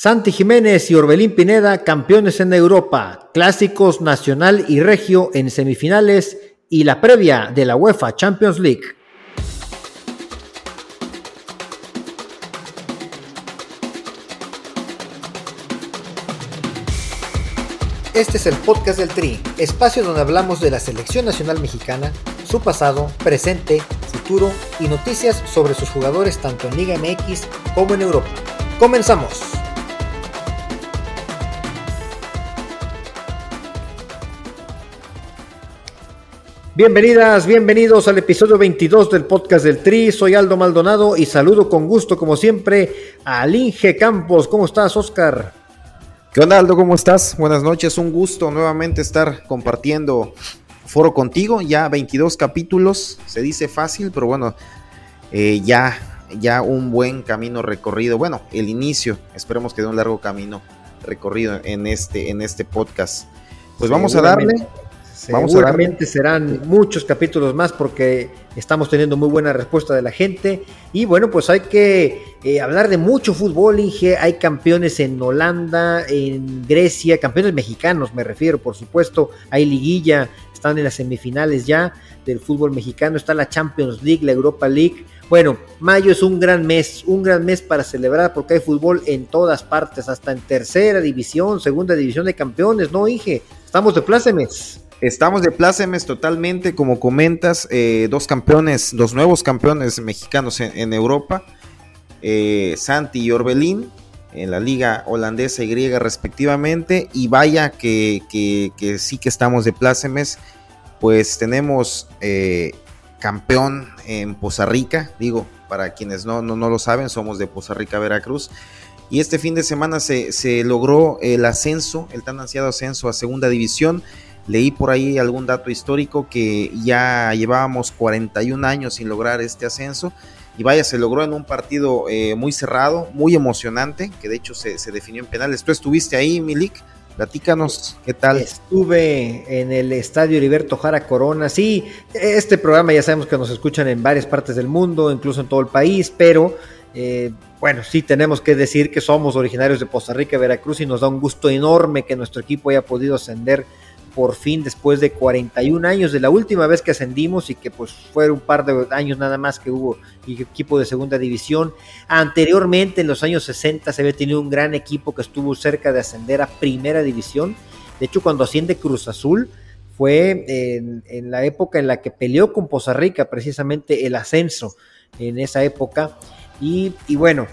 Santi 0.00 0.30
Jiménez 0.30 0.92
y 0.92 0.94
Orbelín 0.94 1.34
Pineda, 1.34 1.82
campeones 1.82 2.38
en 2.38 2.52
Europa, 2.52 3.30
clásicos 3.34 4.00
nacional 4.00 4.64
y 4.68 4.78
regio 4.78 5.30
en 5.34 5.50
semifinales 5.50 6.38
y 6.70 6.84
la 6.84 7.00
previa 7.00 7.50
de 7.52 7.64
la 7.64 7.74
UEFA 7.74 8.14
Champions 8.14 8.60
League. 8.60 8.94
Este 18.14 18.36
es 18.36 18.46
el 18.46 18.54
podcast 18.58 19.00
del 19.00 19.08
Tri, 19.08 19.40
espacio 19.56 20.04
donde 20.04 20.20
hablamos 20.20 20.60
de 20.60 20.70
la 20.70 20.78
selección 20.78 21.24
nacional 21.24 21.58
mexicana, 21.58 22.12
su 22.48 22.60
pasado, 22.60 23.10
presente, 23.24 23.82
futuro 24.12 24.52
y 24.78 24.86
noticias 24.86 25.42
sobre 25.52 25.74
sus 25.74 25.88
jugadores 25.88 26.38
tanto 26.38 26.68
en 26.68 26.76
Liga 26.76 26.96
MX 26.96 27.48
como 27.74 27.94
en 27.94 28.02
Europa. 28.02 28.28
Comenzamos. 28.78 29.58
Bienvenidas, 36.78 37.44
bienvenidos 37.44 38.06
al 38.06 38.18
episodio 38.18 38.56
22 38.56 39.10
del 39.10 39.24
podcast 39.24 39.64
del 39.64 39.82
Tri. 39.82 40.12
Soy 40.12 40.36
Aldo 40.36 40.56
Maldonado 40.56 41.16
y 41.16 41.26
saludo 41.26 41.68
con 41.68 41.88
gusto, 41.88 42.16
como 42.16 42.36
siempre, 42.36 43.16
a 43.24 43.44
Linge 43.48 43.96
Campos. 43.96 44.46
¿Cómo 44.46 44.64
estás, 44.64 44.96
Oscar? 44.96 45.52
¿Qué 46.32 46.38
onda, 46.38 46.56
Aldo? 46.56 46.76
¿Cómo 46.76 46.94
estás? 46.94 47.36
Buenas 47.36 47.64
noches. 47.64 47.98
Un 47.98 48.12
gusto 48.12 48.52
nuevamente 48.52 49.00
estar 49.00 49.44
compartiendo 49.48 50.34
foro 50.86 51.12
contigo. 51.12 51.62
Ya 51.62 51.88
22 51.88 52.36
capítulos. 52.36 53.18
Se 53.26 53.42
dice 53.42 53.66
fácil, 53.66 54.12
pero 54.12 54.28
bueno, 54.28 54.54
eh, 55.32 55.60
ya, 55.64 55.98
ya 56.38 56.62
un 56.62 56.92
buen 56.92 57.22
camino 57.22 57.60
recorrido. 57.60 58.18
Bueno, 58.18 58.42
el 58.52 58.68
inicio. 58.68 59.18
Esperemos 59.34 59.74
que 59.74 59.82
dé 59.82 59.88
un 59.88 59.96
largo 59.96 60.20
camino 60.20 60.62
recorrido 61.04 61.60
en 61.64 61.88
este, 61.88 62.30
en 62.30 62.40
este 62.40 62.64
podcast. 62.64 63.26
Pues 63.80 63.90
vamos 63.90 64.14
a 64.14 64.22
darle. 64.22 64.64
Seguramente 65.18 66.06
serán 66.06 66.62
muchos 66.66 67.04
capítulos 67.04 67.52
más 67.52 67.72
porque 67.72 68.30
estamos 68.54 68.88
teniendo 68.88 69.16
muy 69.16 69.28
buena 69.28 69.52
respuesta 69.52 69.92
de 69.92 70.00
la 70.00 70.12
gente. 70.12 70.62
Y 70.92 71.06
bueno, 71.06 71.28
pues 71.28 71.50
hay 71.50 71.60
que 71.60 72.22
eh, 72.44 72.60
hablar 72.60 72.88
de 72.88 72.98
mucho 72.98 73.34
fútbol, 73.34 73.80
Inge. 73.80 74.16
Hay 74.16 74.34
campeones 74.34 75.00
en 75.00 75.20
Holanda, 75.20 76.04
en 76.08 76.64
Grecia, 76.68 77.18
campeones 77.18 77.52
mexicanos, 77.52 78.14
me 78.14 78.22
refiero, 78.22 78.58
por 78.58 78.76
supuesto. 78.76 79.30
Hay 79.50 79.66
liguilla, 79.66 80.28
están 80.54 80.78
en 80.78 80.84
las 80.84 80.94
semifinales 80.94 81.66
ya 81.66 81.92
del 82.24 82.38
fútbol 82.38 82.70
mexicano. 82.70 83.16
Está 83.16 83.34
la 83.34 83.48
Champions 83.48 84.00
League, 84.04 84.24
la 84.24 84.30
Europa 84.30 84.68
League. 84.68 85.04
Bueno, 85.28 85.58
mayo 85.80 86.12
es 86.12 86.22
un 86.22 86.38
gran 86.38 86.64
mes, 86.64 87.02
un 87.06 87.24
gran 87.24 87.44
mes 87.44 87.60
para 87.60 87.82
celebrar 87.82 88.32
porque 88.32 88.54
hay 88.54 88.60
fútbol 88.60 89.02
en 89.04 89.26
todas 89.26 89.64
partes, 89.64 90.08
hasta 90.08 90.30
en 90.30 90.40
tercera 90.42 91.00
división, 91.00 91.58
segunda 91.58 91.96
división 91.96 92.24
de 92.24 92.34
campeones, 92.34 92.92
¿no, 92.92 93.08
Inge? 93.08 93.42
Estamos 93.66 93.96
de 93.96 94.02
plácemes. 94.02 94.87
Estamos 95.00 95.42
de 95.42 95.52
plácemes 95.52 96.06
totalmente, 96.06 96.74
como 96.74 96.98
comentas, 96.98 97.68
eh, 97.70 98.08
dos 98.10 98.26
campeones, 98.26 98.96
dos 98.96 99.14
nuevos 99.14 99.44
campeones 99.44 100.00
mexicanos 100.00 100.58
en, 100.58 100.92
Europa, 100.92 101.44
eh, 102.20 102.74
Santi 102.76 103.20
y 103.20 103.30
Orbelín, 103.30 103.92
en 104.32 104.50
la 104.50 104.58
liga 104.58 105.04
holandesa 105.06 105.62
y 105.62 105.68
griega 105.68 106.00
respectivamente, 106.00 107.08
y 107.12 107.28
vaya 107.28 107.70
que, 107.70 108.22
sí 108.98 109.18
que 109.18 109.28
estamos 109.28 109.64
de 109.64 109.72
plácemes, 109.72 110.38
pues 110.98 111.38
tenemos 111.38 112.08
eh, 112.20 112.72
campeón 113.20 113.90
en 114.04 114.34
Poza 114.34 114.66
Rica, 114.66 115.12
digo, 115.20 115.46
para 115.68 115.94
quienes 115.94 116.26
no, 116.26 116.42
no, 116.42 116.56
no, 116.56 116.68
lo 116.70 116.80
saben, 116.80 117.08
somos 117.08 117.38
de 117.38 117.46
Poza 117.46 117.72
Rica, 117.72 118.00
Veracruz, 118.00 118.50
y 119.10 119.20
este 119.20 119.38
fin 119.38 119.54
de 119.54 119.62
semana 119.62 120.00
se, 120.00 120.32
se 120.32 120.64
logró 120.64 121.18
el 121.22 121.44
ascenso, 121.44 122.08
el 122.10 122.24
tan 122.24 122.40
ansiado 122.40 122.66
ascenso 122.66 123.08
a 123.08 123.12
segunda 123.12 123.48
división, 123.48 124.02
Leí 124.48 124.70
por 124.70 124.90
ahí 124.90 125.18
algún 125.18 125.46
dato 125.46 125.70
histórico 125.70 126.26
que 126.28 126.72
ya 126.82 127.32
llevábamos 127.34 127.92
41 127.92 128.66
años 128.66 128.94
sin 128.94 129.08
lograr 129.08 129.40
este 129.42 129.66
ascenso. 129.66 130.12
Y 130.56 130.64
vaya, 130.64 130.82
se 130.82 130.98
logró 130.98 131.22
en 131.22 131.32
un 131.32 131.44
partido 131.44 132.06
eh, 132.08 132.34
muy 132.34 132.50
cerrado, 132.50 133.08
muy 133.12 133.34
emocionante, 133.34 134.10
que 134.20 134.28
de 134.28 134.36
hecho 134.36 134.54
se, 134.54 134.76
definió 134.90 135.22
en 135.22 135.28
penales. 135.28 135.62
Tú 135.62 135.70
estuviste 135.70 136.16
ahí, 136.16 136.40
Milik. 136.40 136.72
Platícanos, 137.16 137.96
¿qué 138.04 138.14
tal? 138.14 138.38
Estuve 138.38 139.60
en 139.60 139.70
el 139.70 139.92
estadio 139.92 140.36
Heriberto 140.36 140.76
Jara 140.76 141.06
Corona. 141.06 141.48
Sí, 141.48 141.84
este 142.14 142.58
programa 142.58 142.92
ya 142.92 143.02
sabemos 143.02 143.26
que 143.26 143.36
nos 143.36 143.50
escuchan 143.50 143.88
en 143.88 144.02
varias 144.02 144.24
partes 144.24 144.56
del 144.56 144.68
mundo, 144.68 145.10
incluso 145.10 145.40
en 145.40 145.48
todo 145.48 145.60
el 145.60 145.66
país, 145.66 146.12
pero 146.16 146.56
eh, 146.94 147.32
bueno, 147.60 147.82
sí 147.82 148.02
tenemos 148.02 148.40
que 148.40 148.54
decir 148.54 148.90
que 148.90 149.00
somos 149.00 149.36
originarios 149.36 149.80
de 149.80 149.86
Costa 149.86 150.14
Rica, 150.14 150.38
Veracruz, 150.38 150.80
y 150.80 150.86
nos 150.86 151.00
da 151.00 151.08
un 151.08 151.20
gusto 151.20 151.50
enorme 151.50 152.04
que 152.04 152.16
nuestro 152.16 152.40
equipo 152.40 152.70
haya 152.70 152.84
podido 152.84 153.16
ascender 153.16 153.66
por 154.14 154.34
fin 154.34 154.62
después 154.62 155.00
de 155.00 155.12
41 155.12 155.86
años 155.86 156.12
de 156.12 156.20
la 156.20 156.30
última 156.30 156.66
vez 156.66 156.82
que 156.82 156.90
ascendimos 156.90 157.50
y 157.50 157.54
que 157.54 157.70
pues 157.70 157.92
fue 157.92 158.30
un 158.30 158.40
par 158.40 158.64
de 158.64 158.86
años 158.90 159.18
nada 159.18 159.38
más 159.38 159.58
que 159.58 159.70
hubo 159.70 159.98
equipo 160.26 160.78
de 160.78 160.84
segunda 160.84 161.18
división. 161.18 161.72
Anteriormente 162.08 163.00
en 163.00 163.06
los 163.06 163.22
años 163.22 163.44
60 163.44 163.92
se 163.92 164.02
había 164.02 164.12
tenido 164.12 164.40
un 164.40 164.50
gran 164.50 164.74
equipo 164.74 165.14
que 165.14 165.22
estuvo 165.22 165.54
cerca 165.54 165.92
de 165.92 166.00
ascender 166.00 166.42
a 166.42 166.46
primera 166.46 167.02
división. 167.02 167.56
De 168.00 168.06
hecho 168.06 168.20
cuando 168.20 168.44
asciende 168.44 168.76
Cruz 168.76 169.08
Azul 169.08 169.48
fue 169.96 170.44
en, 170.48 171.30
la 171.30 171.44
época 171.44 171.78
en 171.78 171.88
la 171.88 172.00
que 172.00 172.10
peleó 172.10 172.52
con 172.52 172.68
Poza 172.68 172.92
Rica 172.92 173.28
precisamente 173.28 174.06
el 174.06 174.14
ascenso 174.14 174.76
en 175.18 175.38
esa 175.38 175.64
época. 175.64 176.16
Y, 176.60 176.92
y 177.08 177.16
bueno, 177.16 177.46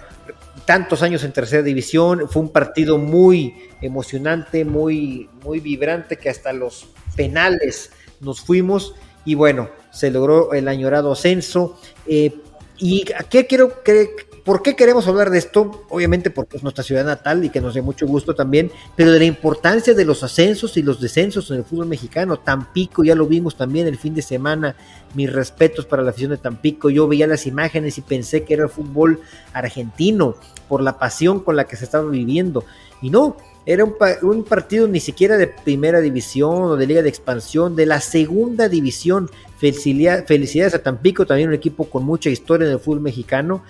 tantos 0.65 1.01
años 1.01 1.23
en 1.23 1.33
tercera 1.33 1.61
división, 1.61 2.29
fue 2.29 2.41
un 2.41 2.49
partido 2.49 2.97
muy 2.97 3.55
emocionante, 3.81 4.63
muy, 4.65 5.29
muy 5.43 5.59
vibrante, 5.59 6.17
que 6.17 6.29
hasta 6.29 6.53
los 6.53 6.87
penales 7.15 7.91
nos 8.21 8.41
fuimos 8.41 8.95
y 9.25 9.35
bueno, 9.35 9.69
se 9.91 10.11
logró 10.11 10.53
el 10.53 10.67
añorado 10.67 11.11
ascenso. 11.11 11.79
Eh, 12.07 12.33
¿Y 12.77 13.05
qué 13.29 13.47
quiero 13.47 13.83
por 14.45 14.61
qué 14.61 14.75
queremos 14.75 15.07
hablar 15.07 15.31
de 15.31 15.39
esto? 15.39 15.85
Obviamente 15.89 16.29
porque 16.29 16.57
es 16.57 16.63
nuestra 16.63 16.83
ciudad 16.83 17.03
natal 17.03 17.43
y 17.43 17.49
que 17.49 17.59
nos 17.59 17.73
dé 17.73 17.81
mucho 17.81 18.05
gusto 18.05 18.35
también, 18.35 18.71
pero 18.95 19.11
de 19.11 19.17
la 19.17 19.25
importancia 19.25 19.95
de 19.95 20.05
los 20.05 20.23
ascensos 20.23 20.77
y 20.77 20.83
los 20.83 21.01
descensos 21.01 21.49
en 21.49 21.57
el 21.57 21.63
fútbol 21.63 21.87
mexicano. 21.87 22.37
Tampico, 22.37 23.03
ya 23.03 23.15
lo 23.15 23.25
vimos 23.25 23.57
también 23.57 23.87
el 23.87 23.97
fin 23.97 24.13
de 24.13 24.21
semana. 24.21 24.75
Mis 25.15 25.33
respetos 25.33 25.85
para 25.85 26.03
la 26.03 26.11
afición 26.11 26.31
de 26.31 26.37
Tampico. 26.37 26.91
Yo 26.91 27.07
veía 27.07 27.25
las 27.25 27.47
imágenes 27.47 27.97
y 27.97 28.01
pensé 28.01 28.43
que 28.43 28.53
era 28.53 28.63
el 28.63 28.69
fútbol 28.69 29.19
argentino 29.51 30.35
por 30.69 30.81
la 30.81 30.99
pasión 30.99 31.39
con 31.39 31.55
la 31.55 31.65
que 31.65 31.75
se 31.75 31.85
estaba 31.85 32.07
viviendo. 32.07 32.63
Y 33.01 33.09
no, 33.09 33.37
era 33.65 33.83
un, 33.83 34.43
partido 34.43 34.87
ni 34.87 34.99
siquiera 34.99 35.37
de 35.37 35.47
primera 35.47 35.99
división 35.99 36.61
o 36.61 36.75
de 36.75 36.85
liga 36.85 37.01
de 37.01 37.09
expansión, 37.09 37.75
de 37.75 37.87
la 37.87 37.99
segunda 37.99 38.69
división. 38.69 39.29
felicidades 39.57 40.75
a 40.75 40.83
Tampico, 40.83 41.25
también 41.25 41.49
un 41.49 41.55
equipo 41.55 41.89
con 41.89 42.03
mucha 42.03 42.29
historia 42.29 42.67
en 42.67 42.73
el 42.73 42.79
fútbol 42.79 43.01
mexicano, 43.01 43.63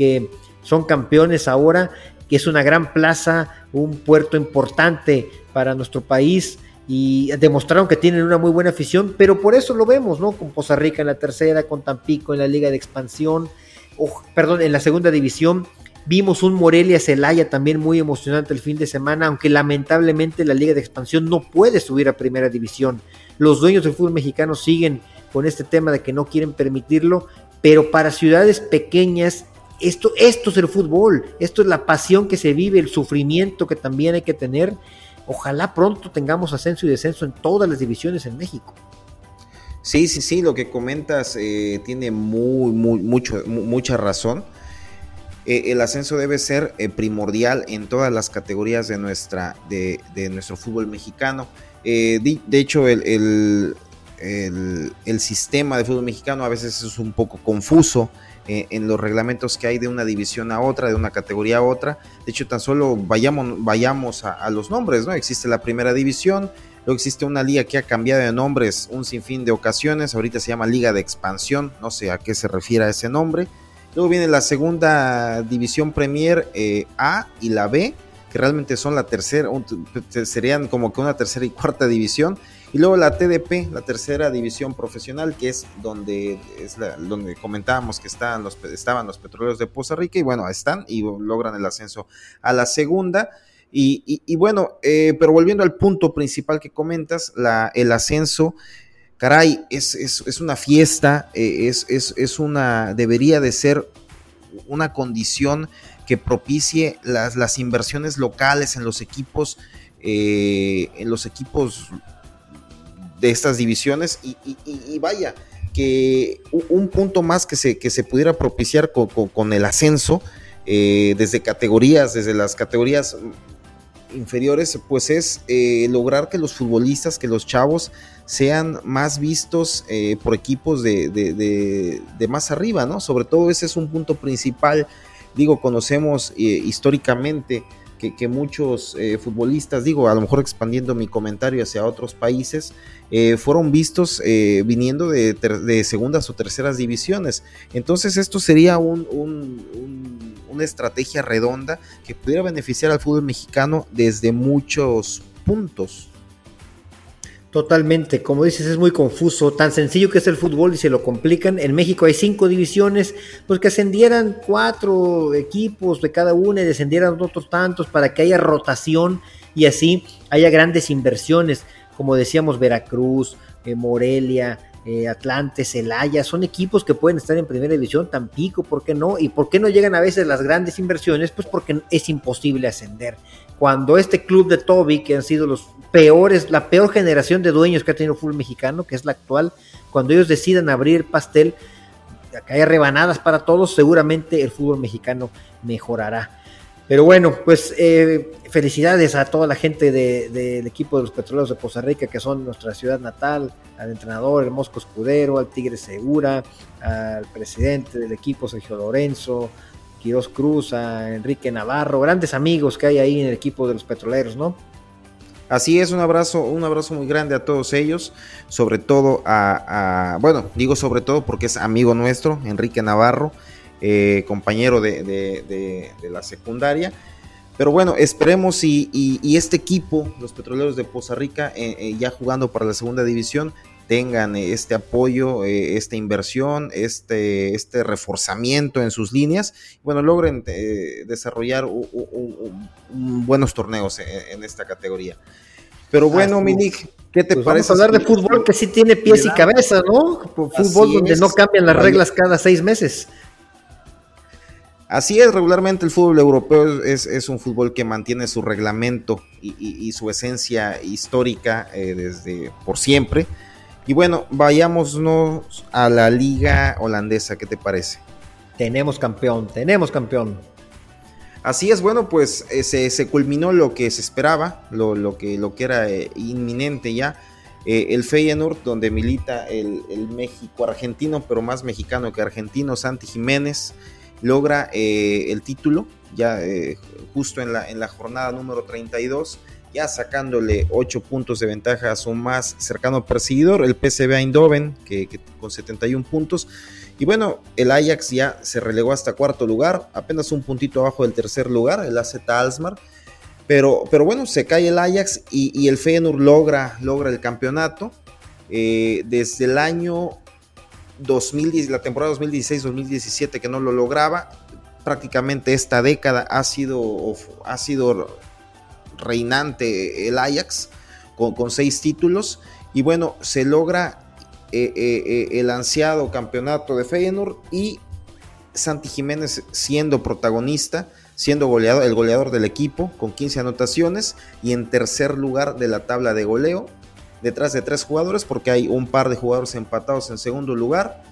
que 0.00 0.30
son 0.62 0.84
campeones 0.84 1.46
ahora, 1.46 1.90
que 2.26 2.36
es 2.36 2.46
una 2.46 2.62
gran 2.62 2.94
plaza, 2.94 3.66
un 3.70 3.98
puerto 3.98 4.38
importante 4.38 5.28
para 5.52 5.74
nuestro 5.74 6.00
país 6.00 6.58
y 6.88 7.32
demostraron 7.38 7.86
que 7.86 7.96
tienen 7.96 8.22
una 8.22 8.38
muy 8.38 8.50
buena 8.50 8.70
afición, 8.70 9.14
pero 9.18 9.42
por 9.42 9.54
eso 9.54 9.74
lo 9.74 9.84
vemos, 9.84 10.18
¿no? 10.18 10.32
Con 10.32 10.52
Poza 10.52 10.74
Rica 10.74 11.02
en 11.02 11.08
la 11.08 11.18
tercera, 11.18 11.64
con 11.64 11.82
Tampico 11.82 12.32
en 12.32 12.38
la 12.38 12.48
liga 12.48 12.70
de 12.70 12.76
expansión, 12.76 13.50
perdón, 14.34 14.62
en 14.62 14.72
la 14.72 14.80
segunda 14.80 15.10
división 15.10 15.66
Vimos 16.06 16.42
un 16.42 16.54
Morelia 16.54 16.98
Celaya 16.98 17.50
también 17.50 17.78
muy 17.78 17.98
emocionante 17.98 18.54
el 18.54 18.60
fin 18.60 18.78
de 18.78 18.86
semana, 18.86 19.26
aunque 19.26 19.50
lamentablemente 19.50 20.46
la 20.46 20.54
Liga 20.54 20.72
de 20.72 20.80
Expansión 20.80 21.28
no 21.28 21.42
puede 21.42 21.78
subir 21.78 22.08
a 22.08 22.16
Primera 22.16 22.48
División. 22.48 23.02
Los 23.38 23.60
dueños 23.60 23.84
del 23.84 23.92
fútbol 23.92 24.12
mexicano 24.12 24.54
siguen 24.54 25.02
con 25.32 25.46
este 25.46 25.62
tema 25.62 25.92
de 25.92 26.00
que 26.00 26.14
no 26.14 26.24
quieren 26.24 26.54
permitirlo, 26.54 27.26
pero 27.60 27.90
para 27.90 28.10
ciudades 28.10 28.60
pequeñas 28.60 29.44
esto, 29.80 30.12
esto 30.16 30.50
es 30.50 30.56
el 30.56 30.68
fútbol, 30.68 31.24
esto 31.40 31.62
es 31.62 31.68
la 31.68 31.86
pasión 31.86 32.28
que 32.28 32.36
se 32.36 32.52
vive, 32.52 32.78
el 32.78 32.88
sufrimiento 32.88 33.66
que 33.66 33.76
también 33.76 34.14
hay 34.14 34.22
que 34.22 34.34
tener. 34.34 34.76
Ojalá 35.26 35.74
pronto 35.74 36.10
tengamos 36.10 36.52
ascenso 36.52 36.86
y 36.86 36.90
descenso 36.90 37.24
en 37.24 37.32
todas 37.32 37.68
las 37.68 37.78
divisiones 37.78 38.26
en 38.26 38.36
México. 38.36 38.74
Sí, 39.82 40.08
sí, 40.08 40.20
sí, 40.20 40.42
lo 40.42 40.54
que 40.54 40.68
comentas 40.68 41.36
eh, 41.36 41.80
tiene 41.84 42.10
muy, 42.10 42.72
muy, 42.72 43.00
mucho, 43.00 43.42
mucha 43.46 43.96
razón. 43.96 44.44
eh, 45.46 45.72
el 45.72 45.80
ascenso 45.80 46.18
debe 46.18 46.38
ser 46.38 46.74
eh, 46.76 46.90
primordial 46.90 47.64
en 47.68 47.86
todas 47.86 48.12
las 48.12 48.28
categorías 48.28 48.88
de, 48.88 48.98
nuestra, 48.98 49.56
de, 49.70 50.28
nuestro 50.30 50.56
fútbol 50.56 50.86
mexicano. 50.86 51.48
De, 51.82 52.38
hecho, 52.52 52.88
el, 52.88 53.74
el, 54.18 55.20
sistema 55.20 55.78
de 55.78 55.84
fútbol 55.86 56.04
mexicano 56.04 56.44
a 56.44 56.48
veces 56.50 56.82
es 56.82 56.98
un 56.98 57.12
poco 57.12 57.38
confuso 57.38 58.10
en 58.70 58.88
los 58.88 58.98
reglamentos 58.98 59.58
que 59.58 59.66
hay 59.66 59.78
de 59.78 59.88
una 59.88 60.04
división 60.04 60.52
a 60.52 60.60
otra, 60.60 60.88
de 60.88 60.94
una 60.94 61.10
categoría 61.10 61.58
a 61.58 61.62
otra. 61.62 61.98
De 62.24 62.32
hecho, 62.32 62.46
tan 62.46 62.60
solo 62.60 62.96
vayamos, 62.96 63.62
vayamos 63.64 64.24
a, 64.24 64.48
los 64.50 64.70
nombres, 64.70 65.06
¿no? 65.06 65.12
Existe 65.12 65.48
la 65.48 65.60
primera 65.60 65.92
división, 65.92 66.50
Luego 66.86 66.96
existe 66.96 67.26
una 67.26 67.42
liga 67.42 67.64
que 67.64 67.76
ha 67.76 67.82
cambiado 67.82 68.22
de 68.22 68.32
nombres 68.32 68.88
un 68.90 69.04
sinfín 69.04 69.44
de 69.44 69.52
ocasiones. 69.52 70.14
Ahorita 70.14 70.40
se 70.40 70.48
llama 70.48 70.66
Liga 70.66 70.94
de 70.94 71.00
Expansión. 71.00 71.72
No 71.82 71.90
sé 71.90 72.10
a 72.10 72.16
qué 72.16 72.34
se 72.34 72.48
refiere 72.48 72.88
ese 72.88 73.10
nombre. 73.10 73.48
Luego 73.94 74.08
viene 74.08 74.28
la 74.28 74.40
segunda 74.40 75.42
división 75.42 75.92
Premier 75.92 76.48
eh, 76.54 76.86
A 76.96 77.26
y 77.40 77.50
la 77.50 77.66
B, 77.66 77.94
que 78.32 78.38
realmente 78.38 78.78
son 78.78 78.94
la 78.94 79.04
tercera, 79.04 79.50
serían 80.24 80.68
como 80.68 80.92
que 80.92 81.00
una 81.00 81.16
tercera 81.16 81.44
y 81.44 81.50
cuarta 81.50 81.86
división. 81.86 82.38
Y 82.72 82.78
luego 82.78 82.96
la 82.96 83.18
TDP, 83.18 83.72
la 83.72 83.82
tercera 83.82 84.30
división 84.30 84.74
profesional, 84.74 85.34
que 85.36 85.48
es 85.48 85.66
donde, 85.82 86.38
es 86.58 86.76
donde 86.98 87.34
comentábamos 87.34 87.98
que 87.98 88.06
estaban 88.06 88.44
los, 88.44 88.56
estaban 88.64 89.06
los 89.06 89.18
petroleros 89.18 89.58
de 89.58 89.66
Poza 89.66 89.96
Rica. 89.96 90.18
Y 90.20 90.22
bueno, 90.22 90.48
están 90.48 90.84
y 90.86 91.02
logran 91.02 91.56
el 91.56 91.66
ascenso 91.66 92.06
a 92.42 92.52
la 92.52 92.66
segunda. 92.66 93.30
Y, 93.72 94.36
bueno, 94.36 94.78
eh, 94.82 95.16
pero 95.18 95.32
volviendo 95.32 95.62
al 95.62 95.74
punto 95.74 96.12
principal 96.12 96.60
que 96.60 96.70
comentas, 96.70 97.32
la, 97.36 97.70
el 97.74 97.92
ascenso 97.92 98.54
caray, 99.16 99.66
es, 99.68 99.94
es, 99.94 100.40
una 100.40 100.56
fiesta, 100.56 101.28
eh, 101.34 101.68
es, 101.68 101.84
es, 101.88 102.38
una, 102.38 102.94
debería 102.94 103.38
de 103.38 103.52
ser 103.52 103.86
una 104.66 104.94
condición 104.94 105.68
que 106.06 106.16
propicie 106.16 106.98
las, 107.02 107.36
las 107.36 107.58
inversiones 107.58 108.16
locales 108.16 108.76
en 108.76 108.84
los 108.84 109.02
equipos, 109.02 109.58
eh, 110.00 110.90
en 110.96 111.10
los 111.10 111.26
equipos 111.26 111.90
de 113.20 113.30
estas 113.30 113.56
divisiones 113.56 114.18
y, 114.22 114.98
vaya, 114.98 115.34
que 115.72 116.40
un 116.68 116.88
punto 116.88 117.22
más 117.22 117.46
que 117.46 117.56
se, 117.56 117.78
que 117.78 117.90
se 117.90 118.04
pudiera 118.04 118.32
propiciar 118.32 118.92
con, 118.92 119.52
el 119.52 119.64
ascenso, 119.64 120.22
eh, 120.66 121.14
desde 121.16 121.40
categorías, 121.40 122.14
desde 122.14 122.34
las 122.34 122.54
categorías 122.54 123.16
inferiores, 124.14 124.78
pues 124.88 125.10
es 125.10 125.42
lograr 125.88 126.28
que 126.28 126.38
los 126.38 126.54
futbolistas, 126.54 127.18
que 127.18 127.28
los 127.28 127.46
chavos 127.46 127.92
sean 128.30 128.78
más 128.84 129.18
vistos 129.18 129.84
eh, 129.88 130.16
por 130.22 130.36
equipos 130.36 130.84
de, 130.84 132.00
más 132.28 132.52
arriba, 132.52 132.86
¿no? 132.86 133.00
Sobre 133.00 133.24
todo 133.24 133.50
ese 133.50 133.66
es 133.66 133.76
un 133.76 133.88
punto 133.88 134.14
principal. 134.14 134.86
Digo, 135.34 135.60
conocemos 135.60 136.32
eh, 136.38 136.42
históricamente 136.42 137.64
que, 138.00 138.28
muchos 138.28 138.96
eh, 138.98 139.18
futbolistas, 139.18 139.84
digo, 139.84 140.08
a 140.08 140.14
lo 140.14 140.22
mejor 140.22 140.40
expandiendo 140.40 140.94
mi 140.94 141.06
comentario 141.06 141.62
hacia 141.62 141.84
otros 141.84 142.14
países, 142.14 142.72
fueron 143.38 143.72
vistos 143.72 144.22
viniendo 144.24 145.10
de, 145.10 145.84
segundas 145.84 146.30
o 146.30 146.32
terceras 146.32 146.76
divisiones. 146.76 147.42
Entonces 147.74 148.16
esto 148.16 148.38
sería 148.38 148.78
una 148.78 150.64
estrategia 150.64 151.20
redonda 151.20 151.80
que 152.06 152.14
pudiera 152.14 152.42
beneficiar 152.42 152.92
al 152.92 153.00
fútbol 153.00 153.22
mexicano 153.22 153.86
desde 153.90 154.30
muchos 154.30 155.22
puntos. 155.44 156.09
Totalmente, 157.50 158.22
como 158.22 158.44
dices, 158.44 158.66
es 158.68 158.78
muy 158.78 158.92
confuso, 158.92 159.52
tan 159.52 159.72
sencillo 159.72 160.08
que 160.08 160.18
es 160.18 160.26
el 160.28 160.36
fútbol 160.36 160.74
y 160.74 160.76
se 160.76 160.88
lo 160.88 161.02
complican. 161.02 161.58
En 161.58 161.74
México 161.74 162.06
hay 162.06 162.14
cinco 162.14 162.46
divisiones, 162.46 163.12
pues 163.48 163.58
que 163.58 163.68
ascendieran 163.68 164.36
cuatro 164.46 165.34
equipos 165.34 166.00
de 166.00 166.12
cada 166.12 166.32
una 166.32 166.62
y 166.62 166.64
descendieran 166.64 167.20
otros 167.20 167.50
tantos 167.50 167.88
para 167.88 168.14
que 168.14 168.22
haya 168.22 168.38
rotación 168.38 169.20
y 169.56 169.66
así 169.66 170.04
haya 170.30 170.48
grandes 170.48 170.90
inversiones, 170.90 171.64
como 171.96 172.14
decíamos, 172.14 172.60
Veracruz, 172.60 173.36
eh, 173.64 173.74
Morelia, 173.74 174.60
eh, 174.86 175.08
Atlante, 175.08 175.64
Celaya, 175.64 176.22
son 176.22 176.44
equipos 176.44 176.84
que 176.84 176.94
pueden 176.94 177.16
estar 177.16 177.36
en 177.36 177.46
primera 177.46 177.72
división, 177.72 178.08
Tampico, 178.08 178.62
¿por 178.62 178.84
qué 178.84 178.94
no? 178.94 179.18
¿Y 179.18 179.28
por 179.28 179.50
qué 179.50 179.58
no 179.58 179.68
llegan 179.68 179.96
a 179.96 180.00
veces 180.00 180.24
las 180.24 180.40
grandes 180.40 180.78
inversiones? 180.78 181.32
Pues 181.32 181.48
porque 181.48 181.82
es 181.90 182.08
imposible 182.08 182.68
ascender. 182.68 183.16
Cuando 183.58 183.98
este 183.98 184.24
club 184.24 184.48
de 184.48 184.58
Toby, 184.58 185.02
que 185.02 185.16
han 185.16 185.24
sido 185.24 185.48
los 185.48 185.66
peores, 185.90 186.50
la 186.50 186.70
peor 186.70 186.90
generación 186.90 187.42
de 187.42 187.50
dueños 187.50 187.84
que 187.84 187.90
ha 187.90 187.94
tenido 187.94 188.14
el 188.14 188.18
fútbol 188.18 188.34
mexicano, 188.34 188.84
que 188.84 188.94
es 188.94 189.04
la 189.04 189.12
actual, 189.12 189.52
cuando 189.90 190.12
ellos 190.12 190.28
decidan 190.28 190.68
abrir 190.68 191.10
pastel, 191.10 191.54
que 192.46 192.54
haya 192.54 192.66
rebanadas 192.66 193.18
para 193.18 193.40
todos, 193.40 193.74
seguramente 193.74 194.42
el 194.42 194.50
fútbol 194.50 194.78
mexicano 194.78 195.30
mejorará. 195.62 196.40
Pero 196.86 197.04
bueno, 197.04 197.36
pues 197.44 197.72
eh, 197.78 198.32
felicidades 198.50 199.14
a 199.14 199.24
toda 199.24 199.46
la 199.46 199.54
gente 199.54 199.92
del 199.92 200.66
equipo 200.66 200.96
de 200.96 201.04
los 201.04 201.12
Petroleros 201.12 201.48
de 201.48 201.54
Poza 201.54 201.80
Rica, 201.80 202.08
que 202.08 202.18
son 202.18 202.44
nuestra 202.44 202.74
ciudad 202.74 202.98
natal, 202.98 203.52
al 203.78 203.90
entrenador, 203.90 204.42
el 204.42 204.50
Mosco 204.50 204.80
Escudero, 204.80 205.38
al 205.38 205.46
Tigre 205.46 205.76
Segura, 205.76 206.42
al 206.80 207.26
presidente 207.26 207.98
del 207.98 208.10
equipo, 208.10 208.48
Sergio 208.48 208.76
Lorenzo, 208.76 209.50
Quiroz 210.02 210.28
Cruz, 210.28 210.72
a 210.72 211.14
Enrique 211.14 211.52
Navarro, 211.52 212.00
grandes 212.00 212.34
amigos 212.34 212.76
que 212.76 212.86
hay 212.88 212.98
ahí 212.98 213.20
en 213.20 213.28
el 213.28 213.34
equipo 213.34 213.68
de 213.68 213.74
los 213.74 213.84
Petroleros, 213.84 214.34
¿no? 214.34 214.56
Así 215.50 215.80
es, 215.80 215.90
un 215.90 215.98
abrazo, 215.98 216.42
un 216.42 216.62
abrazo 216.62 216.94
muy 216.94 217.08
grande 217.08 217.34
a 217.34 217.44
todos 217.44 217.72
ellos, 217.72 218.12
sobre 218.48 218.78
todo 218.78 219.20
a, 219.26 220.16
bueno, 220.20 220.44
digo 220.54 220.76
sobre 220.76 221.00
todo 221.00 221.26
porque 221.26 221.46
es 221.46 221.56
amigo 221.56 221.92
nuestro, 221.92 222.38
Enrique 222.44 222.82
Navarro, 222.82 223.32
eh, 223.80 224.24
compañero 224.28 224.80
de, 224.80 225.90
la 226.08 226.22
secundaria. 226.22 226.92
Pero 227.58 227.72
bueno, 227.72 227.96
esperemos 227.96 228.62
y, 228.62 229.20
este 229.36 229.56
equipo, 229.56 230.14
los 230.20 230.32
Petroleros 230.32 230.76
de 230.76 230.84
Poza 230.84 231.16
Rica, 231.16 231.52
eh, 231.56 231.74
eh, 231.80 231.96
ya 231.98 232.10
jugando 232.10 232.52
para 232.52 232.64
la 232.64 232.72
segunda 232.72 233.02
división, 233.02 233.52
tengan 233.90 234.36
este 234.36 234.76
apoyo, 234.76 235.42
esta 235.42 235.96
inversión, 235.96 236.70
este, 236.72 237.56
este 237.56 237.82
reforzamiento 237.82 238.80
en 238.80 238.92
sus 238.92 239.10
líneas, 239.10 239.52
bueno, 239.82 240.00
logren 240.00 240.44
desarrollar 240.44 241.66
buenos 242.92 243.52
torneos 243.52 243.98
en, 243.98 244.44
esta 244.44 244.64
categoría. 244.64 245.16
Pero 245.90 246.08
bueno, 246.08 246.40
Minik, 246.40 246.88
¿qué 247.10 247.24
te 247.24 247.34
pues 247.34 247.44
parece? 247.44 247.70
Vamos 247.70 247.80
a 247.80 247.84
hablar 247.84 248.00
de 248.00 248.06
fútbol 248.06 248.44
que 248.44 248.52
sí 248.52 248.68
tiene 248.68 248.94
pies 248.94 249.24
y 249.24 249.30
cabeza, 249.30 249.82
¿no? 249.84 250.20
Fútbol 250.36 250.92
donde 250.92 251.16
no 251.16 251.28
cambian 251.28 251.66
las 251.66 251.74
reglas 251.74 252.12
cada 252.12 252.38
seis 252.38 252.62
meses. 252.62 253.08
Así 254.86 255.18
es, 255.18 255.34
regularmente 255.34 255.84
el 255.84 255.90
fútbol 255.90 256.20
europeo 256.20 256.84
es, 256.84 257.28
un 257.28 257.40
fútbol 257.40 257.74
que 257.74 257.82
mantiene 257.82 258.28
su 258.28 258.40
reglamento 258.40 259.20
y, 259.42 259.90
su 259.90 260.08
esencia 260.10 260.80
histórica 260.80 261.68
eh, 261.74 261.94
desde 261.96 262.52
por 262.64 262.78
siempre. 262.78 263.26
Y 263.86 263.94
bueno, 263.94 264.26
vayámonos 264.30 265.64
a 265.72 265.88
la 265.88 266.10
liga 266.10 266.76
holandesa, 266.78 267.36
¿qué 267.36 267.46
te 267.46 267.56
parece? 267.56 267.98
Tenemos 268.56 268.98
campeón, 268.98 269.46
tenemos 269.46 269.90
campeón. 269.90 270.38
Así 271.42 271.70
es, 271.70 271.80
bueno, 271.80 272.10
pues 272.10 272.44
eh, 272.50 272.62
se, 272.62 273.08
culminó 273.08 273.52
lo 273.52 273.72
que 273.72 273.90
se 273.90 274.02
esperaba, 274.02 274.68
lo, 274.70 275.16
que, 275.16 275.38
lo 275.38 275.54
que 275.54 275.64
era 275.64 275.88
eh, 275.88 276.10
inminente 276.14 276.92
ya. 276.92 277.18
Eh, 277.64 277.88
el 277.90 278.04
Feyenoord, 278.04 278.58
donde 278.62 278.90
milita 278.90 279.46
el, 279.46 279.82
México 280.14 280.64
argentino, 280.64 281.24
pero 281.26 281.40
más 281.40 281.64
mexicano 281.64 282.12
que 282.12 282.20
argentino, 282.20 282.76
Santi 282.76 283.06
Jiménez, 283.06 283.72
logra 284.20 284.68
el 284.72 285.40
título 285.40 285.86
ya 286.14 286.38
justo 287.14 287.40
en 287.40 287.52
la, 287.54 287.70
en 287.70 287.80
la 287.80 287.88
jornada 287.88 288.32
número 288.32 288.64
32, 288.64 289.38
ya 289.72 289.88
sacándole 289.88 290.66
8 290.70 291.00
puntos 291.00 291.38
de 291.38 291.46
ventaja 291.46 291.92
a 291.92 291.96
su 291.96 292.12
más 292.14 292.56
cercano 292.58 293.04
perseguidor, 293.06 293.64
el 293.64 293.74
PSV 293.74 294.12
Eindhoven, 294.12 294.74
que 294.84 295.08
con 295.38 295.50
71 295.50 296.04
puntos. 296.04 296.48
Y 296.98 297.06
bueno, 297.06 297.40
el 297.56 297.70
Ajax 297.70 298.10
ya 298.10 298.38
se 298.42 298.60
relegó 298.60 298.92
hasta 298.92 299.14
cuarto 299.14 299.46
lugar, 299.46 299.88
apenas 299.94 300.32
un 300.32 300.42
puntito 300.42 300.80
abajo 300.80 301.04
del 301.04 301.14
tercer 301.14 301.50
lugar, 301.50 301.84
el 301.84 301.96
AZ 301.96 302.16
Alsmar. 302.26 302.78
Pero, 303.46 303.84
pero 303.90 304.04
bueno, 304.04 304.26
se 304.26 304.44
cae 304.44 304.68
el 304.68 304.78
Ajax 304.78 305.22
y, 305.30 305.66
el 305.66 305.78
Feyenoord 305.78 306.20
logra, 306.20 306.78
logra 306.82 307.10
el 307.10 307.18
campeonato. 307.18 307.90
Eh, 308.48 309.02
desde 309.06 309.46
el 309.46 309.58
año 309.58 310.18
2010, 310.98 311.70
la 311.70 311.80
temporada 311.80 312.12
2016-2017 312.14 313.40
que 313.40 313.48
no 313.48 313.60
lo 313.60 313.72
lograba, 313.72 314.28
prácticamente 314.84 315.54
esta 315.54 315.82
década 315.82 316.20
ha 316.28 316.44
sido, 316.44 317.14
ha 317.44 317.56
sido 317.56 318.20
reinante 319.00 320.08
el 320.08 320.18
Ajax 320.18 320.68
con, 321.16 321.50
seis 321.50 321.80
títulos. 321.80 322.40
Y 322.72 322.82
bueno, 322.82 323.16
se 323.20 323.44
logra 323.44 324.14
eh, 324.52 324.72
eh, 324.74 325.02
eh, 325.06 325.40
el 325.40 325.50
ansiado 325.50 326.10
campeonato 326.10 326.76
de 326.76 326.84
Feyenoord 326.84 327.36
y 327.50 327.80
Santi 328.54 328.88
Jiménez 328.88 329.42
siendo 329.52 330.02
protagonista, 330.02 330.88
siendo 331.14 331.46
goleador, 331.46 331.84
el 331.84 331.94
goleador 331.94 332.30
del 332.30 332.44
equipo 332.44 332.90
con 332.98 333.12
15 333.12 333.40
anotaciones 333.40 334.16
y 334.42 334.52
en 334.52 334.70
tercer 334.70 335.16
lugar 335.16 335.56
de 335.56 335.68
la 335.68 335.86
tabla 335.86 336.14
de 336.14 336.24
goleo, 336.24 336.66
detrás 337.22 337.52
de 337.52 337.62
tres 337.62 337.84
jugadores 337.84 338.24
porque 338.24 338.50
hay 338.50 338.68
un 338.68 338.86
par 338.86 339.08
de 339.08 339.16
jugadores 339.16 339.54
empatados 339.54 340.10
en 340.10 340.18
segundo 340.18 340.54
lugar. 340.54 341.02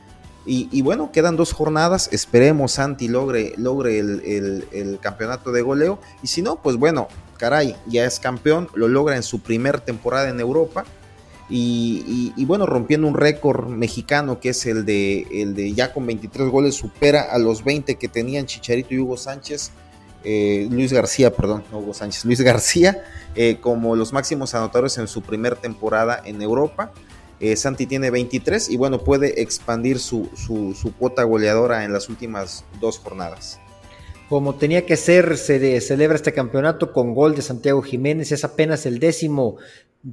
Y, 0.51 0.81
bueno, 0.81 1.13
quedan 1.13 1.37
dos 1.37 1.53
jornadas. 1.53 2.09
Esperemos 2.11 2.73
Santi 2.73 3.07
logre, 3.07 3.53
logre 3.59 3.99
el, 3.99 4.99
campeonato 5.03 5.53
de 5.53 5.61
goleo. 5.61 5.99
Y 6.23 6.29
si 6.29 6.41
no, 6.41 6.63
pues 6.63 6.77
bueno, 6.77 7.09
caray, 7.39 7.77
ya 7.87 8.05
es 8.05 8.21
campeón. 8.21 8.69
Lo 8.75 8.89
logra 8.89 9.17
en 9.17 9.23
su 9.23 9.41
primer 9.41 9.81
temporada 9.81 10.29
en 10.29 10.41
Europa. 10.41 10.85
Y, 11.51 12.45
bueno, 12.45 12.67
rompiendo 12.67 13.07
un 13.07 13.15
récord 13.15 13.69
mexicano 13.69 14.39
que 14.39 14.51
es 14.51 14.67
el 14.67 14.85
de, 14.85 15.27
el 15.33 15.55
de 15.55 15.73
ya 15.73 15.95
con 15.95 16.07
23 16.07 16.49
goles, 16.51 16.75
supera 16.75 17.23
a 17.23 17.39
los 17.39 17.65
20 17.65 17.95
que 17.95 18.09
tenían 18.09 18.45
Chicharito 18.45 18.95
y 18.95 18.99
Hugo 18.99 19.17
Sánchez. 19.17 19.71
Eh, 20.25 20.69
Luis 20.71 20.93
García, 20.93 21.33
perdón, 21.33 21.65
no 21.73 21.79
Hugo 21.79 21.95
Sánchez, 21.95 22.25
Luis 22.27 22.41
García, 22.43 23.03
eh, 23.35 23.59
como 23.61 23.97
los 23.97 24.13
máximos 24.13 24.55
anotadores 24.55 24.99
en 24.99 25.09
su 25.09 25.23
primer 25.23 25.57
temporada 25.57 26.21
en 26.25 26.43
Europa. 26.43 26.93
Eh, 27.41 27.55
Santi 27.57 27.87
tiene 27.87 28.11
23 28.11 28.69
y 28.69 28.77
bueno, 28.77 28.99
puede 28.99 29.41
expandir 29.41 30.01
su, 30.01 30.29
su, 30.35 30.93
cuota 30.99 31.23
goleadora 31.23 31.85
en 31.85 31.93
las 31.93 32.09
últimas 32.09 32.65
dos 32.81 32.99
jornadas. 32.99 33.61
Como 34.29 34.57
tenía 34.57 34.85
que 34.85 34.97
ser, 34.97 35.39
se 35.39 35.81
celebra 35.81 36.17
este 36.17 36.35
campeonato 36.35 36.93
con 36.93 37.15
gol 37.15 37.35
de 37.35 37.43
Santiago 37.43 37.81
Jiménez, 37.81 38.31
es 38.31 38.45
apenas 38.45 38.85
el 38.85 38.99
décimo 38.99 39.57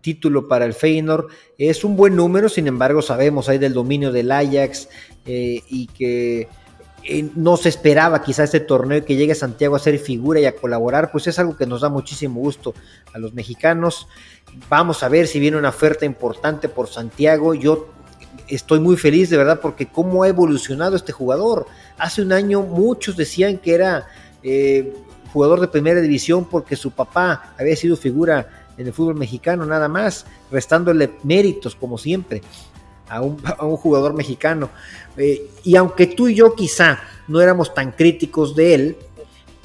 título 0.02 0.48
para 0.48 0.66
el 0.66 0.74
Feyenoord, 0.74 1.28
es 1.58 1.84
un 1.84 1.96
buen 1.96 2.16
número, 2.16 2.48
sin 2.48 2.68
embargo 2.68 3.02
sabemos 3.02 3.50
ahí 3.50 3.58
del 3.58 3.74
dominio 3.74 4.12
del 4.12 4.32
Ajax 4.32 4.90
eh, 5.26 5.62
y 5.68 5.88
que 5.88 6.48
eh, 7.08 7.30
no 7.36 7.56
se 7.56 7.70
esperaba 7.70 8.24
quizá 8.24 8.46
este 8.46 8.62
torneo 8.62 9.06
que 9.06 9.16
llegue 9.16 9.36
Santiago 9.36 9.76
a 9.76 9.80
ser 9.80 10.00
figura 10.00 10.40
y 10.40 10.46
a 10.46 10.56
colaborar, 10.56 11.12
pues 11.12 11.28
es 11.28 11.38
algo 11.38 11.56
que 11.56 11.68
nos 11.68 11.82
da 11.82 11.90
muchísimo 11.90 12.40
gusto 12.40 12.74
a 13.14 13.20
los 13.20 13.34
mexicanos. 13.34 14.08
Vamos 14.70 15.04
a 15.04 15.10
ver 15.10 15.28
si 15.28 15.40
viene 15.40 15.58
una 15.58 15.70
oferta 15.70 16.06
importante 16.06 16.68
por 16.68 16.88
Santiago. 16.88 17.54
Yo 17.54 17.90
estoy 18.48 18.80
muy 18.80 18.98
feliz 18.98 19.30
de 19.30 19.38
verdad 19.38 19.60
porque 19.62 19.88
cómo 19.88 20.24
ha 20.24 20.28
evolucionado 20.28 20.96
este 20.96 21.12
jugador. 21.12 21.68
Hace 21.98 22.22
un 22.22 22.32
año 22.32 22.62
muchos 22.62 23.18
decían 23.18 23.58
que 23.58 23.74
era 23.74 24.08
eh, 24.44 24.94
jugador 25.34 25.60
de 25.60 25.68
primera 25.68 26.02
división 26.02 26.46
porque 26.46 26.76
su 26.76 26.92
papá 26.92 27.54
había 27.58 27.76
sido 27.76 27.98
figura 27.98 28.66
en 28.78 28.88
el 28.88 28.94
fútbol 28.94 29.16
mexicano 29.16 29.66
nada 29.66 29.88
más, 29.88 30.26
restándole 30.52 31.12
méritos 31.24 31.76
como 31.76 31.98
siempre 31.98 32.42
a 33.08 33.22
un, 33.22 33.38
jugador 33.78 34.14
mexicano. 34.14 34.70
Eh, 35.18 35.50
y 35.64 35.76
aunque 35.76 36.08
tú 36.08 36.28
y 36.28 36.36
yo 36.36 36.56
quizá 36.56 37.00
no 37.28 37.42
éramos 37.42 37.74
tan 37.74 37.92
críticos 37.92 38.56
de 38.56 38.74
él, 38.76 38.98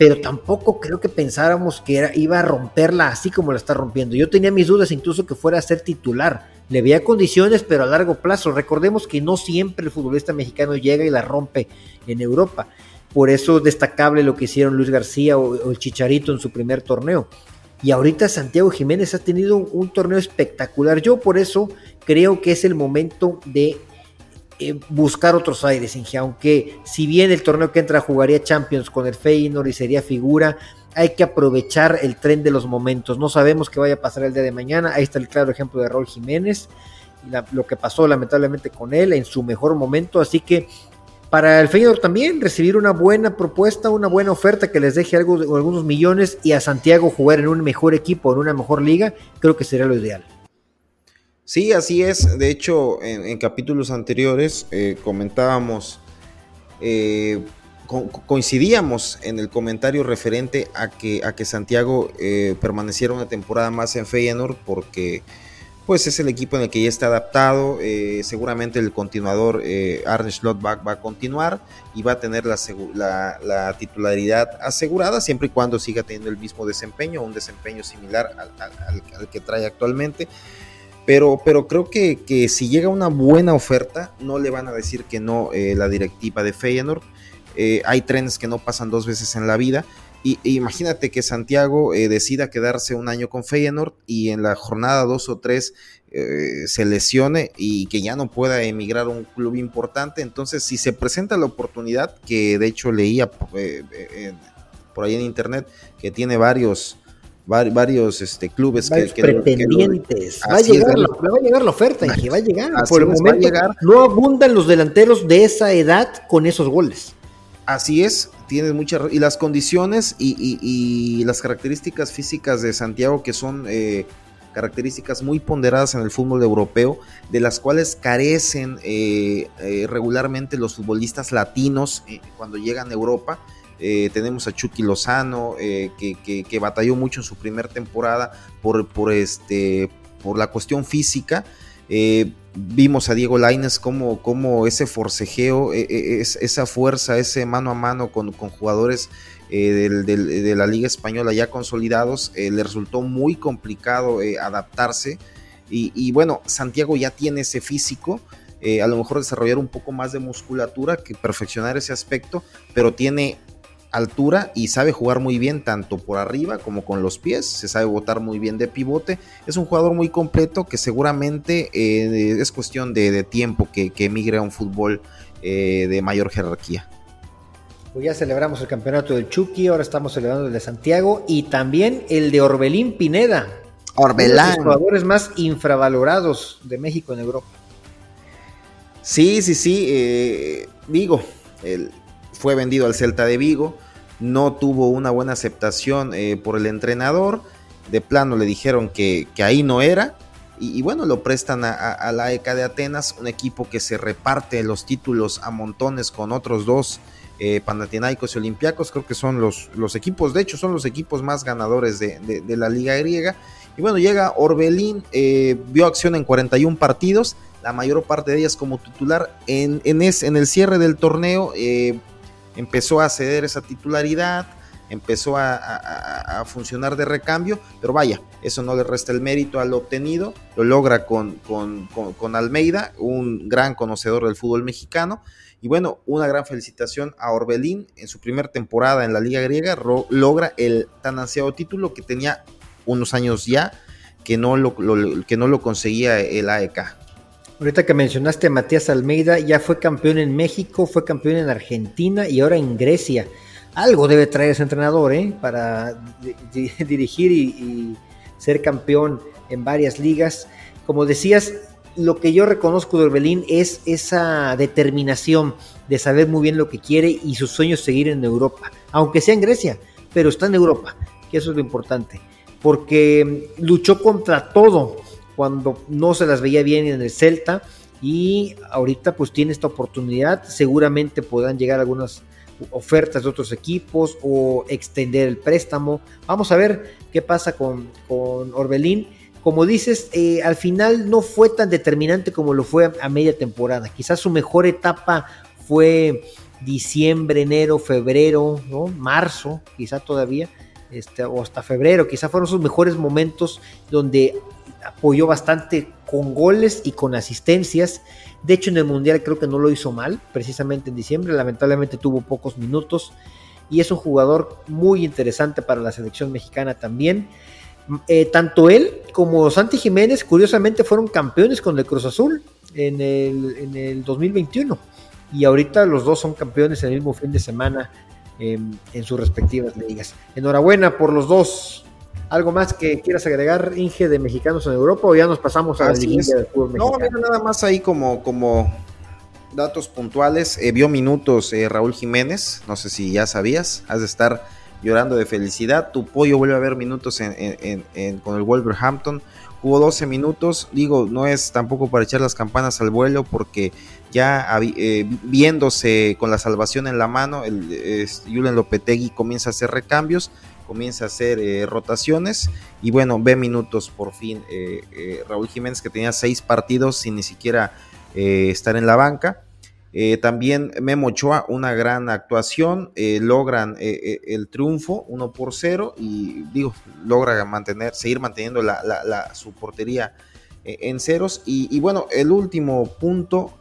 pero 0.01 0.19
tampoco 0.21 0.81
creo 0.81 0.99
que 0.99 1.11
pensáramos 1.11 1.83
que 1.83 2.11
iba 2.15 2.39
a 2.39 2.43
romperla 2.43 3.09
así 3.09 3.31
como 3.31 3.53
la 3.53 3.59
está 3.59 3.75
rompiendo. 3.75 4.17
Yo 4.17 4.31
tenía 4.31 4.51
mis 4.51 4.67
dudas 4.67 4.91
incluso 4.93 5.27
que 5.27 5.35
fuera 5.35 5.59
a 5.59 5.63
ser 5.63 5.83
titular. 5.83 6.49
Le 6.71 6.83
veía 6.83 7.05
condiciones, 7.05 7.63
pero 7.63 7.83
a 7.83 7.87
largo 7.87 8.15
plazo. 8.15 8.53
Recordemos 8.53 9.07
que 9.07 9.21
no 9.21 9.37
siempre 9.37 9.85
el 9.85 9.91
futbolista 9.91 10.33
mexicano 10.33 10.77
llega 10.77 11.05
y 11.05 11.11
la 11.11 11.21
rompe 11.21 11.69
en 12.07 12.21
Europa. 12.21 12.69
Por 13.13 13.29
eso 13.29 13.59
es 13.59 13.65
destacable 13.65 14.23
lo 14.23 14.37
que 14.37 14.45
hicieron 14.45 14.77
Luis 14.77 14.89
García 14.89 15.37
o, 15.37 15.71
el 15.71 15.79
Chicharito 15.79 16.33
en 16.33 16.39
su 16.39 16.51
primer 16.51 16.81
torneo. 16.81 17.29
Y 17.83 17.91
ahorita 17.91 18.29
Santiago 18.29 18.71
Jiménez 18.71 19.15
ha 19.15 19.19
tenido 19.19 19.57
un 19.57 19.93
torneo 19.93 20.19
espectacular. 20.19 21.03
Yo 21.03 21.19
por 21.19 21.39
eso 21.39 21.69
creo 22.05 22.41
que 22.41 22.53
es 22.53 22.65
el 22.65 22.75
momento 22.75 23.41
de 23.47 23.79
eh, 24.61 24.79
buscar 24.91 25.35
otros 25.35 25.65
aires, 25.65 25.97
Inge, 25.97 26.19
aunque 26.19 26.79
si 26.85 27.07
bien 27.07 27.33
el 27.33 27.43
torneo 27.43 27.73
que 27.73 27.81
entra 27.81 28.01
jugaría 28.01 28.45
Champions 28.45 28.91
con 28.91 29.07
el 29.07 29.15
Feyenoord 29.15 29.69
y 29.69 29.73
sería 29.73 30.03
figura, 30.03 30.59
hay 30.95 31.11
que 31.11 31.23
aprovechar 31.23 31.99
el 32.03 32.17
tren 32.17 32.43
de 32.43 32.51
los 32.51 32.67
momentos. 32.67 33.19
No 33.19 33.29
sabemos 33.29 33.71
qué 33.71 33.81
vaya 33.81 33.95
a 33.95 34.01
pasar 34.01 34.25
el 34.25 34.35
día 34.35 34.43
de 34.43 34.53
mañana. 34.53 34.93
Ahí 34.95 35.05
está 35.05 35.19
el 35.19 35.29
claro 35.29 35.51
ejemplo 35.51 35.81
de 35.81 35.89
Raúl 35.89 36.07
Jiménez 36.07 36.69
lo 37.53 37.67
que 37.67 37.77
pasó 37.77 38.07
lamentablemente 38.07 38.71
con 38.71 38.95
él 38.95 39.13
en 39.13 39.25
su 39.25 39.43
mejor 39.43 39.75
momento. 39.75 40.21
Así 40.21 40.41
que 40.41 40.69
para 41.29 41.61
el 41.61 41.69
Feyenoord 41.69 42.01
también 42.01 42.41
recibir 42.41 42.77
una 42.77 42.91
buena 42.93 43.37
propuesta, 43.37 43.91
una 43.91 44.09
buena 44.09 44.33
oferta 44.33 44.73
que 44.73 44.81
les 44.81 44.95
deje 44.95 45.17
algo, 45.17 45.35
algunos 45.57 45.85
millones 45.85 46.39
y 46.43 46.53
a 46.53 46.61
Santiago 46.61 47.11
jugar 47.11 47.41
en 47.41 47.49
un 47.49 47.61
mejor 47.63 47.95
equipo, 47.95 48.33
en 48.33 48.41
una 48.41 48.55
mejor 48.55 48.83
liga, 48.83 49.15
creo 49.39 49.57
que 49.57 49.65
sería 49.65 49.87
lo 49.87 49.95
ideal. 49.95 50.25
Sí, 51.45 51.73
así 51.73 52.03
es. 52.03 52.39
De 52.39 52.49
hecho, 52.49 53.03
en, 53.03 53.37
capítulos 53.39 53.91
anteriores 53.91 54.67
eh, 54.71 54.97
comentábamos, 55.03 56.01
eh, 56.81 57.45
coincidíamos 58.27 59.19
en 59.23 59.39
el 59.39 59.49
comentario 59.49 60.03
referente 60.03 60.69
a 60.75 60.89
que, 60.89 61.23
a 61.25 61.35
que 61.35 61.45
Santiago 61.45 62.13
eh, 62.19 62.55
permaneciera 62.61 63.13
una 63.13 63.27
temporada 63.27 63.71
más 63.71 63.97
en 63.97 64.07
Feyenoord 64.07 64.57
porque 64.65 65.23
pues 65.87 66.07
es 66.07 66.21
el 66.21 66.29
equipo 66.29 66.57
en 66.57 66.63
el 66.63 66.71
que 66.71 66.83
ya 66.83 66.89
está 66.89 67.07
adaptado. 67.07 67.79
seguramente 68.23 68.79
el 68.79 68.93
continuador 68.93 69.61
Arne 70.07 70.31
Slot 70.31 70.65
va, 70.65 70.79
a 70.85 71.01
continuar 71.01 71.61
y 71.93 72.03
va 72.03 72.13
a 72.13 72.21
tener 72.21 72.45
la, 72.47 73.77
titularidad 73.77 74.51
asegurada 74.63 75.21
siempre 75.21 75.49
y 75.49 75.51
cuando 75.51 75.81
siga 75.81 76.05
teniendo 76.05 76.31
el 76.31 76.37
mismo 76.37 76.65
desempeño, 76.65 77.23
un 77.23 77.33
desempeño 77.33 77.83
similar 77.83 78.31
al 78.39 79.29
que 79.31 79.41
trae 79.41 79.67
actualmente. 79.67 80.29
Pero, 81.07 81.41
pero 81.45 81.67
creo 81.67 81.91
que, 81.91 82.21
que, 82.25 82.49
si 82.49 82.69
llega 82.69 82.89
una 82.89 83.09
buena 83.09 83.55
oferta, 83.55 84.13
no 84.21 84.39
le 84.39 84.51
van 84.51 84.69
a 84.69 84.73
decir 84.73 85.05
que 85.05 85.19
no 85.19 85.51
eh, 85.53 85.75
la 85.75 85.89
directiva 85.89 86.43
de 86.43 86.53
Feyenoord. 86.53 87.03
Eh, 87.57 87.83
hay 87.85 88.03
trenes 88.03 88.39
que 88.39 88.49
no 88.49 88.59
pasan 88.59 88.91
dos 88.91 89.07
veces 89.07 89.35
en 89.37 89.47
la 89.47 89.57
vida. 89.57 89.85
Y, 90.23 90.39
e 90.45 90.51
imagínate 90.51 91.11
que 91.11 91.23
Santiago 91.23 91.95
eh, 91.95 92.09
decida 92.09 92.51
quedarse 92.51 92.95
un 92.95 93.09
año 93.09 93.31
con 93.31 93.43
Feyenoord 93.43 93.95
y 94.07 94.31
en 94.31 94.43
la 94.43 94.55
jornada 94.55 95.05
dos 95.05 95.29
o 95.29 95.39
tres 95.39 95.75
se 96.67 96.85
lesione 96.85 97.53
y 97.57 97.87
que 97.87 98.03
ya 98.03 98.17
no 98.17 98.29
pueda 98.29 98.61
emigrar 98.65 99.07
a 99.07 99.11
un 99.11 99.23
club 99.23 99.55
importante. 99.55 100.23
Entonces, 100.23 100.65
si 100.65 100.77
se 100.77 100.93
presenta 100.93 101.37
la 101.37 101.47
oportunidad, 101.47 102.17
que 102.27 102.59
de 102.59 102.67
hecho 102.67 102.91
leía 102.91 103.31
por 103.31 105.05
ahí 105.05 105.15
en 105.15 105.21
internet, 105.21 105.69
que 106.01 106.11
tiene 106.11 106.37
varios 106.37 106.99
varios 107.47 108.23
este, 108.23 108.49
clubes 108.49 108.89
que, 108.89 109.23
pretendientes. 109.23 110.41
va, 110.49 110.57
a 110.57 110.61
llegar, 110.61 110.97
la, 110.99 111.09
va 111.09 111.39
a 111.39 111.43
llegar 111.43 111.63
la 111.63 111.71
oferta, 111.71 112.07
y 112.07 112.21
que 112.21 112.31
va 112.31 112.37
a 112.37 112.41
llegar. 112.41 112.73
Por 112.89 113.03
el 113.03 113.09
momento 113.09 113.49
no 113.83 114.05
abundan 114.05 114.55
los 114.55 114.69
delanteros 114.69 115.27
de 115.27 115.45
esa 115.45 115.73
edad 115.73 116.09
con 116.29 116.47
esos 116.47 116.69
goles. 116.69 117.15
Así 117.75 118.03
es, 118.03 118.31
tienes 118.49 118.75
muchas 118.75 119.13
y 119.13 119.19
las 119.19 119.37
condiciones 119.37 120.17
y, 120.19 121.23
las 121.25 121.41
características 121.41 122.13
físicas 122.13 122.63
de 122.63 122.73
Santiago 122.73 123.23
que 123.23 123.33
son 123.33 123.67
eh, 123.69 124.07
características 124.53 125.23
muy 125.23 125.39
ponderadas 125.39 125.95
en 125.95 126.01
el 126.01 126.11
fútbol 126.11 126.43
europeo, 126.43 126.99
de 127.31 127.41
las 127.41 127.61
cuales 127.61 127.97
carecen 127.97 128.79
eh, 128.83 129.49
eh, 129.61 129.87
regularmente 129.89 130.57
los 130.57 130.75
futbolistas 130.75 131.31
latinos 131.31 132.03
cuando 132.37 132.57
llegan 132.57 132.91
a 132.91 132.93
Europa 132.93 133.39
eh, 133.81 134.11
tenemos 134.13 134.47
a 134.47 134.53
Chucky 134.53 134.83
Lozano, 134.83 135.55
eh, 135.59 135.91
que, 135.99 136.59
batalló 136.59 136.95
mucho 136.97 137.21
en 137.21 137.25
su 137.25 137.35
primera 137.37 137.69
temporada 137.69 138.33
por, 138.61 138.87
por, 138.87 139.11
este, 139.11 139.91
por 140.23 140.39
la 140.39 140.49
cuestión 140.49 140.85
física. 140.85 141.45
Eh, 141.89 142.33
vimos 142.55 143.09
a 143.09 143.15
Diego 143.15 143.39
Laines 143.39 143.79
como, 143.79 144.23
como 144.23 144.67
ese 144.67 144.87
forcejeo, 144.87 145.73
esa 145.73 146.67
fuerza, 146.67 147.19
ese 147.19 147.47
mano 147.47 147.71
a 147.71 147.75
mano 147.75 148.11
con, 148.11 148.33
jugadores 148.33 149.09
de 149.51 150.55
la 150.57 150.67
Liga 150.67 150.87
Española 150.87 151.33
ya 151.33 151.51
consolidados, 151.51 152.33
le 152.35 152.63
resultó 152.63 153.03
muy 153.03 153.37
complicado 153.37 154.19
adaptarse. 154.41 155.19
Y, 155.69 155.93
y, 155.95 156.11
bueno, 156.11 156.43
Santiago 156.47 156.97
ya 156.97 157.11
tiene 157.11 157.43
ese 157.43 157.61
físico. 157.61 158.21
a 158.83 158.87
lo 158.87 158.97
mejor 158.97 159.19
desarrollar 159.19 159.59
un 159.59 159.69
poco 159.69 159.93
más 159.93 160.13
de 160.13 160.19
musculatura 160.19 160.97
que 160.97 161.15
perfeccionar 161.15 161.77
ese 161.77 161.93
aspecto, 161.93 162.43
pero 162.75 162.95
tiene 162.95 163.39
altura 163.91 164.53
y 164.55 164.69
sabe 164.69 164.93
jugar 164.93 165.21
muy 165.21 165.39
bien 165.39 165.65
tanto 165.65 165.99
por 165.99 166.19
arriba 166.19 166.59
como 166.59 166.85
con 166.85 167.03
los 167.03 167.19
pies, 167.19 167.47
se 167.47 167.69
sabe 167.69 167.87
botar 167.87 168.21
muy 168.21 168.39
bien 168.39 168.59
de 168.59 168.69
pivote, 168.69 169.19
es 169.47 169.57
un 169.57 169.65
jugador 169.65 169.95
muy 169.95 170.09
completo 170.09 170.65
que 170.65 170.77
seguramente 170.77 171.71
eh, 171.73 172.41
es 172.41 172.53
cuestión 172.53 172.95
de, 172.95 173.23
tiempo 173.25 173.69
que, 173.73 173.91
que, 173.91 174.05
emigre 174.07 174.39
a 174.39 174.43
un 174.43 174.51
fútbol 174.51 175.01
eh, 175.43 175.87
de 175.89 176.03
mayor 176.03 176.31
jerarquía. 176.31 176.89
Pues 177.93 178.05
ya 178.05 178.15
celebramos 178.15 178.61
el 178.61 178.69
campeonato 178.69 179.15
del 179.15 179.29
Chucky, 179.29 179.67
ahora 179.67 179.83
estamos 179.83 180.13
celebrando 180.13 180.47
el 180.47 180.53
de 180.53 180.61
Santiago 180.61 181.25
y 181.27 181.45
también 181.45 182.05
el 182.09 182.31
de 182.31 182.41
Orbelín 182.41 182.97
Pineda. 182.97 183.49
Orbelán. 183.97 184.47
Uno 184.47 184.51
de 184.51 184.57
los 184.57 184.65
jugadores 184.65 185.05
más 185.05 185.31
infravalorados 185.37 186.61
de 186.63 186.79
México 186.79 187.13
en 187.13 187.19
Europa. 187.19 187.49
Sí, 189.03 189.43
sí, 189.43 189.55
sí. 189.55 189.87
Eh, 189.89 190.69
digo, 190.87 191.21
el, 191.65 191.91
fue 192.33 192.55
vendido 192.55 192.87
al 192.87 192.95
Celta 192.95 193.25
de 193.25 193.37
Vigo, 193.37 193.77
no 194.19 194.55
tuvo 194.55 194.89
una 194.89 195.11
buena 195.11 195.33
aceptación 195.33 196.13
eh, 196.15 196.37
por 196.37 196.57
el 196.57 196.67
entrenador, 196.67 197.43
de 197.91 198.01
plano 198.01 198.37
le 198.37 198.45
dijeron 198.45 198.89
que, 198.89 199.27
ahí 199.43 199.63
no 199.63 199.83
era, 199.83 200.17
y, 200.63 200.83
bueno, 200.83 201.07
lo 201.07 201.23
prestan 201.23 201.65
a, 201.65 202.13
la 202.13 202.33
ECA 202.33 202.55
de 202.55 202.63
Atenas, 202.63 203.17
un 203.19 203.27
equipo 203.27 203.67
que 203.71 203.81
se 203.81 203.97
reparte 203.97 204.63
los 204.63 204.85
títulos 204.85 205.41
a 205.43 205.51
montones 205.51 206.11
con 206.11 206.33
otros 206.33 206.67
dos, 206.67 207.01
eh, 207.39 207.63
y 207.65 208.37
Olympiacos, 208.37 208.91
creo 208.91 209.07
que 209.07 209.15
son 209.15 209.41
los, 209.41 209.71
los, 209.75 209.95
equipos, 209.95 210.35
de 210.35 210.43
hecho 210.43 210.59
son 210.59 210.73
los 210.73 210.85
equipos 210.85 211.23
más 211.23 211.45
ganadores 211.45 211.99
de, 211.99 212.43
la 212.47 212.69
liga 212.69 212.95
griega, 212.97 213.37
y 213.79 213.81
bueno, 213.81 213.97
llega 213.97 214.35
Orbelín, 214.37 215.03
eh, 215.13 215.57
vio 215.69 215.87
acción 215.87 216.15
en 216.15 216.25
41 216.25 216.77
partidos, 216.77 217.37
la 217.63 217.73
mayor 217.73 218.03
parte 218.03 218.33
de 218.33 218.39
ellas 218.39 218.57
como 218.57 218.79
titular. 218.79 219.37
En, 219.47 219.81
en, 219.85 220.03
en 220.03 220.37
el 220.37 220.47
cierre 220.47 220.79
del 220.79 220.97
torneo 220.97 221.53
eh, 221.57 221.99
empezó 222.61 223.01
a 223.01 223.09
ceder 223.09 223.45
esa 223.45 223.63
titularidad, 223.63 224.47
empezó 224.91 225.37
a, 225.37 226.45
funcionar 226.47 226.97
de 226.97 227.05
recambio, 227.05 227.59
pero 227.81 227.93
vaya, 227.93 228.21
eso 228.43 228.63
no 228.63 228.75
le 228.75 228.83
resta 228.83 229.13
el 229.13 229.21
mérito 229.21 229.61
al 229.61 229.73
obtenido, 229.73 230.35
lo 230.57 230.65
logra 230.65 231.07
con, 231.07 231.37
con, 231.37 232.37
Almeida, 232.37 232.93
un 232.99 233.49
gran 233.49 233.75
conocedor 233.75 234.27
del 234.27 234.37
fútbol 234.37 234.63
mexicano. 234.65 235.23
Y 235.63 235.69
bueno, 235.69 235.99
una 236.07 236.27
gran 236.27 236.47
felicitación 236.47 237.15
a 237.19 237.33
Orbelín 237.33 237.87
en 237.97 238.09
su 238.09 238.19
primera 238.19 238.51
temporada 238.51 239.05
en 239.05 239.13
la 239.13 239.21
Liga 239.21 239.41
Griega, 239.43 239.77
logra 240.09 240.55
el 240.57 240.89
tan 241.03 241.19
ansiado 241.19 241.53
título 241.53 241.93
que 241.93 242.03
tenía 242.03 242.45
unos 242.87 243.13
años 243.13 243.45
ya 243.45 243.73
que 244.25 244.39
no 244.39 244.57
lo, 244.57 244.75
que 245.27 245.37
no 245.37 245.49
lo 245.49 245.61
conseguía 245.61 246.21
el 246.21 246.49
AEK. 246.49 247.00
Ahorita 247.61 247.85
que 247.85 247.93
mencionaste 247.93 248.47
a 248.47 248.51
Matías 248.51 248.89
Almeida, 248.89 249.39
ya 249.39 249.61
fue 249.61 249.79
campeón 249.79 250.17
en 250.17 250.35
México, 250.35 250.87
fue 250.87 251.05
campeón 251.05 251.37
en 251.37 251.51
Argentina 251.51 252.27
y 252.27 252.41
ahora 252.41 252.57
en 252.57 252.79
Grecia 252.79 253.27
algo 253.75 254.09
debe 254.09 254.27
traer 254.27 254.53
ese 254.53 254.63
entrenador 254.63 255.13
¿eh? 255.13 255.35
para 255.43 256.03
dirigir 256.79 257.31
y, 257.31 257.97
ser 258.39 258.63
campeón 258.63 259.21
en 259.51 259.63
varias 259.63 259.99
ligas. 259.99 260.49
Como 260.87 261.05
decías, 261.05 261.53
lo 261.97 262.17
que 262.19 262.33
yo 262.33 262.47
reconozco 262.47 262.99
de 262.99 263.05
Orbelín 263.05 263.45
es 263.47 263.83
esa 263.85 264.57
determinación 264.57 265.55
de 265.87 265.99
saber 265.99 266.29
muy 266.29 266.41
bien 266.41 266.57
lo 266.57 266.71
que 266.71 266.79
quiere 266.79 267.11
y 267.11 267.35
sus 267.35 267.51
sueños 267.51 267.81
seguir 267.81 268.09
en 268.09 268.25
Europa, 268.25 268.73
aunque 268.93 269.21
sea 269.21 269.35
en 269.35 269.43
Grecia, 269.43 269.77
pero 270.15 270.31
está 270.31 270.47
en 270.47 270.55
Europa, 270.55 270.97
que 271.31 271.37
eso 271.37 271.51
es 271.51 271.57
lo 271.57 271.61
importante, 271.61 272.23
porque 272.63 273.51
luchó 273.59 274.03
contra 274.03 274.51
todo 274.51 274.97
cuando 275.41 275.83
no 275.89 276.13
se 276.13 276.27
las 276.27 276.43
veía 276.43 276.63
bien 276.63 276.87
en 276.87 277.01
el 277.01 277.09
Celta 277.09 277.63
y 278.03 278.57
ahorita 278.71 279.17
pues 279.17 279.33
tiene 279.33 279.53
esta 279.53 279.69
oportunidad, 279.69 280.45
seguramente 280.45 281.23
podrán 281.23 281.59
llegar 281.59 281.81
algunas 281.81 282.23
ofertas 282.71 283.23
de 283.23 283.31
otros 283.31 283.51
equipos 283.51 284.19
o 284.21 284.67
extender 284.69 285.27
el 285.29 285.39
préstamo. 285.39 286.03
Vamos 286.27 286.53
a 286.53 286.57
ver 286.57 286.95
qué 287.11 287.23
pasa 287.23 287.53
con, 287.53 287.89
Orbelín. 288.11 289.09
Como 289.43 289.65
dices, 289.65 290.11
eh, 290.13 290.43
al 290.43 290.57
final 290.57 291.09
no 291.09 291.23
fue 291.23 291.49
tan 291.49 291.71
determinante 291.71 292.33
como 292.33 292.53
lo 292.53 292.63
fue 292.63 292.93
a, 293.01 293.09
media 293.09 293.35
temporada. 293.35 293.89
Quizás 293.89 294.21
su 294.21 294.29
mejor 294.29 294.67
etapa 294.67 295.25
fue 295.67 296.23
diciembre, 296.61 297.41
enero, 297.41 297.79
febrero, 297.79 298.61
¿no? 298.69 298.89
marzo, 298.89 299.63
quizá 299.79 300.01
todavía, 300.01 300.51
este, 300.91 301.25
o 301.25 301.41
hasta 301.41 301.63
febrero, 301.63 302.09
quizá 302.09 302.29
fueron 302.29 302.47
sus 302.47 302.61
mejores 302.61 302.95
momentos 302.97 303.63
donde 303.91 304.35
apoyó 304.85 305.27
bastante 305.27 305.93
con 306.07 306.35
goles 306.35 306.83
y 306.85 306.93
con 306.93 307.15
asistencias 307.15 308.03
de 308.43 308.55
hecho, 308.55 308.71
en 308.71 308.79
el 308.79 308.85
Mundial 308.85 309.23
creo 309.23 309.39
que 309.39 309.47
no 309.47 309.59
lo 309.59 309.71
hizo 309.71 309.93
mal, 309.93 310.19
precisamente 310.33 310.91
en 310.91 310.97
diciembre. 310.97 311.33
Lamentablemente 311.35 311.97
tuvo 311.97 312.23
pocos 312.23 312.57
minutos 312.57 313.13
y 313.69 313.81
es 313.81 313.91
un 313.91 313.99
jugador 313.99 314.57
muy 314.67 315.05
interesante 315.05 315.63
para 315.63 315.81
la 315.81 315.93
selección 315.93 316.33
mexicana 316.33 316.75
también. 316.75 317.29
Eh, 318.09 318.27
tanto 318.27 318.71
él 318.71 319.03
como 319.13 319.51
Santi 319.51 319.77
Jiménez, 319.77 320.25
curiosamente, 320.25 320.85
fueron 320.85 321.09
campeones 321.09 321.61
con 321.61 321.79
el 321.79 321.85
Cruz 321.85 322.05
Azul 322.05 322.43
en 322.75 323.01
el, 323.01 323.57
en 323.59 323.77
el 323.77 324.05
2021. 324.05 324.79
Y 325.33 325.45
ahorita 325.45 325.85
los 325.87 326.05
dos 326.05 326.21
son 326.21 326.35
campeones 326.35 326.83
el 326.83 326.93
mismo 326.93 327.13
fin 327.13 327.31
de 327.31 327.39
semana 327.39 327.91
en 328.39 329.05
sus 329.05 329.21
respectivas 329.21 329.77
ligas. 329.77 330.15
Enhorabuena 330.35 330.97
por 330.97 331.13
los 331.13 331.29
dos 331.29 331.85
¿Algo 332.31 332.53
más 332.53 332.73
que 332.73 333.01
quieras 333.01 333.27
agregar, 333.27 333.73
Inge, 333.75 334.09
de 334.09 334.21
mexicanos 334.21 334.65
en 334.67 334.75
Europa 334.75 335.09
o 335.09 335.17
ya 335.17 335.27
nos 335.27 335.41
pasamos 335.41 335.81
a 335.81 335.87
la 335.87 335.93
liguilla 335.95 336.37
del 336.37 336.47
fútbol 336.47 336.69
mexicano? 336.71 336.93
No, 336.93 336.99
mira, 336.99 337.29
nada 337.29 337.43
más 337.43 337.65
ahí 337.65 337.81
como, 337.81 338.23
como 338.23 338.73
datos 339.53 339.89
puntuales. 339.89 340.57
Eh, 340.59 340.71
vio 340.71 340.89
minutos 340.89 341.53
eh, 341.53 341.69
Raúl 341.69 341.93
Jiménez, 341.93 342.63
no 342.69 342.77
sé 342.77 342.89
si 342.89 343.11
ya 343.11 343.27
sabías, 343.27 343.83
has 343.89 343.99
de 343.99 344.07
estar 344.07 344.47
llorando 344.81 345.17
de 345.17 345.27
felicidad. 345.27 345.91
Tu 345.91 346.07
pollo 346.07 346.39
vuelve 346.39 346.55
a 346.55 346.61
ver 346.61 346.77
minutos 346.77 347.21
en, 347.21 347.83
con 348.23 348.37
el 348.37 348.43
Wolverhampton. 348.43 349.21
Hubo 349.63 349.79
12 349.79 350.07
minutos, 350.07 350.69
digo, 350.73 351.07
no 351.11 351.27
es 351.27 351.53
tampoco 351.53 351.91
para 351.91 352.05
echar 352.05 352.23
las 352.23 352.35
campanas 352.35 352.81
al 352.81 352.89
vuelo 352.89 353.25
porque 353.25 353.73
ya 354.11 354.47
eh, 354.63 355.07
viéndose 355.25 356.17
con 356.19 356.31
la 356.31 356.39
salvación 356.39 356.87
en 356.87 356.97
la 356.97 357.09
mano, 357.09 357.45
el, 357.45 358.09
Julian 358.25 358.55
Lopetegui 358.55 359.11
comienza 359.11 359.51
a 359.51 359.53
hacer 359.53 359.71
recambios 359.71 360.31
comienza 360.71 361.03
a 361.03 361.07
hacer 361.09 361.41
eh, 361.41 361.67
rotaciones 361.67 362.49
y 362.81 362.93
bueno, 362.93 363.21
ve 363.21 363.35
minutos 363.35 363.91
por 363.91 364.13
fin 364.13 364.45
eh, 364.49 364.83
eh, 364.93 365.25
Raúl 365.29 365.49
Jiménez 365.49 365.83
que 365.83 365.91
tenía 365.91 366.13
seis 366.13 366.41
partidos 366.43 366.97
sin 366.97 367.17
ni 367.17 367.25
siquiera 367.25 367.73
estar 368.15 368.77
en 368.77 368.87
la 368.87 368.95
banca. 368.95 369.43
también 370.23 370.73
Memo 370.81 371.09
Ochoa, 371.09 371.45
una 371.49 371.75
gran 371.75 372.09
actuación, 372.09 372.93
logran 372.97 373.77
el 373.79 374.49
triunfo 374.49 375.05
1 375.09 375.33
por 375.33 375.55
0 375.55 375.95
y 375.97 376.43
digo, 376.53 376.75
logra 377.05 377.45
mantener, 377.45 377.95
seguir 377.95 378.19
manteniendo 378.19 378.63
la, 378.63 379.31
su 379.33 379.53
portería 379.53 380.15
en 380.65 380.99
ceros. 380.99 381.43
Y, 381.47 381.69
y, 381.71 381.79
bueno, 381.79 382.07
el 382.11 382.33
último 382.33 382.85
punto 382.99 383.55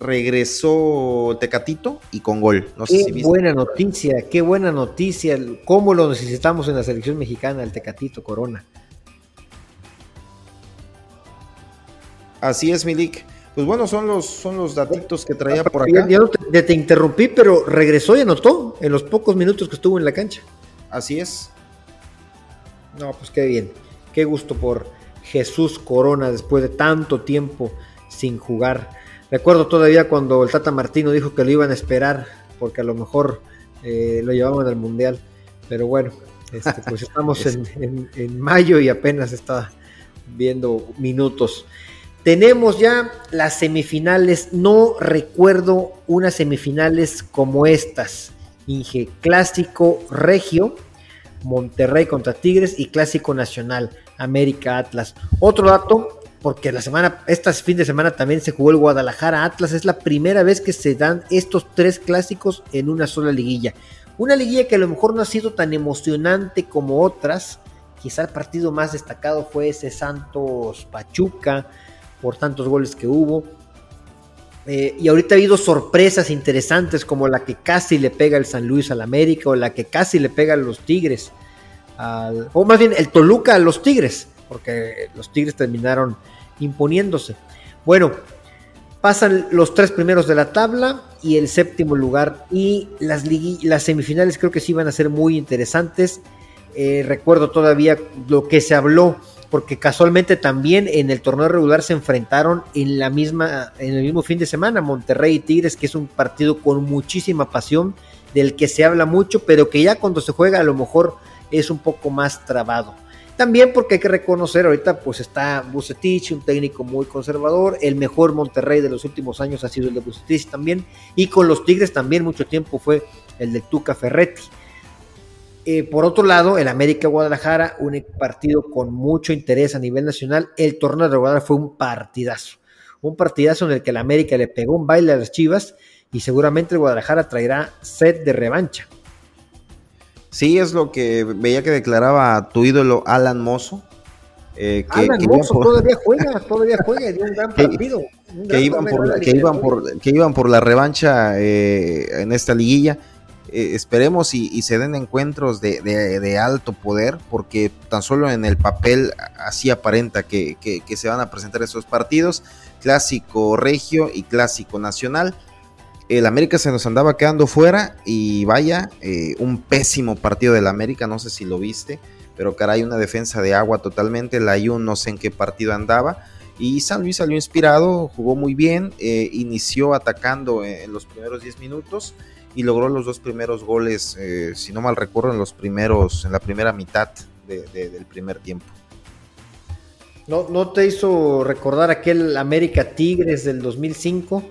regresó 0.00 1.36
Tecatito 1.40 2.00
y 2.12 2.20
con 2.20 2.40
gol. 2.40 2.68
No 2.76 2.84
qué 2.84 3.22
buena 3.22 3.52
noticia, 3.52 4.24
qué 4.30 4.40
buena 4.40 4.72
noticia. 4.72 5.38
¿Cómo 5.64 5.94
lo 5.94 6.08
necesitamos 6.08 6.68
en 6.68 6.76
la 6.76 6.82
selección 6.82 7.18
mexicana, 7.18 7.62
el 7.62 7.72
Tecatito 7.72 8.22
Corona? 8.22 8.64
Así 12.40 12.70
es, 12.70 12.84
Milik. 12.84 13.24
Pues 13.54 13.66
bueno, 13.66 13.88
son 13.88 14.06
los, 14.06 14.26
son 14.26 14.56
los 14.56 14.76
datitos 14.76 15.24
que 15.24 15.34
traía 15.34 15.64
por 15.64 15.82
acá. 15.82 16.06
Yo 16.08 16.28
te, 16.28 16.62
te 16.62 16.72
interrumpí, 16.72 17.26
pero 17.26 17.64
regresó 17.64 18.16
y 18.16 18.20
anotó 18.20 18.76
en 18.80 18.92
los 18.92 19.02
pocos 19.02 19.34
minutos 19.34 19.68
que 19.68 19.74
estuvo 19.74 19.98
en 19.98 20.04
la 20.04 20.12
cancha. 20.12 20.42
Así 20.90 21.18
es. 21.18 21.50
No, 23.00 23.12
pues 23.12 23.30
qué 23.30 23.46
bien. 23.46 23.72
Qué 24.12 24.24
gusto 24.24 24.54
por 24.54 24.86
Jesús 25.24 25.80
Corona 25.80 26.30
después 26.30 26.62
de 26.62 26.68
tanto 26.68 27.22
tiempo 27.22 27.72
sin 28.08 28.38
jugar. 28.38 28.90
Recuerdo 29.30 29.66
todavía 29.66 30.08
cuando 30.08 30.42
el 30.42 30.50
Tata 30.50 30.70
Martino 30.70 31.10
dijo 31.10 31.34
que 31.34 31.44
lo 31.44 31.50
iban 31.50 31.70
a 31.70 31.74
esperar 31.74 32.26
porque 32.58 32.80
a 32.80 32.84
lo 32.84 32.94
mejor 32.94 33.42
eh, 33.82 34.20
lo 34.24 34.32
llevaban 34.32 34.66
al 34.66 34.76
Mundial. 34.76 35.18
Pero 35.68 35.86
bueno, 35.86 36.12
este, 36.52 36.82
pues 36.88 37.02
estamos 37.02 37.44
en, 37.46 38.40
mayo 38.40 38.80
y 38.80 38.88
apenas 38.88 39.32
está 39.32 39.70
viendo 40.36 40.88
minutos. 40.98 41.66
Tenemos 42.22 42.78
ya 42.78 43.10
las 43.30 43.58
semifinales. 43.58 44.52
No 44.52 44.96
recuerdo 44.98 45.92
unas 46.06 46.34
semifinales 46.34 47.22
como 47.22 47.66
estas. 47.66 48.32
Inge, 48.66 49.08
clásico 49.20 50.04
regio, 50.10 50.76
Monterrey 51.42 52.06
contra 52.06 52.34
Tigres 52.34 52.78
y 52.78 52.86
clásico 52.86 53.32
nacional, 53.32 53.90
América 54.18 54.76
Atlas. 54.76 55.14
Otro 55.40 55.70
dato, 55.70 56.17
porque 56.42 56.70
la 56.70 56.82
semana, 56.82 57.24
este 57.26 57.52
fin 57.52 57.76
de 57.76 57.84
semana 57.84 58.12
también 58.12 58.40
se 58.40 58.52
jugó 58.52 58.70
el 58.70 58.76
Guadalajara 58.76 59.44
Atlas, 59.44 59.72
es 59.72 59.84
la 59.84 59.98
primera 59.98 60.42
vez 60.42 60.60
que 60.60 60.72
se 60.72 60.94
dan 60.94 61.24
estos 61.30 61.66
tres 61.74 61.98
clásicos 61.98 62.62
en 62.72 62.88
una 62.88 63.06
sola 63.06 63.32
liguilla. 63.32 63.74
Una 64.18 64.36
liguilla 64.36 64.68
que 64.68 64.76
a 64.76 64.78
lo 64.78 64.88
mejor 64.88 65.14
no 65.14 65.22
ha 65.22 65.26
sido 65.26 65.52
tan 65.52 65.72
emocionante 65.72 66.64
como 66.64 67.02
otras, 67.02 67.58
quizá 68.00 68.22
el 68.22 68.28
partido 68.28 68.70
más 68.70 68.92
destacado 68.92 69.48
fue 69.50 69.70
ese 69.70 69.90
Santos 69.90 70.86
Pachuca, 70.90 71.66
por 72.22 72.36
tantos 72.36 72.68
goles 72.68 72.94
que 72.94 73.06
hubo. 73.06 73.44
Eh, 74.66 74.94
y 74.98 75.08
ahorita 75.08 75.34
ha 75.34 75.38
habido 75.38 75.56
sorpresas 75.56 76.30
interesantes 76.30 77.04
como 77.04 77.26
la 77.26 77.44
que 77.44 77.54
casi 77.54 77.98
le 77.98 78.10
pega 78.10 78.36
el 78.36 78.44
San 78.44 78.66
Luis 78.66 78.90
al 78.90 79.00
América 79.00 79.50
o 79.50 79.56
la 79.56 79.72
que 79.72 79.86
casi 79.86 80.18
le 80.18 80.28
pega 80.28 80.54
a 80.54 80.56
los 80.58 80.80
Tigres, 80.80 81.32
o 82.52 82.64
más 82.64 82.78
bien 82.78 82.92
el 82.96 83.08
Toluca 83.08 83.56
a 83.56 83.58
los 83.58 83.82
Tigres 83.82 84.28
porque 84.48 85.08
los 85.14 85.32
Tigres 85.32 85.54
terminaron 85.54 86.16
imponiéndose. 86.60 87.36
Bueno, 87.84 88.12
pasan 89.00 89.46
los 89.50 89.74
tres 89.74 89.90
primeros 89.90 90.26
de 90.26 90.34
la 90.34 90.52
tabla 90.52 91.02
y 91.22 91.36
el 91.36 91.48
séptimo 91.48 91.96
lugar 91.96 92.46
y 92.50 92.88
las, 93.00 93.24
las 93.62 93.82
semifinales 93.82 94.38
creo 94.38 94.50
que 94.50 94.60
sí 94.60 94.72
van 94.72 94.88
a 94.88 94.92
ser 94.92 95.08
muy 95.08 95.36
interesantes. 95.36 96.20
Eh, 96.74 97.04
recuerdo 97.06 97.50
todavía 97.50 97.98
lo 98.28 98.46
que 98.46 98.60
se 98.60 98.74
habló 98.74 99.16
porque 99.50 99.78
casualmente 99.78 100.36
también 100.36 100.88
en 100.88 101.10
el 101.10 101.22
torneo 101.22 101.48
regular 101.48 101.82
se 101.82 101.94
enfrentaron 101.94 102.62
en 102.74 102.98
la 102.98 103.08
misma 103.08 103.72
en 103.78 103.94
el 103.94 104.02
mismo 104.02 104.22
fin 104.22 104.38
de 104.38 104.46
semana 104.46 104.80
Monterrey 104.80 105.36
y 105.36 105.38
Tigres 105.40 105.76
que 105.76 105.86
es 105.86 105.94
un 105.94 106.06
partido 106.06 106.58
con 106.58 106.84
muchísima 106.84 107.50
pasión 107.50 107.94
del 108.34 108.54
que 108.54 108.68
se 108.68 108.84
habla 108.84 109.06
mucho 109.06 109.40
pero 109.40 109.70
que 109.70 109.82
ya 109.82 109.96
cuando 109.96 110.20
se 110.20 110.32
juega 110.32 110.60
a 110.60 110.62
lo 110.62 110.74
mejor 110.74 111.16
es 111.50 111.70
un 111.70 111.78
poco 111.78 112.10
más 112.10 112.44
trabado 112.44 112.94
también 113.38 113.72
porque 113.72 113.94
hay 113.94 114.00
que 114.00 114.08
reconocer, 114.08 114.66
ahorita 114.66 114.98
pues 115.00 115.20
está 115.20 115.62
Bucetich, 115.62 116.32
un 116.32 116.42
técnico 116.42 116.82
muy 116.82 117.06
conservador, 117.06 117.78
el 117.80 117.94
mejor 117.94 118.34
Monterrey 118.34 118.80
de 118.80 118.90
los 118.90 119.04
últimos 119.04 119.40
años 119.40 119.62
ha 119.62 119.68
sido 119.68 119.88
el 119.88 119.94
de 119.94 120.00
Bucetich 120.00 120.50
también, 120.50 120.84
y 121.14 121.28
con 121.28 121.46
los 121.46 121.64
Tigres 121.64 121.92
también 121.92 122.24
mucho 122.24 122.46
tiempo 122.46 122.80
fue 122.80 123.04
el 123.38 123.52
de 123.52 123.60
Tuca 123.60 123.94
Ferretti. 123.94 124.42
Eh, 125.64 125.84
por 125.84 126.04
otro 126.04 126.24
lado, 126.24 126.58
el 126.58 126.66
América 126.66 127.06
Guadalajara, 127.06 127.76
un 127.78 128.04
partido 128.18 128.64
con 128.70 128.92
mucho 128.92 129.32
interés 129.32 129.76
a 129.76 129.78
nivel 129.78 130.04
nacional, 130.04 130.48
el 130.56 130.76
torneo 130.76 131.08
de 131.08 131.16
Guadalajara 131.16 131.46
fue 131.46 131.56
un 131.56 131.76
partidazo. 131.76 132.58
un 133.00 133.14
partidazo 133.14 133.66
en 133.66 133.72
el 133.72 133.82
que 133.84 133.90
el 133.90 133.98
América 133.98 134.36
le 134.36 134.48
pegó 134.48 134.74
un 134.74 134.86
baile 134.86 135.12
a 135.12 135.16
las 135.16 135.30
Chivas 135.30 135.76
y 136.10 136.18
seguramente 136.20 136.74
el 136.74 136.80
Guadalajara 136.80 137.28
traerá 137.28 137.72
set 137.82 138.24
de 138.24 138.32
revancha. 138.32 138.88
Sí, 140.38 140.56
es 140.56 140.72
lo 140.72 140.92
que 140.92 141.24
veía 141.24 141.64
que 141.64 141.72
declaraba 141.72 142.50
tu 142.50 142.64
ídolo 142.64 143.02
Alan 143.06 143.40
Mozo. 143.40 143.82
Eh, 144.54 144.86
que, 144.88 145.00
Alan 145.00 145.20
Mozo 145.26 145.58
todavía 145.58 145.98
juega, 146.04 146.38
todavía 146.48 146.76
juega, 146.86 147.10
dio 147.10 147.24
un 147.24 147.32
gran 147.32 147.52
partido. 147.52 148.00
que, 148.48 148.60
iban 148.60 148.84
por, 148.84 149.18
que, 149.18 149.30
iban 149.30 149.60
por, 149.60 149.98
que 149.98 150.10
iban 150.10 150.34
por 150.34 150.48
la 150.48 150.60
revancha 150.60 151.40
eh, 151.40 152.22
en 152.22 152.30
esta 152.30 152.54
liguilla. 152.54 152.98
Eh, 153.48 153.70
esperemos 153.74 154.32
y, 154.32 154.62
se 154.62 154.78
den 154.78 154.94
encuentros 154.94 155.60
de, 155.60 156.38
alto 156.40 156.72
poder, 156.72 157.18
porque 157.32 157.72
tan 157.88 158.02
solo 158.02 158.30
en 158.30 158.44
el 158.44 158.56
papel 158.56 159.14
así 159.44 159.70
aparenta 159.70 160.22
que, 160.22 160.56
que, 160.60 160.96
se 160.96 161.08
van 161.08 161.18
a 161.18 161.32
presentar 161.32 161.64
esos 161.64 161.84
partidos, 161.84 162.44
clásico 162.80 163.56
regio 163.56 164.08
y 164.14 164.22
clásico 164.22 164.78
nacional. 164.78 165.34
El 166.08 166.24
América 166.24 166.58
se 166.58 166.70
nos 166.70 166.86
andaba 166.86 167.18
quedando 167.18 167.46
fuera 167.46 167.96
y 168.06 168.46
vaya, 168.46 168.88
eh, 169.02 169.34
un 169.38 169.60
pésimo 169.60 170.16
partido 170.16 170.54
del 170.54 170.66
América, 170.66 171.06
no 171.06 171.18
sé 171.18 171.28
si 171.28 171.44
lo 171.44 171.58
viste, 171.58 172.00
pero 172.34 172.56
caray, 172.56 172.82
una 172.82 172.96
defensa 172.96 173.42
de 173.42 173.54
agua 173.54 173.78
totalmente, 173.78 174.40
la 174.40 174.52
Ayun 174.52 174.86
no 174.86 174.96
sé 174.96 175.10
en 175.10 175.18
qué 175.18 175.30
partido 175.30 175.74
andaba. 175.74 176.24
Y 176.58 176.80
San 176.80 177.02
Luis 177.02 177.16
salió 177.16 177.36
inspirado, 177.36 178.08
jugó 178.08 178.34
muy 178.36 178.54
bien, 178.54 178.94
eh, 178.98 179.28
inició 179.32 179.92
atacando 179.92 180.64
en 180.64 180.92
los 180.92 181.04
primeros 181.04 181.42
10 181.42 181.58
minutos 181.60 182.14
y 182.54 182.62
logró 182.62 182.88
los 182.88 183.04
dos 183.04 183.20
primeros 183.20 183.62
goles, 183.62 184.16
eh, 184.18 184.52
si 184.54 184.72
no 184.72 184.80
mal 184.80 184.96
recuerdo, 184.96 185.32
en 185.32 185.38
los 185.38 185.52
primeros, 185.52 186.24
en 186.24 186.32
la 186.32 186.40
primera 186.40 186.72
mitad 186.72 187.10
del 187.46 188.04
primer 188.06 188.38
tiempo. 188.38 188.66
¿No, 190.26 190.48
¿No 190.50 190.72
te 190.72 190.86
hizo 190.86 191.44
recordar 191.44 191.90
aquel 191.90 192.36
América 192.36 192.94
Tigres 192.94 193.44
del 193.44 193.62
2005? 193.62 194.42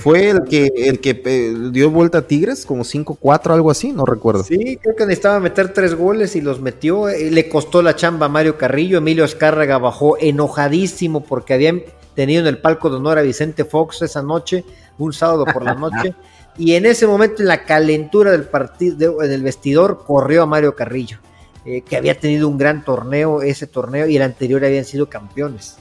Fue 0.00 0.30
el 0.30 0.44
que, 0.44 0.72
el 0.76 1.00
que 1.00 1.22
eh, 1.24 1.54
dio 1.70 1.90
vuelta 1.90 2.18
a 2.18 2.22
Tigres, 2.22 2.64
como 2.64 2.84
5-4, 2.84 3.52
algo 3.52 3.70
así, 3.70 3.92
no 3.92 4.06
recuerdo. 4.06 4.42
Sí, 4.42 4.78
creo 4.80 4.96
que 4.96 5.04
necesitaba 5.04 5.40
meter 5.40 5.72
tres 5.72 5.94
goles 5.94 6.36
y 6.36 6.40
los 6.40 6.60
metió. 6.60 7.08
Eh, 7.08 7.30
le 7.30 7.48
costó 7.48 7.82
la 7.82 7.94
chamba 7.94 8.26
a 8.26 8.28
Mario 8.30 8.56
Carrillo. 8.56 8.98
Emilio 8.98 9.24
Escárraga 9.24 9.78
bajó 9.78 10.16
enojadísimo 10.18 11.24
porque 11.24 11.52
habían 11.54 11.82
tenido 12.14 12.40
en 12.40 12.46
el 12.46 12.58
palco 12.58 12.88
de 12.88 12.96
honor 12.96 13.18
a 13.18 13.22
Vicente 13.22 13.64
Fox 13.64 14.00
esa 14.02 14.22
noche, 14.22 14.64
un 14.98 15.12
sábado 15.12 15.44
por 15.44 15.62
la 15.62 15.74
noche. 15.74 16.14
y 16.56 16.74
en 16.74 16.86
ese 16.86 17.06
momento, 17.06 17.42
en 17.42 17.48
la 17.48 17.64
calentura 17.64 18.30
del 18.30 18.44
partido, 18.44 19.22
en 19.22 19.32
el 19.32 19.42
vestidor, 19.42 20.04
corrió 20.06 20.44
a 20.44 20.46
Mario 20.46 20.74
Carrillo, 20.74 21.18
eh, 21.66 21.82
que 21.82 21.96
había 21.96 22.18
tenido 22.18 22.48
un 22.48 22.56
gran 22.56 22.84
torneo, 22.84 23.42
ese 23.42 23.66
torneo, 23.66 24.06
y 24.06 24.16
el 24.16 24.22
anterior 24.22 24.64
habían 24.64 24.84
sido 24.84 25.10
campeones. 25.10 25.76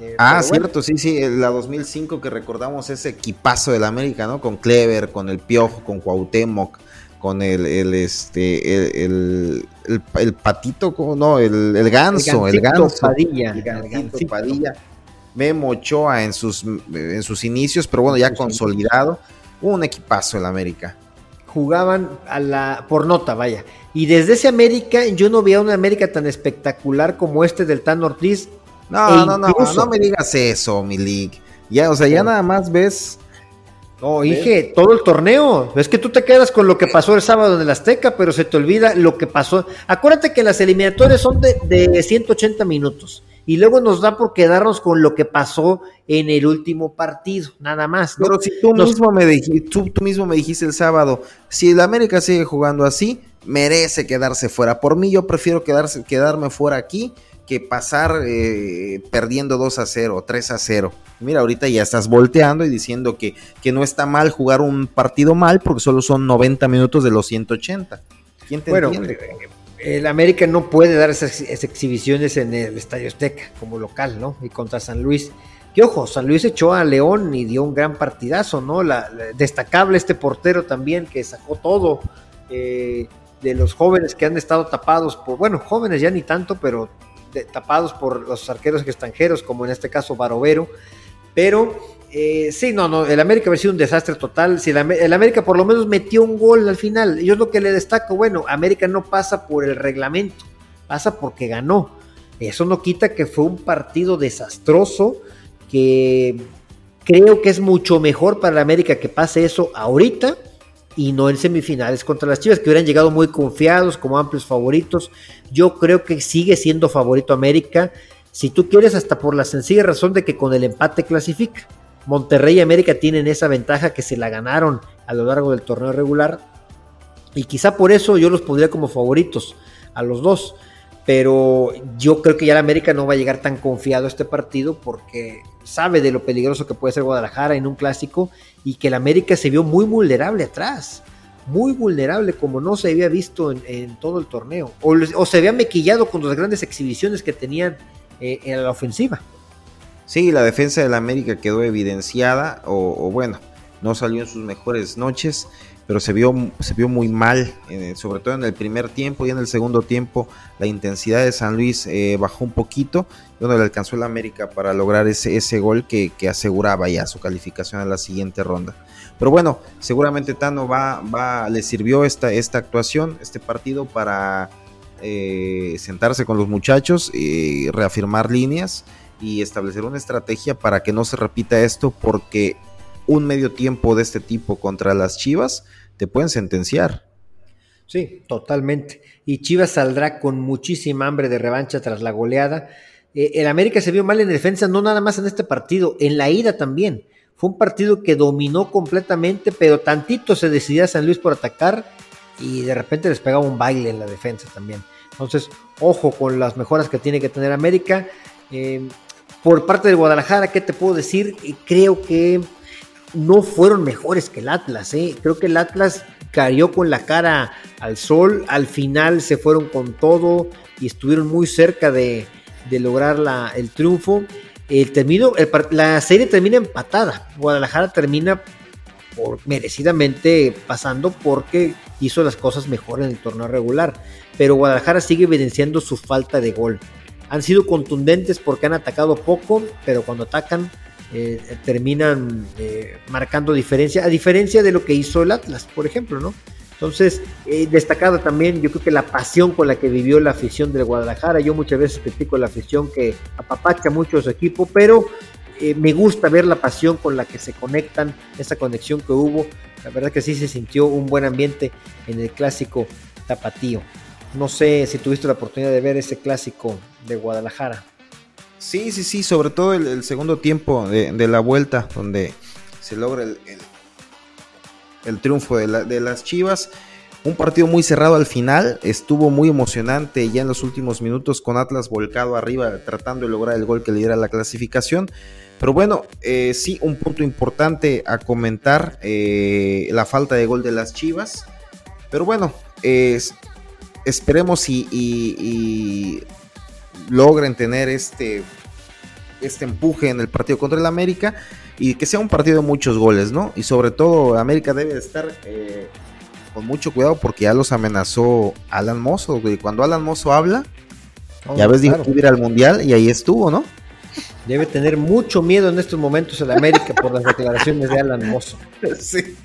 Eh, 0.00 0.14
ah, 0.18 0.42
cierto, 0.42 0.82
sí, 0.82 0.98
sí, 0.98 1.20
la 1.20 1.48
2005 1.48 2.20
que 2.20 2.28
recordamos 2.28 2.90
ese 2.90 3.10
equipazo 3.10 3.72
del 3.72 3.84
América, 3.84 4.26
¿no? 4.26 4.40
Con 4.40 4.56
Clever, 4.56 5.10
con 5.10 5.28
el 5.28 5.38
Piojo, 5.38 5.82
con 5.84 6.00
Cuauhtémoc, 6.00 6.78
con 7.18 7.40
el, 7.40 7.64
el 7.64 7.94
este, 7.94 9.04
el, 9.04 9.66
el, 10.14 10.32
patito, 10.34 10.94
no, 11.16 11.38
el, 11.38 11.90
ganso, 11.90 12.46
el, 12.46 12.60
ganso. 12.60 12.94
Padilla, 13.00 13.52
el 13.52 14.26
Padilla. 14.26 14.74
Memo 15.34 15.68
Ochoa 15.68 16.24
en 16.24 16.32
sus, 16.32 16.64
en 16.64 17.22
sus 17.22 17.44
inicios, 17.44 17.86
pero 17.86 18.02
bueno, 18.04 18.16
ya 18.16 18.34
consolidado. 18.34 19.18
Un 19.60 19.84
equipazo 19.84 20.38
el 20.38 20.46
América. 20.46 20.96
Jugaban 21.46 22.10
a 22.28 22.40
la, 22.40 22.84
por 22.88 23.06
nota, 23.06 23.34
vaya. 23.34 23.64
Y 23.94 24.06
desde 24.06 24.34
ese 24.34 24.48
América, 24.48 25.06
yo 25.06 25.30
no 25.30 25.42
veía 25.42 25.60
una 25.60 25.74
América 25.74 26.10
tan 26.12 26.26
espectacular 26.26 27.16
como 27.16 27.44
este 27.44 27.64
del 27.64 27.80
Tan 27.80 28.02
Ortiz 28.02 28.48
no, 28.88 29.22
e 29.22 29.26
no, 29.26 29.38
no, 29.38 29.54
no 29.74 29.86
me 29.86 29.98
digas 29.98 30.34
eso, 30.34 30.82
Milik. 30.82 31.40
Ya, 31.68 31.90
o 31.90 31.96
sea, 31.96 32.06
ya 32.06 32.22
nada 32.22 32.42
más 32.42 32.70
ves. 32.70 33.18
No, 34.00 34.20
dije, 34.20 34.72
todo 34.74 34.92
el 34.92 35.02
torneo. 35.02 35.72
Es 35.74 35.88
que 35.88 35.98
tú 35.98 36.10
te 36.10 36.22
quedas 36.22 36.52
con 36.52 36.66
lo 36.66 36.76
que 36.76 36.86
pasó 36.86 37.14
el 37.14 37.22
sábado 37.22 37.56
en 37.56 37.62
el 37.62 37.70
Azteca, 37.70 38.16
pero 38.16 38.30
se 38.30 38.44
te 38.44 38.56
olvida 38.56 38.94
lo 38.94 39.16
que 39.16 39.26
pasó. 39.26 39.66
Acuérdate 39.86 40.32
que 40.34 40.42
las 40.42 40.60
eliminatorias 40.60 41.20
son 41.20 41.40
de, 41.40 41.54
de 41.66 42.02
180 42.02 42.64
minutos. 42.66 43.22
Y 43.46 43.56
luego 43.56 43.80
nos 43.80 44.00
da 44.00 44.16
por 44.16 44.32
quedarnos 44.32 44.80
con 44.80 45.00
lo 45.02 45.14
que 45.14 45.24
pasó 45.24 45.80
en 46.08 46.28
el 46.28 46.46
último 46.46 46.94
partido, 46.94 47.52
nada 47.60 47.86
más. 47.86 48.16
Pero 48.18 48.40
si 48.40 48.50
tú, 48.60 48.74
mismo 48.74 49.12
me 49.12 49.24
dijiste, 49.24 49.60
tú, 49.62 49.88
tú 49.88 50.02
mismo 50.02 50.26
me 50.26 50.34
dijiste 50.34 50.64
el 50.64 50.72
sábado, 50.72 51.22
si 51.48 51.70
el 51.70 51.80
América 51.80 52.20
sigue 52.20 52.44
jugando 52.44 52.84
así, 52.84 53.20
merece 53.44 54.04
quedarse 54.04 54.48
fuera. 54.48 54.80
Por 54.80 54.96
mí 54.96 55.12
yo 55.12 55.28
prefiero 55.28 55.62
quedarse, 55.62 56.02
quedarme 56.02 56.50
fuera 56.50 56.76
aquí 56.76 57.14
que 57.46 57.60
pasar 57.60 58.22
eh, 58.26 59.00
perdiendo 59.10 59.56
2 59.56 59.78
a 59.78 59.86
0, 59.86 60.24
3 60.26 60.50
a 60.50 60.58
0. 60.58 60.92
Mira, 61.20 61.40
ahorita 61.40 61.68
ya 61.68 61.82
estás 61.82 62.08
volteando 62.08 62.64
y 62.64 62.68
diciendo 62.68 63.16
que, 63.16 63.34
que, 63.62 63.72
no 63.72 63.82
está 63.82 64.04
mal 64.04 64.30
jugar 64.30 64.60
un 64.60 64.86
partido 64.86 65.34
mal 65.34 65.60
porque 65.60 65.80
solo 65.80 66.02
son 66.02 66.26
90 66.26 66.68
minutos 66.68 67.04
de 67.04 67.10
los 67.10 67.26
180. 67.26 68.02
¿Quién 68.46 68.60
te 68.60 68.70
bueno, 68.70 68.88
entiende? 68.88 69.18
Eh, 69.78 69.96
el 69.98 70.06
América 70.06 70.46
no 70.46 70.68
puede 70.68 70.94
dar 70.94 71.10
esas, 71.10 71.40
exhibiciones 71.40 72.36
en 72.36 72.52
el 72.52 72.76
Estadio 72.76 73.08
Azteca 73.08 73.50
como 73.60 73.78
local, 73.78 74.20
¿no? 74.20 74.36
Y 74.42 74.48
contra 74.48 74.80
San 74.80 75.02
Luis. 75.02 75.30
Que 75.74 75.82
ojo, 75.82 76.06
San 76.06 76.26
Luis 76.26 76.44
echó 76.44 76.72
a 76.72 76.84
León 76.84 77.34
y 77.34 77.44
dio 77.44 77.62
un 77.62 77.74
gran 77.74 77.96
partidazo, 77.96 78.60
¿no? 78.60 78.82
La, 78.82 79.10
destacable 79.36 79.96
este 79.96 80.14
portero 80.14 80.64
también 80.64 81.06
que 81.06 81.22
sacó 81.22 81.56
todo. 81.56 82.00
Eh, 82.50 83.08
de 83.42 83.54
los 83.54 83.74
jóvenes 83.74 84.14
que 84.14 84.26
han 84.26 84.36
estado 84.36 84.66
tapados 84.66 85.16
por, 85.16 85.38
bueno, 85.38 85.58
jóvenes 85.58 86.00
ya 86.00 86.10
ni 86.10 86.22
tanto, 86.22 86.56
pero 86.56 86.88
tapados 87.44 87.92
por 87.92 88.28
los 88.28 88.48
arqueros 88.50 88.82
extranjeros, 88.86 89.42
como 89.42 89.64
en 89.64 89.72
este 89.72 89.90
caso 89.90 90.16
Barovero. 90.16 90.68
Pero 91.34 91.96
eh, 92.10 92.50
sí, 92.52 92.72
no, 92.72 92.88
no, 92.88 93.04
el 93.04 93.20
América 93.20 93.52
ha 93.52 93.56
sido 93.56 93.72
un 93.72 93.78
desastre 93.78 94.14
total. 94.14 94.60
Si 94.60 94.70
el, 94.70 95.12
América 95.12 95.44
por 95.44 95.56
lo 95.56 95.64
menos 95.64 95.86
metió 95.86 96.22
un 96.22 96.38
gol 96.38 96.68
al 96.68 96.76
final, 96.76 97.18
yo 97.20 97.34
es 97.34 97.38
lo 97.38 97.50
que 97.50 97.60
le 97.60 97.72
destaco. 97.72 98.16
Bueno, 98.16 98.44
América 98.48 98.88
no 98.88 99.04
pasa 99.04 99.46
por 99.46 99.64
el 99.64 99.76
reglamento, 99.76 100.44
pasa 100.86 101.18
porque 101.18 101.46
ganó. 101.46 101.90
Eso 102.40 102.64
no 102.64 102.82
quita 102.82 103.14
que 103.14 103.26
fue 103.26 103.44
un 103.44 103.58
partido 103.58 104.16
desastroso, 104.16 105.16
que 105.70 106.36
creo 107.04 107.42
que 107.42 107.50
es 107.50 107.60
mucho 107.60 108.00
mejor 108.00 108.40
para 108.40 108.52
el 108.52 108.58
América 108.58 108.96
que 108.96 109.08
pase 109.08 109.44
eso 109.44 109.70
ahorita 109.74 110.36
y 110.96 111.12
no 111.12 111.28
en 111.28 111.36
semifinales 111.36 112.04
contra 112.04 112.28
las 112.28 112.40
Chivas, 112.40 112.58
que 112.58 112.70
hubieran 112.70 112.86
llegado 112.86 113.10
muy 113.10 113.28
confiados 113.28 113.98
como 113.98 114.18
amplios 114.18 114.46
favoritos. 114.46 115.10
Yo 115.52 115.74
creo 115.78 116.04
que 116.04 116.20
sigue 116.20 116.56
siendo 116.56 116.88
favorito 116.88 117.34
América, 117.34 117.92
si 118.32 118.50
tú 118.50 118.68
quieres, 118.68 118.94
hasta 118.94 119.18
por 119.18 119.34
la 119.34 119.44
sencilla 119.44 119.82
razón 119.82 120.12
de 120.12 120.24
que 120.24 120.36
con 120.36 120.52
el 120.54 120.64
empate 120.64 121.04
clasifica. 121.04 121.68
Monterrey 122.06 122.56
y 122.56 122.60
América 122.60 122.94
tienen 122.94 123.26
esa 123.26 123.48
ventaja 123.48 123.92
que 123.92 124.02
se 124.02 124.16
la 124.16 124.30
ganaron 124.30 124.80
a 125.06 125.14
lo 125.14 125.24
largo 125.24 125.50
del 125.50 125.62
torneo 125.62 125.92
regular 125.92 126.40
y 127.34 127.44
quizá 127.44 127.76
por 127.76 127.92
eso 127.92 128.16
yo 128.16 128.30
los 128.30 128.40
pondría 128.40 128.70
como 128.70 128.88
favoritos 128.88 129.56
a 129.94 130.02
los 130.02 130.22
dos. 130.22 130.54
Pero 131.06 131.72
yo 131.96 132.20
creo 132.20 132.36
que 132.36 132.46
ya 132.46 132.54
la 132.54 132.60
América 132.60 132.92
no 132.92 133.06
va 133.06 133.14
a 133.14 133.16
llegar 133.16 133.40
tan 133.40 133.56
confiado 133.56 134.06
a 134.06 134.08
este 134.08 134.24
partido 134.24 134.78
porque 134.78 135.42
sabe 135.62 136.00
de 136.00 136.10
lo 136.10 136.24
peligroso 136.24 136.66
que 136.66 136.74
puede 136.74 136.92
ser 136.92 137.04
Guadalajara 137.04 137.54
en 137.54 137.66
un 137.66 137.76
clásico 137.76 138.30
y 138.64 138.74
que 138.74 138.88
el 138.88 138.94
América 138.94 139.36
se 139.36 139.50
vio 139.50 139.62
muy 139.62 139.84
vulnerable 139.84 140.44
atrás, 140.44 141.02
muy 141.46 141.72
vulnerable 141.72 142.32
como 142.32 142.60
no 142.60 142.76
se 142.76 142.90
había 142.90 143.08
visto 143.08 143.52
en, 143.52 143.96
todo 143.96 144.18
el 144.18 144.26
torneo, 144.26 144.72
o, 144.82 145.26
se 145.26 145.38
había 145.38 145.52
mequillado 145.52 146.10
con 146.10 146.26
las 146.26 146.36
grandes 146.36 146.62
exhibiciones 146.62 147.22
que 147.22 147.32
tenían 147.32 147.76
eh, 148.20 148.40
en 148.44 148.62
la 148.62 148.70
ofensiva. 148.70 149.20
Sí, 150.06 150.30
la 150.30 150.42
defensa 150.42 150.82
del 150.82 150.94
América 150.94 151.36
quedó 151.36 151.62
evidenciada, 151.64 152.62
o, 152.64 153.10
bueno, 153.10 153.40
no 153.82 153.94
salió 153.94 154.22
en 154.22 154.28
sus 154.28 154.42
mejores 154.42 154.96
noches, 154.96 155.48
pero 155.86 156.00
se 156.00 156.12
vio, 156.12 156.34
se 156.58 156.74
vio 156.74 156.88
muy 156.88 157.08
mal, 157.08 157.54
sobre 157.94 158.20
todo 158.20 158.34
en 158.34 158.44
el 158.44 158.54
primer 158.54 158.88
tiempo 158.88 159.24
y 159.24 159.30
en 159.30 159.38
el 159.38 159.46
segundo 159.46 159.82
tiempo 159.82 160.26
la 160.58 160.66
intensidad 160.66 161.24
de 161.24 161.30
San 161.30 161.54
Luis 161.54 161.86
eh, 161.86 162.16
bajó 162.18 162.44
un 162.44 162.50
poquito 162.50 163.06
donde 163.38 163.56
le 163.56 163.64
alcanzó 163.64 163.94
el 163.94 164.02
América 164.02 164.50
para 164.50 164.74
lograr 164.74 165.06
ese, 165.06 165.36
ese 165.36 165.60
gol 165.60 165.86
que, 165.86 166.10
aseguraba 166.28 166.88
ya 166.88 167.06
su 167.06 167.20
calificación 167.20 167.80
a 167.80 167.84
la 167.84 167.98
siguiente 167.98 168.42
ronda. 168.42 168.74
Pero 169.18 169.30
bueno, 169.30 169.60
seguramente 169.78 170.34
Tano 170.34 170.66
va, 170.66 171.02
va, 171.02 171.48
le 171.48 171.62
sirvió 171.62 172.04
esta, 172.04 172.32
esta 172.32 172.58
actuación, 172.58 173.18
este 173.20 173.38
partido 173.38 173.84
para 173.84 174.50
eh, 175.02 175.76
sentarse 175.78 176.24
con 176.24 176.36
los 176.36 176.48
muchachos, 176.48 177.10
y 177.14 177.70
reafirmar 177.70 178.30
líneas 178.30 178.84
y 179.20 179.42
establecer 179.42 179.84
una 179.84 179.98
estrategia 179.98 180.58
para 180.58 180.82
que 180.82 180.92
no 180.92 181.04
se 181.04 181.16
repita 181.16 181.60
esto 181.60 181.90
porque 181.90 182.56
un 183.06 183.26
medio 183.26 183.52
tiempo 183.52 183.94
de 183.94 184.02
este 184.02 184.20
tipo 184.20 184.56
contra 184.56 184.94
las 184.94 185.18
Chivas 185.18 185.64
te 185.96 186.06
pueden 186.06 186.28
sentenciar. 186.28 187.06
Sí, 187.86 188.22
totalmente. 188.26 189.02
Y 189.24 189.38
Chivas 189.42 189.70
saldrá 189.70 190.18
con 190.18 190.40
muchísima 190.40 191.06
hambre 191.06 191.28
de 191.28 191.38
revancha 191.38 191.80
tras 191.80 192.02
la 192.02 192.10
goleada 192.10 192.68
eh, 193.16 193.40
el 193.40 193.46
América 193.46 193.80
se 193.80 193.90
vio 193.90 194.04
mal 194.04 194.20
en 194.20 194.28
defensa, 194.28 194.68
no 194.68 194.82
nada 194.82 195.00
más 195.00 195.18
en 195.18 195.26
este 195.26 195.42
partido, 195.42 195.96
en 195.98 196.18
la 196.18 196.28
ida 196.28 196.58
también. 196.58 197.04
Fue 197.34 197.50
un 197.50 197.58
partido 197.58 198.02
que 198.02 198.14
dominó 198.14 198.70
completamente, 198.70 199.52
pero 199.52 199.80
tantito 199.80 200.36
se 200.36 200.50
decidía 200.50 200.86
San 200.86 201.06
Luis 201.06 201.18
por 201.18 201.32
atacar 201.32 201.90
y 202.38 202.60
de 202.62 202.74
repente 202.74 203.08
les 203.08 203.18
pegaba 203.18 203.42
un 203.42 203.58
baile 203.58 203.88
en 203.88 203.98
la 203.98 204.06
defensa 204.06 204.46
también. 204.52 204.82
Entonces, 205.12 205.48
ojo 205.80 206.10
con 206.10 206.38
las 206.38 206.58
mejoras 206.58 206.90
que 206.90 206.98
tiene 206.98 207.18
que 207.18 207.30
tener 207.30 207.52
América. 207.52 208.06
Eh, 208.50 208.86
por 209.42 209.64
parte 209.64 209.88
de 209.88 209.94
Guadalajara, 209.94 210.52
¿qué 210.52 210.60
te 210.60 210.74
puedo 210.74 210.94
decir? 210.94 211.36
Creo 211.64 212.02
que 212.02 212.42
no 213.14 213.42
fueron 213.42 213.84
mejores 213.84 214.30
que 214.30 214.40
el 214.40 214.48
Atlas, 214.48 214.94
¿eh? 214.94 215.14
Creo 215.22 215.38
que 215.38 215.46
el 215.46 215.56
Atlas 215.56 216.04
cayó 216.30 216.72
con 216.72 216.90
la 216.90 217.06
cara 217.06 217.52
al 217.80 217.96
sol, 217.96 218.44
al 218.48 218.66
final 218.66 219.22
se 219.22 219.38
fueron 219.38 219.68
con 219.68 219.94
todo 219.94 220.48
y 220.80 220.86
estuvieron 220.86 221.26
muy 221.26 221.46
cerca 221.46 221.90
de, 221.90 222.26
lograr 222.70 223.16
el 223.54 223.70
triunfo. 223.70 224.24
El 224.68 224.92
termino, 224.92 225.32
la 225.70 226.00
serie 226.00 226.26
termina 226.26 226.56
empatada. 226.56 227.28
Guadalajara 227.38 227.92
termina 227.92 228.42
merecidamente 229.44 230.54
pasando 230.66 231.10
porque 231.10 231.74
hizo 232.00 232.22
las 232.22 232.36
cosas 232.36 232.68
mejor 232.68 233.02
en 233.02 233.10
el 233.10 233.18
torneo 233.18 233.48
regular. 233.48 233.94
Pero 234.36 234.56
Guadalajara 234.56 235.00
sigue 235.00 235.24
evidenciando 235.24 235.80
su 235.80 235.96
falta 235.96 236.40
de 236.40 236.52
gol. 236.52 236.78
Han 237.28 237.42
sido 237.42 237.66
contundentes 237.66 238.38
porque 238.38 238.66
han 238.66 238.74
atacado 238.74 239.16
poco, 239.16 239.62
pero 239.84 240.02
cuando 240.02 240.24
atacan 240.24 240.70
eh, 241.12 241.40
terminan 241.64 242.46
eh, 242.58 242.98
marcando 243.10 243.52
diferencia, 243.52 244.04
a 244.04 244.08
diferencia 244.08 244.62
de 244.62 244.72
lo 244.72 244.84
que 244.84 244.92
hizo 244.92 245.22
el 245.22 245.30
Atlas, 245.30 245.68
por 245.72 245.86
ejemplo, 245.86 246.20
¿no? 246.20 246.34
Entonces, 246.72 247.22
eh, 247.46 247.66
destacada 247.70 248.18
también, 248.18 248.60
yo 248.60 248.70
creo 248.70 248.82
que 248.82 248.90
la 248.90 249.06
pasión 249.06 249.52
con 249.52 249.68
la 249.68 249.76
que 249.76 249.88
vivió 249.88 250.20
la 250.20 250.32
afición 250.32 250.72
del 250.72 250.84
Guadalajara. 250.84 251.40
Yo 251.40 251.54
muchas 251.54 251.78
veces 251.78 252.00
critico 252.02 252.36
la 252.36 252.46
afición 252.46 252.90
que 252.92 253.14
apapacha 253.38 253.88
mucho 253.88 254.18
a 254.18 254.22
su 254.22 254.30
equipo, 254.30 254.66
pero 254.66 255.06
me 255.76 255.94
gusta 255.94 256.28
ver 256.28 256.44
la 256.44 256.56
pasión 256.56 256.98
con 256.98 257.16
la 257.16 257.24
que 257.24 257.38
se 257.38 257.54
conectan, 257.54 258.14
esa 258.36 258.56
conexión 258.56 259.00
que 259.00 259.12
hubo. 259.12 259.46
La 259.84 259.90
verdad 259.90 260.12
que 260.12 260.20
sí 260.20 260.34
se 260.34 260.48
sintió 260.48 260.84
un 260.84 261.06
buen 261.06 261.24
ambiente 261.24 261.72
en 262.06 262.20
el 262.20 262.30
clásico 262.30 262.86
tapatío. 263.26 263.80
No 264.34 264.48
sé 264.48 264.86
si 264.86 264.98
tuviste 264.98 265.26
la 265.26 265.32
oportunidad 265.32 265.72
de 265.72 265.80
ver 265.80 265.96
ese 265.96 266.18
clásico 266.18 266.78
de 267.06 267.16
Guadalajara. 267.16 267.84
Sí, 268.66 268.90
sí, 268.90 269.04
sí, 269.04 269.22
sobre 269.22 269.50
todo 269.50 269.74
el, 269.74 270.02
segundo 270.02 270.38
tiempo 270.38 270.88
de, 270.88 271.28
la 271.28 271.38
vuelta, 271.38 271.88
donde 271.94 272.34
se 272.80 272.96
logra 272.96 273.22
el, 273.22 273.38
el, 275.04 275.20
triunfo 275.20 275.56
de, 275.56 275.84
de, 275.84 276.00
las 276.00 276.24
Chivas. 276.24 276.70
Un 277.22 277.36
partido 277.36 277.68
muy 277.68 277.84
cerrado 277.84 278.16
al 278.16 278.26
final, 278.26 278.80
estuvo 278.82 279.30
muy 279.30 279.50
emocionante 279.50 280.28
ya 280.32 280.42
en 280.42 280.48
los 280.48 280.64
últimos 280.64 281.00
minutos 281.00 281.40
con 281.40 281.56
Atlas 281.56 281.88
volcado 281.88 282.34
arriba 282.34 282.76
tratando 282.84 283.26
de 283.26 283.30
lograr 283.30 283.54
el 283.54 283.66
gol 283.66 283.84
que 283.84 283.92
le 283.92 283.98
diera 283.98 284.16
la 284.16 284.28
clasificación. 284.28 285.08
Pero 285.60 285.72
bueno, 285.72 286.02
eh, 286.22 286.52
sí, 286.52 286.80
un 286.82 286.96
punto 286.96 287.22
importante 287.22 288.02
a 288.04 288.18
comentar, 288.18 288.98
eh, 289.00 289.86
la 289.92 290.06
falta 290.06 290.34
de 290.34 290.44
gol 290.44 290.64
de 290.64 290.72
las 290.72 290.92
Chivas. 290.92 291.46
Pero 292.10 292.24
bueno, 292.24 292.52
esperemos 294.04 294.68
y 294.68 296.24
logren 297.08 297.54
tener 297.54 297.88
este, 297.88 298.42
este 299.40 299.64
empuje 299.64 300.08
en 300.08 300.20
el 300.20 300.28
partido 300.28 300.58
contra 300.58 300.78
el 300.78 300.86
América 300.86 301.34
y 301.78 301.94
que 301.94 302.06
sea 302.06 302.20
un 302.20 302.28
partido 302.28 302.60
de 302.60 302.66
muchos 302.66 302.98
goles, 302.98 303.32
¿no? 303.32 303.52
Y 303.56 303.62
sobre 303.62 303.90
todo 303.90 304.38
América 304.38 304.72
debe 304.74 304.96
estar 304.96 305.28
eh, 305.44 305.88
con 306.54 306.66
mucho 306.66 306.92
cuidado 306.92 307.16
porque 307.16 307.44
ya 307.44 307.54
los 307.54 307.72
amenazó 307.72 308.54
Alan 308.70 309.00
Mozo, 309.00 309.40
Cuando 309.60 309.82
Alan 309.82 310.02
Mozo 310.02 310.32
habla, 310.32 310.64
oh, 311.46 311.56
ya 311.56 311.66
ves, 311.66 311.82
dijo 311.82 312.02
que 312.02 312.10
ir 312.10 312.26
al 312.26 312.38
Mundial 312.38 312.82
y 312.82 312.92
ahí 312.92 313.08
estuvo, 313.08 313.50
¿no? 313.50 313.64
Debe 314.46 314.64
tener 314.64 314.96
mucho 314.96 315.42
miedo 315.42 315.68
en 315.68 315.78
estos 315.78 315.98
momentos 315.98 316.40
el 316.40 316.50
América 316.52 316.94
por 316.94 317.12
las 317.12 317.24
declaraciones 317.24 317.90
de 317.90 318.00
Alan 318.00 318.28
Mozo. 318.28 318.56
Sí. 319.00 319.36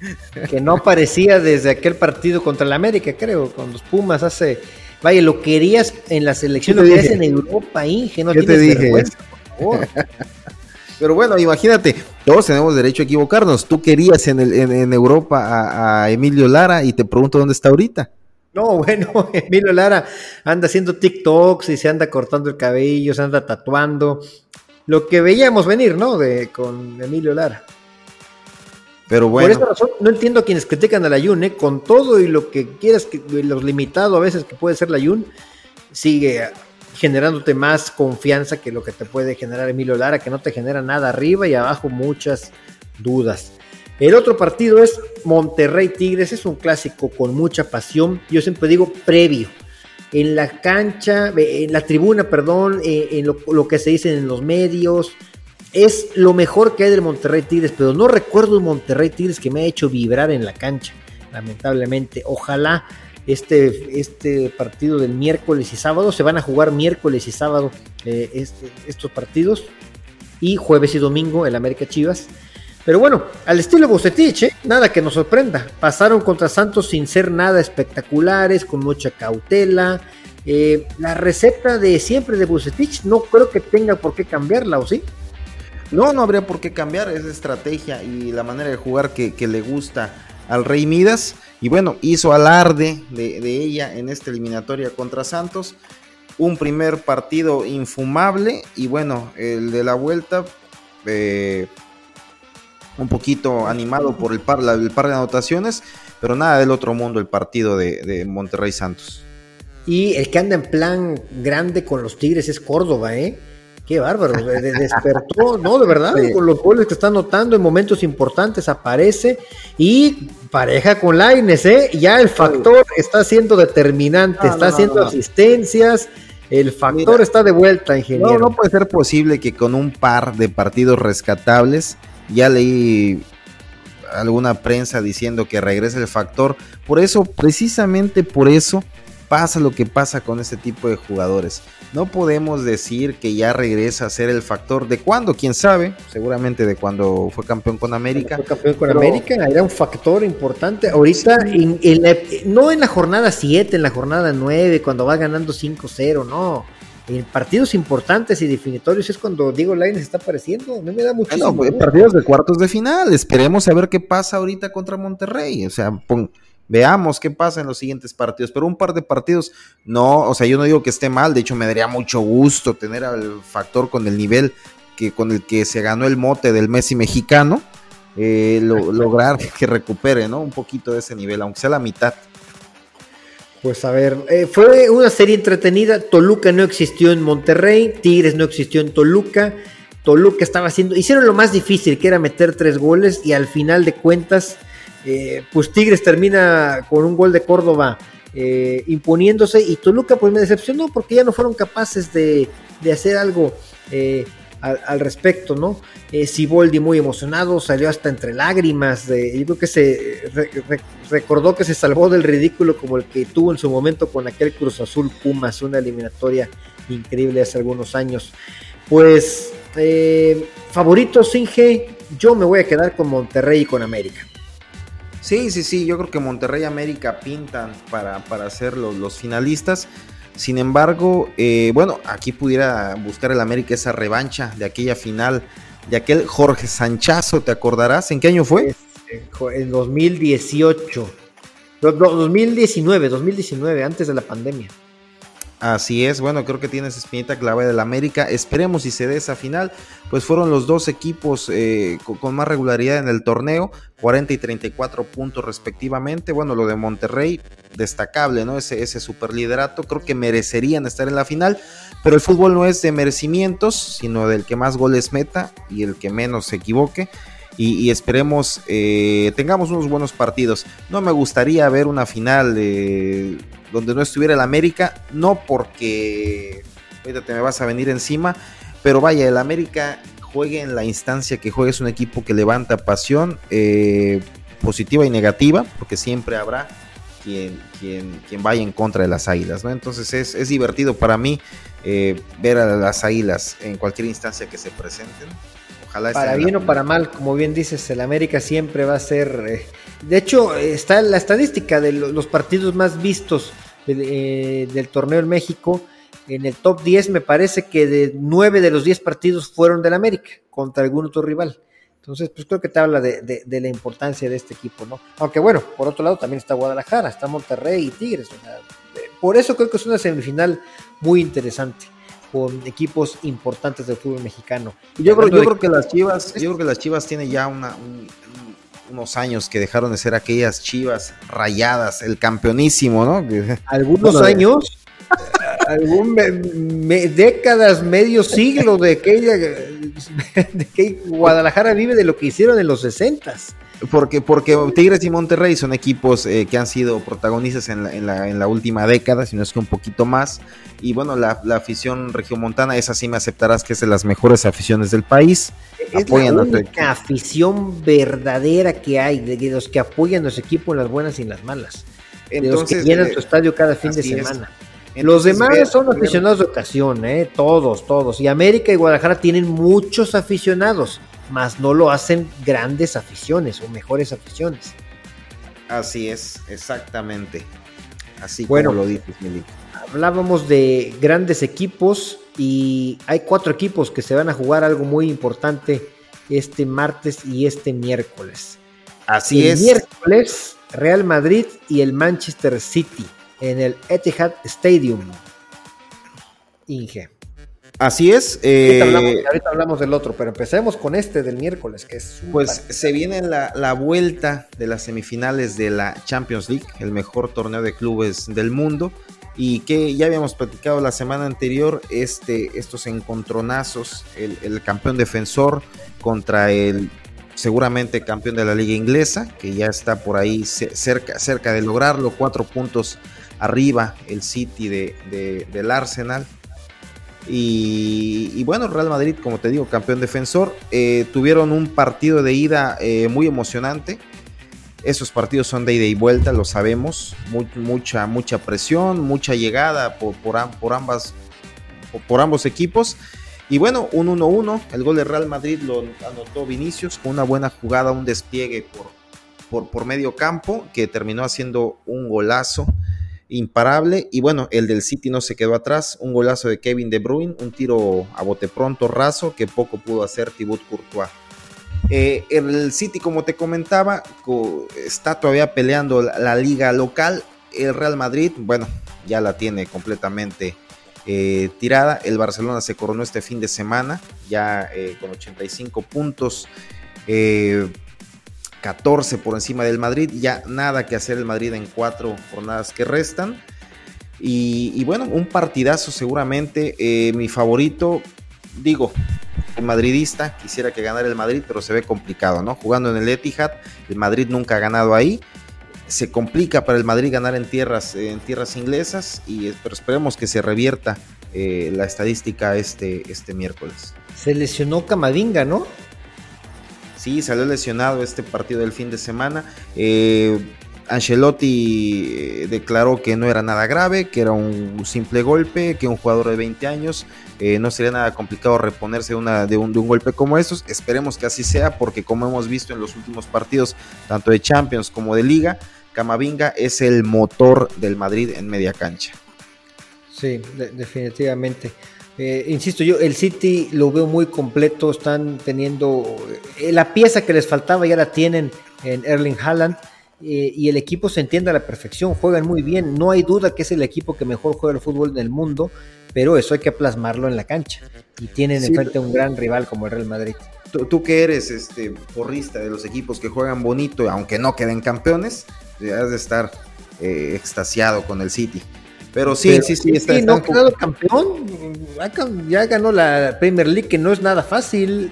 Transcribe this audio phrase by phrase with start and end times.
[0.49, 4.59] Que no aparecía desde aquel partido contra el América, creo, con los Pumas hace
[5.01, 9.03] Vaya, lo querías en la selección, lo querías en Europa, Inge, no te dije?
[11.01, 13.65] Pero bueno, imagínate, todos tenemos derecho a equivocarnos.
[13.65, 18.11] Tú querías en, el, en, Europa a, Emilio Lara y te pregunto dónde está ahorita.
[18.53, 20.05] No, bueno, Emilio Lara
[20.43, 24.21] anda haciendo TikToks y se anda cortando el cabello, se anda tatuando.
[24.85, 26.19] Lo que veíamos venir, ¿no?
[26.19, 27.63] De, con Emilio Lara.
[29.09, 29.49] Pero bueno.
[29.49, 31.53] Por esa razón, no entiendo a quienes critican a la Jun, ¿eh?
[31.55, 34.99] con todo y lo que quieras, que, los limitado a veces que puede ser la
[34.99, 35.25] Jun,
[35.91, 36.47] sigue
[36.95, 40.81] generándote más confianza que lo que te puede generar Emilio Lara, que no te genera
[40.81, 42.51] nada arriba y abajo muchas
[42.99, 43.53] dudas.
[43.99, 48.91] El otro partido es Monterrey Tigres, es un clásico con mucha pasión, yo siempre digo
[49.05, 49.47] previo.
[50.11, 54.27] En la cancha, en la tribuna, perdón, eh, en lo, lo que se dice en
[54.27, 55.13] los medios,
[55.73, 59.49] es lo mejor que hay del Monterrey Tigres, pero no recuerdo un Monterrey Tigres que
[59.49, 60.93] me ha hecho vibrar en la cancha,
[61.31, 62.23] lamentablemente.
[62.25, 62.85] Ojalá
[63.27, 67.71] este, este partido del miércoles y sábado, se van a jugar miércoles y sábado
[68.05, 68.45] eh,
[68.87, 69.65] estos partidos,
[70.39, 72.27] y jueves y domingo el América Chivas.
[72.83, 74.53] Pero bueno, al estilo Bucetich, ¿eh?
[74.63, 75.67] nada que nos sorprenda.
[75.79, 80.01] Pasaron contra Santos sin ser nada espectaculares, con mucha cautela.
[80.45, 84.87] Eh, la receta de siempre de Bucetich no creo que tenga por qué cambiarla, ¿o
[84.87, 85.03] sí?
[85.91, 89.61] No, no habría por qué cambiar esa estrategia y la manera de jugar que, le
[89.61, 90.13] gusta
[90.47, 91.35] al Rey Midas.
[91.61, 95.75] Y bueno, hizo alarde de, ella en esta eliminatoria contra Santos.
[96.39, 100.43] Un primer partido infumable y bueno, el de la vuelta
[101.05, 101.67] eh,
[102.97, 105.83] un poquito animado por el par, el par de anotaciones,
[106.19, 109.23] pero nada del otro mundo el partido de, de Monterrey Santos.
[109.85, 113.39] Y el que anda en plan grande con los Tigres es Córdoba, ¿eh?
[113.91, 115.77] Qué bárbaro, despertó, ¿no?
[115.77, 119.37] De verdad, con los goles que está anotando en momentos importantes aparece
[119.77, 121.89] y pareja con Laines, ¿eh?
[121.91, 126.07] Ya el factor está siendo determinante, está haciendo asistencias,
[126.49, 128.39] el factor está de vuelta, ingeniero.
[128.39, 131.97] No, no puede ser posible que con un par de partidos rescatables,
[132.33, 133.21] ya leí
[134.13, 136.55] alguna prensa diciendo que regrese el factor,
[136.87, 138.85] por eso, precisamente por eso,
[139.27, 141.61] pasa lo que pasa con este tipo de jugadores.
[141.93, 146.65] No podemos decir que ya regresa a ser el factor de cuando, quién sabe, seguramente
[146.65, 148.37] de cuando fue campeón con América.
[148.37, 150.89] Fue campeón con América, era un factor importante.
[150.89, 151.39] Ahorita,
[152.45, 156.63] no en la jornada 7, en la jornada 9, cuando va ganando 5-0, no.
[157.09, 160.75] En partidos importantes y definitorios es cuando Diego Lainez está apareciendo.
[160.75, 161.51] A mí me da muchísimo.
[161.51, 163.11] Bueno, partidos de cuartos de final.
[163.11, 165.65] Esperemos a ver qué pasa ahorita contra Monterrey.
[165.65, 166.31] O sea, pon,
[166.71, 169.51] Veamos qué pasa en los siguientes partidos, pero un par de partidos,
[169.83, 172.75] no, o sea, yo no digo que esté mal, de hecho me daría mucho gusto
[172.75, 174.53] tener al factor con el nivel
[174.95, 177.61] que con el que se ganó el mote del Messi mexicano,
[178.15, 180.39] eh, lograr que recupere, ¿no?
[180.39, 182.13] Un poquito de ese nivel, aunque sea la mitad.
[183.61, 185.99] Pues a ver, eh, fue una serie entretenida.
[185.99, 189.53] Toluca no existió en Monterrey, Tigres no existió en Toluca.
[190.05, 193.83] Toluca estaba haciendo, hicieron lo más difícil, que era meter tres goles, y al final
[193.83, 194.55] de cuentas,
[195.05, 197.97] eh, pues Tigres termina con un gol de Córdoba
[198.33, 202.47] eh, imponiéndose, y Toluca pues me decepcionó porque ya no fueron capaces de,
[202.91, 203.53] hacer algo
[204.61, 205.79] al, respecto, ¿no?
[206.25, 210.31] Siboldi muy emocionado, salió hasta entre lágrimas, de, yo creo que se
[211.09, 214.53] recordó que se salvó del ridículo como el que tuvo en su momento con aquel
[214.53, 216.49] Cruz Azul Pumas, una eliminatoria
[216.89, 218.33] increíble hace algunos años.
[218.89, 224.27] Pues, eh, favorito Singe, yo me voy a quedar con Monterrey y con América.
[225.21, 229.87] Sí, sí, sí, yo creo que Monterrey y América pintan para, para ser los, finalistas.
[230.35, 235.43] Sin embargo, eh, bueno, aquí pudiera buscar el América esa revancha de aquella final,
[235.89, 238.09] de aquel Jorge Sanchazo, ¿te acordarás?
[238.11, 238.75] ¿En qué año fue?
[239.53, 241.09] en 2018.
[241.81, 244.69] 2019, 2019, antes de la pandemia.
[245.61, 248.23] Así es, bueno, creo que tienes espinita clave del América.
[248.27, 249.71] Esperemos si se dé esa final.
[250.09, 253.71] Pues fueron los dos equipos eh, con, más regularidad en el torneo,
[254.01, 256.31] 40 y 34 puntos respectivamente.
[256.31, 257.39] Bueno, lo de Monterrey,
[257.75, 258.57] destacable, ¿no?
[258.57, 261.59] Ese, ese superliderato, creo que merecerían estar en la final.
[262.03, 265.93] Pero el fútbol no es de merecimientos, sino del que más goles meta y el
[265.93, 267.07] que menos se equivoque
[267.57, 270.65] y, esperemos eh, tengamos unos buenos partidos.
[270.89, 272.55] No me gustaría ver una final
[273.71, 276.63] donde no estuviera el América, no porque
[277.03, 278.35] ahorita te me vas a venir encima,
[278.83, 282.77] pero vaya, el América juegue en la instancia que juegue, es un equipo que levanta
[282.77, 284.21] pasión eh,
[284.61, 286.67] positiva y negativa, porque siempre habrá
[287.23, 289.69] quien, quien, quien, vaya en contra de las águilas, ¿no?
[289.69, 291.39] Entonces es, es divertido para mí
[291.83, 295.27] eh, ver a las águilas en cualquier instancia que se presenten
[295.91, 299.43] para bien o para mal, como bien dices, el América siempre va a ser.
[299.47, 299.65] Eh,
[300.07, 303.51] de hecho, está la estadística de los partidos más vistos
[303.87, 305.81] eh, del torneo en México.
[306.27, 309.93] En el top 10 me parece que de 9 de los 10 partidos fueron del
[309.93, 311.59] América contra algún otro rival.
[312.01, 314.99] Entonces, pues creo que te habla de, la importancia de este equipo, ¿no?
[315.19, 318.27] Aunque bueno, por otro lado también está Guadalajara, está Monterrey y Tigres.
[319.19, 320.59] por eso creo que es una semifinal
[320.99, 321.85] muy interesante
[322.31, 324.73] con equipos importantes del fútbol mexicano.
[324.97, 327.75] Yo creo, yo creo que las Chivas, yo creo que las Chivas tienen ya una,
[328.91, 333.25] unos años que dejaron de ser aquellas Chivas rayadas, el campeonísimo, ¿no?
[333.65, 334.77] Algunos años,
[335.67, 342.67] algún décadas, medio siglo de aquella de que Guadalajara vive de lo que hicieron en
[342.67, 343.55] los sesentas.
[343.89, 348.05] Porque, porque Tigres y Monterrey son equipos eh, que han sido protagonistas en la, en,
[348.05, 350.39] la, en la, última década, si no es que un poquito más.
[350.81, 354.45] Y bueno, la, la afición regiomontana, esa sí me aceptarás que es de las mejores
[354.45, 355.51] aficiones del país.
[355.91, 360.77] Es la única afición verdadera que hay, de los que apoyan a los equipos en
[360.77, 361.83] las buenas y en las malas.
[362.29, 364.51] Entonces, los que llenan eh, tu estadio cada fin de semana.
[364.95, 367.29] los demás son aficionados de ocasión, ¿eh?
[367.35, 368.21] todos, todos.
[368.21, 374.13] Y América y Guadalajara tienen muchos aficionados más no lo hacen grandes aficiones o mejores
[374.13, 374.73] aficiones.
[375.69, 377.45] Así es, exactamente.
[378.21, 379.47] Así como lo dices, Milito.
[379.89, 385.09] Hablábamos de grandes equipos y hay cuatro equipos que se van a jugar algo muy
[385.09, 385.89] importante
[386.29, 388.57] este martes y este miércoles.
[389.07, 393.05] Así el Miércoles, Real Madrid y el Manchester City
[393.41, 395.01] en el Etihad Stadium.
[396.67, 397.09] Inge.
[397.81, 398.37] Así es.
[398.43, 398.79] Eh,
[399.25, 402.21] ahorita, hablamos, del otro, pero empecemos con este del miércoles, que es...
[402.31, 407.63] Pues se viene la, vuelta de las semifinales de la Champions League, el mejor torneo
[407.63, 408.91] de clubes del mundo,
[409.35, 415.63] y que ya habíamos platicado la semana anterior, este, estos encontronazos, el, campeón defensor
[416.01, 416.87] contra el
[417.33, 422.11] seguramente campeón de la liga inglesa, que ya está por ahí cerca, cerca de lograrlo,
[422.11, 422.99] cuatro puntos
[423.39, 426.27] arriba el City de, del Arsenal
[427.27, 432.77] y, bueno, Real Madrid, como te digo, campeón defensor, eh, tuvieron un partido de ida
[432.81, 433.99] eh, muy emocionante.
[434.83, 437.15] Esos partidos son de ida y vuelta, lo sabemos.
[437.55, 440.37] mucha, mucha presión, mucha llegada por, por,
[440.73, 441.13] ambas,
[442.07, 442.97] por, ambos equipos.
[443.49, 444.59] Y bueno, un 1-1.
[444.73, 448.87] El gol de Real Madrid lo anotó Vinicius con una buena jugada, un despliegue por,
[449.51, 452.65] por, por medio campo que terminó haciendo un golazo
[453.31, 454.07] imparable.
[454.11, 455.97] Y bueno, el del City no se quedó atrás.
[455.99, 460.03] Un golazo de Kevin De Bruyne, un tiro a bote pronto, raso, que poco pudo
[460.03, 461.09] hacer Thibaut Courtois.
[461.89, 464.03] Eh, el City, como te comentaba,
[464.85, 467.23] está todavía peleando la, liga local.
[467.53, 468.67] El Real Madrid, bueno,
[469.07, 470.55] ya la tiene completamente
[471.05, 471.99] eh, tirada.
[472.03, 476.47] El Barcelona se coronó este fin de semana, ya eh, con 85 puntos
[478.61, 482.85] 14 por encima del Madrid, ya nada que hacer el Madrid en cuatro jornadas que
[482.85, 483.41] restan.
[484.23, 486.75] Y, bueno, un partidazo seguramente.
[486.77, 488.03] Eh, mi favorito,
[488.61, 488.93] digo,
[489.57, 492.53] el madridista, quisiera que ganara el Madrid, pero se ve complicado, ¿no?
[492.53, 493.51] Jugando en el Etihad,
[493.89, 495.19] el Madrid nunca ha ganado ahí.
[495.87, 500.27] Se complica para el Madrid ganar en tierras, en tierras inglesas, y, pero esperemos que
[500.27, 500.97] se revierta
[501.33, 503.95] eh, la estadística este, este miércoles.
[504.15, 505.65] Se lesionó Camavinga, ¿no?
[507.01, 509.43] Sí, salió lesionado este partido del fin de semana.
[509.75, 510.39] Eh,
[510.87, 515.97] Ancelotti eh, declaró que no era nada grave, que era un simple golpe, que un
[515.97, 517.07] jugador de 20 años
[517.39, 520.63] eh, no sería nada complicado reponerse una, de, un, golpe como estos.
[520.67, 523.75] Esperemos que así sea, porque como hemos visto en los últimos partidos,
[524.07, 525.57] tanto de Champions como de Liga,
[525.93, 529.13] Camavinga es el motor del Madrid en media cancha.
[530.15, 530.39] Sí,
[530.73, 531.71] definitivamente.
[532.23, 536.17] Eh, insisto, yo el City lo veo muy completo, están teniendo
[536.59, 538.51] eh, la pieza que les faltaba, ya la tienen
[538.83, 539.75] en Erling Haaland.
[540.21, 543.55] Eh, y el equipo se entiende a la perfección, juegan muy bien, no hay duda
[543.55, 545.71] que es el equipo que mejor juega el fútbol en el mundo,
[546.13, 547.81] pero eso hay que plasmarlo en la cancha
[548.19, 550.35] y tienen enfrente a un gran rival como el Real Madrid.
[550.91, 555.47] Tú, que eres este porrista de los equipos que juegan bonito, aunque no queden campeones,
[555.79, 556.51] has de estar
[556.99, 558.61] extasiado con el City.
[559.13, 561.45] Pero sí, sí, sí, está, sí, no ha quedado campeón.
[562.47, 565.11] Ya ganó la Premier League, que no es nada fácil.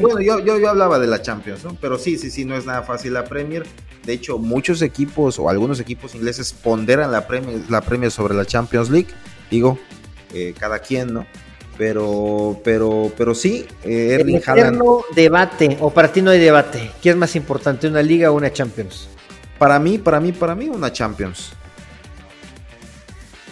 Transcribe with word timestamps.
bueno, 0.00 0.20
yo, 0.20 0.38
yo, 0.40 0.58
yo, 0.58 0.68
hablaba 0.68 0.98
de 0.98 1.06
la 1.06 1.22
Champions, 1.22 1.64
¿no? 1.64 1.76
Pero 1.80 1.98
sí, 1.98 2.18
sí, 2.18 2.30
sí, 2.30 2.44
no 2.44 2.56
es 2.56 2.66
nada 2.66 2.82
fácil 2.82 3.14
la 3.14 3.24
Premier. 3.24 3.64
De 4.04 4.12
hecho, 4.12 4.36
muchos 4.36 4.82
equipos 4.82 5.38
o 5.38 5.48
algunos 5.48 5.80
equipos 5.80 6.14
ingleses 6.14 6.52
ponderan 6.52 7.10
la 7.10 7.26
Premier, 7.26 7.60
la 7.70 7.80
Premier 7.80 8.10
sobre 8.10 8.34
la 8.34 8.44
Champions 8.44 8.90
League. 8.90 9.08
Digo, 9.50 9.78
eh, 10.34 10.54
cada 10.58 10.80
quien, 10.80 11.14
¿no? 11.14 11.26
Pero, 11.78 12.60
pero, 12.62 13.10
pero 13.16 13.34
sí, 13.34 13.66
eh, 13.82 14.18
Erling 14.20 14.42
Haaland. 14.44 14.82
debate, 15.16 15.78
o 15.80 15.90
para 15.90 16.12
ti 16.12 16.20
no 16.20 16.30
hay 16.30 16.38
debate. 16.38 16.90
¿Qué 17.02 17.10
es 17.10 17.16
más 17.16 17.34
importante, 17.34 17.88
una 17.88 18.02
Liga 18.02 18.30
o 18.30 18.34
una 18.34 18.52
Champions? 18.52 19.08
Para 19.58 19.78
mí, 19.78 19.96
para 19.96 20.20
mí, 20.20 20.32
para 20.32 20.54
mí, 20.54 20.68
una 20.68 20.92
Champions. 20.92 21.52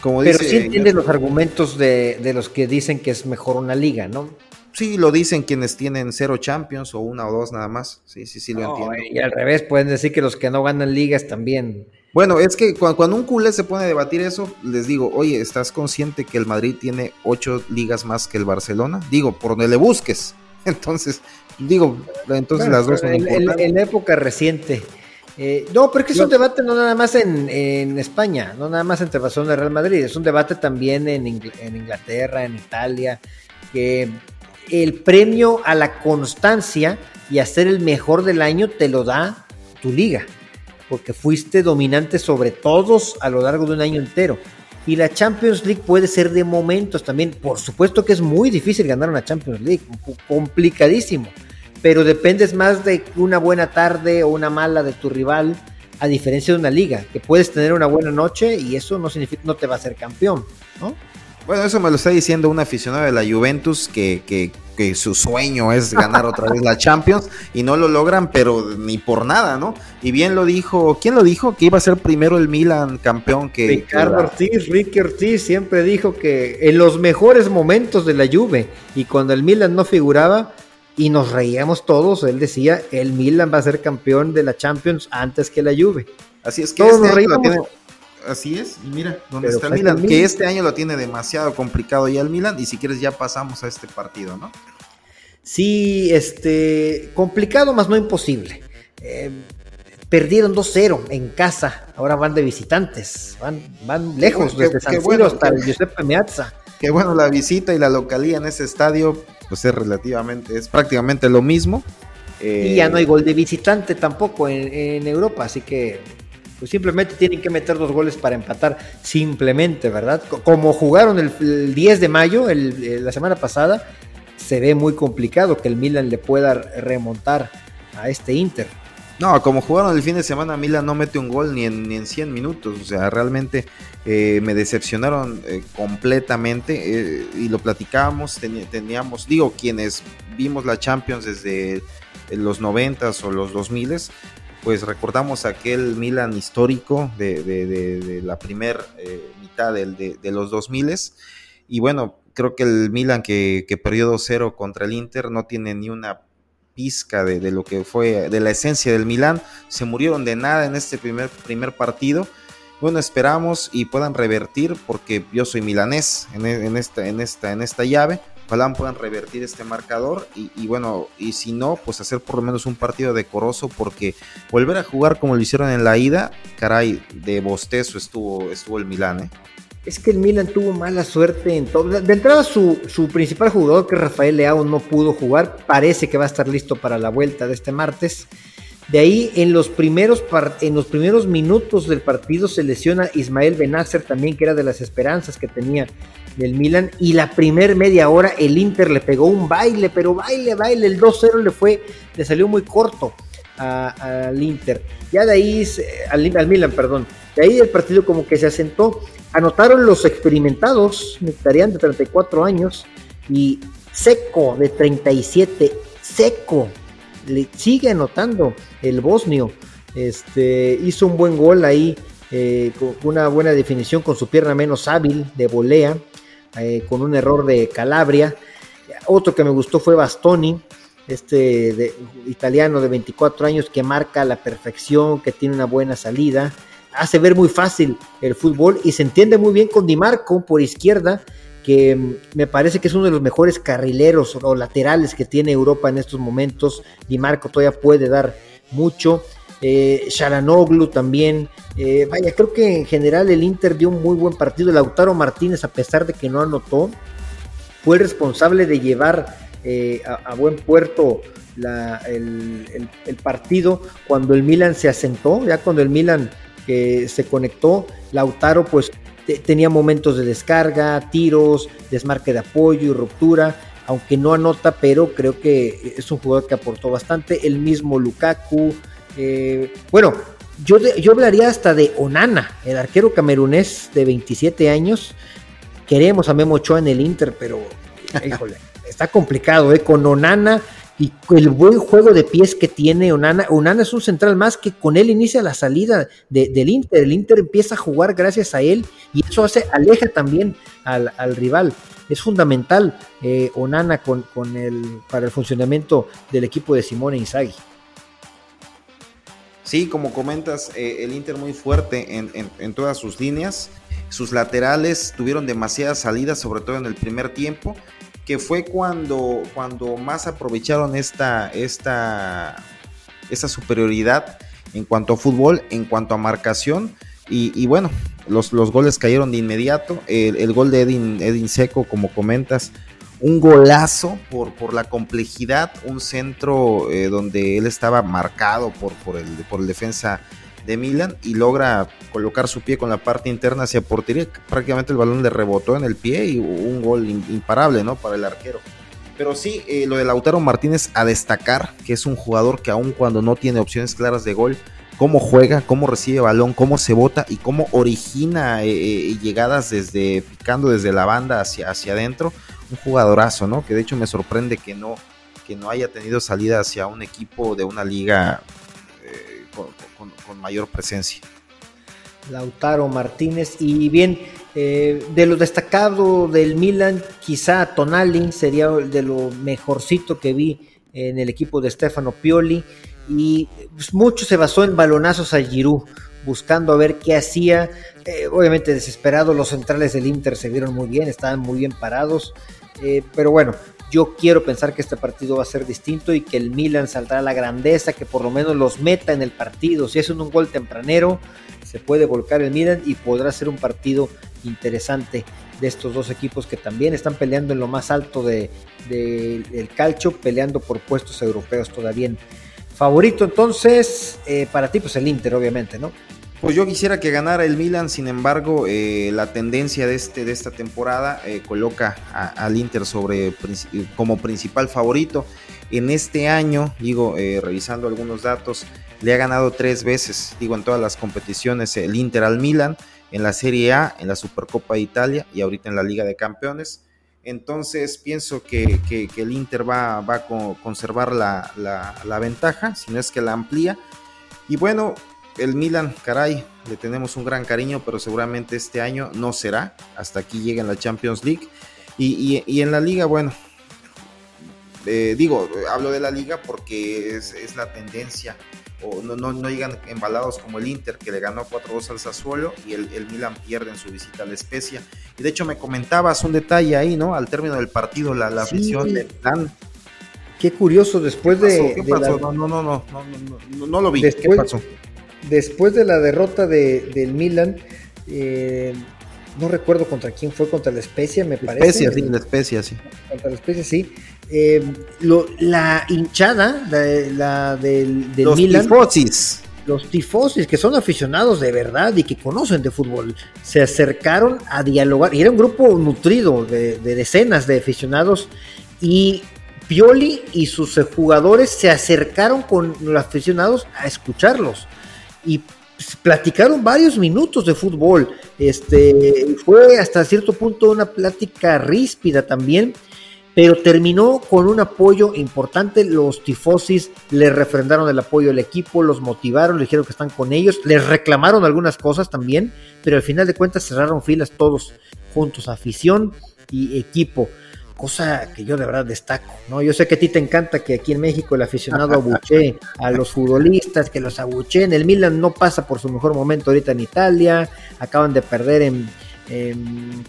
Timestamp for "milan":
72.48-72.98, 79.42-79.74, 83.12-83.50, 89.74-90.02, 92.28-92.56, 125.76-126.08, 130.56-130.86, 145.96-146.36, 152.90-153.22, 180.18-180.46, 196.54-196.92, 206.48-206.72, 264.42-264.74, 265.88-266.30, 340.76-341.16, 376.54-377.02, 396.50-396.86, 402.52-402.82, 417.58-417.90, 432.40-432.78, 445.54-445.94, 463.10-463.34, 469.04-469.52, 477.12-477.56, 488.36-488.62, 534.84-535.18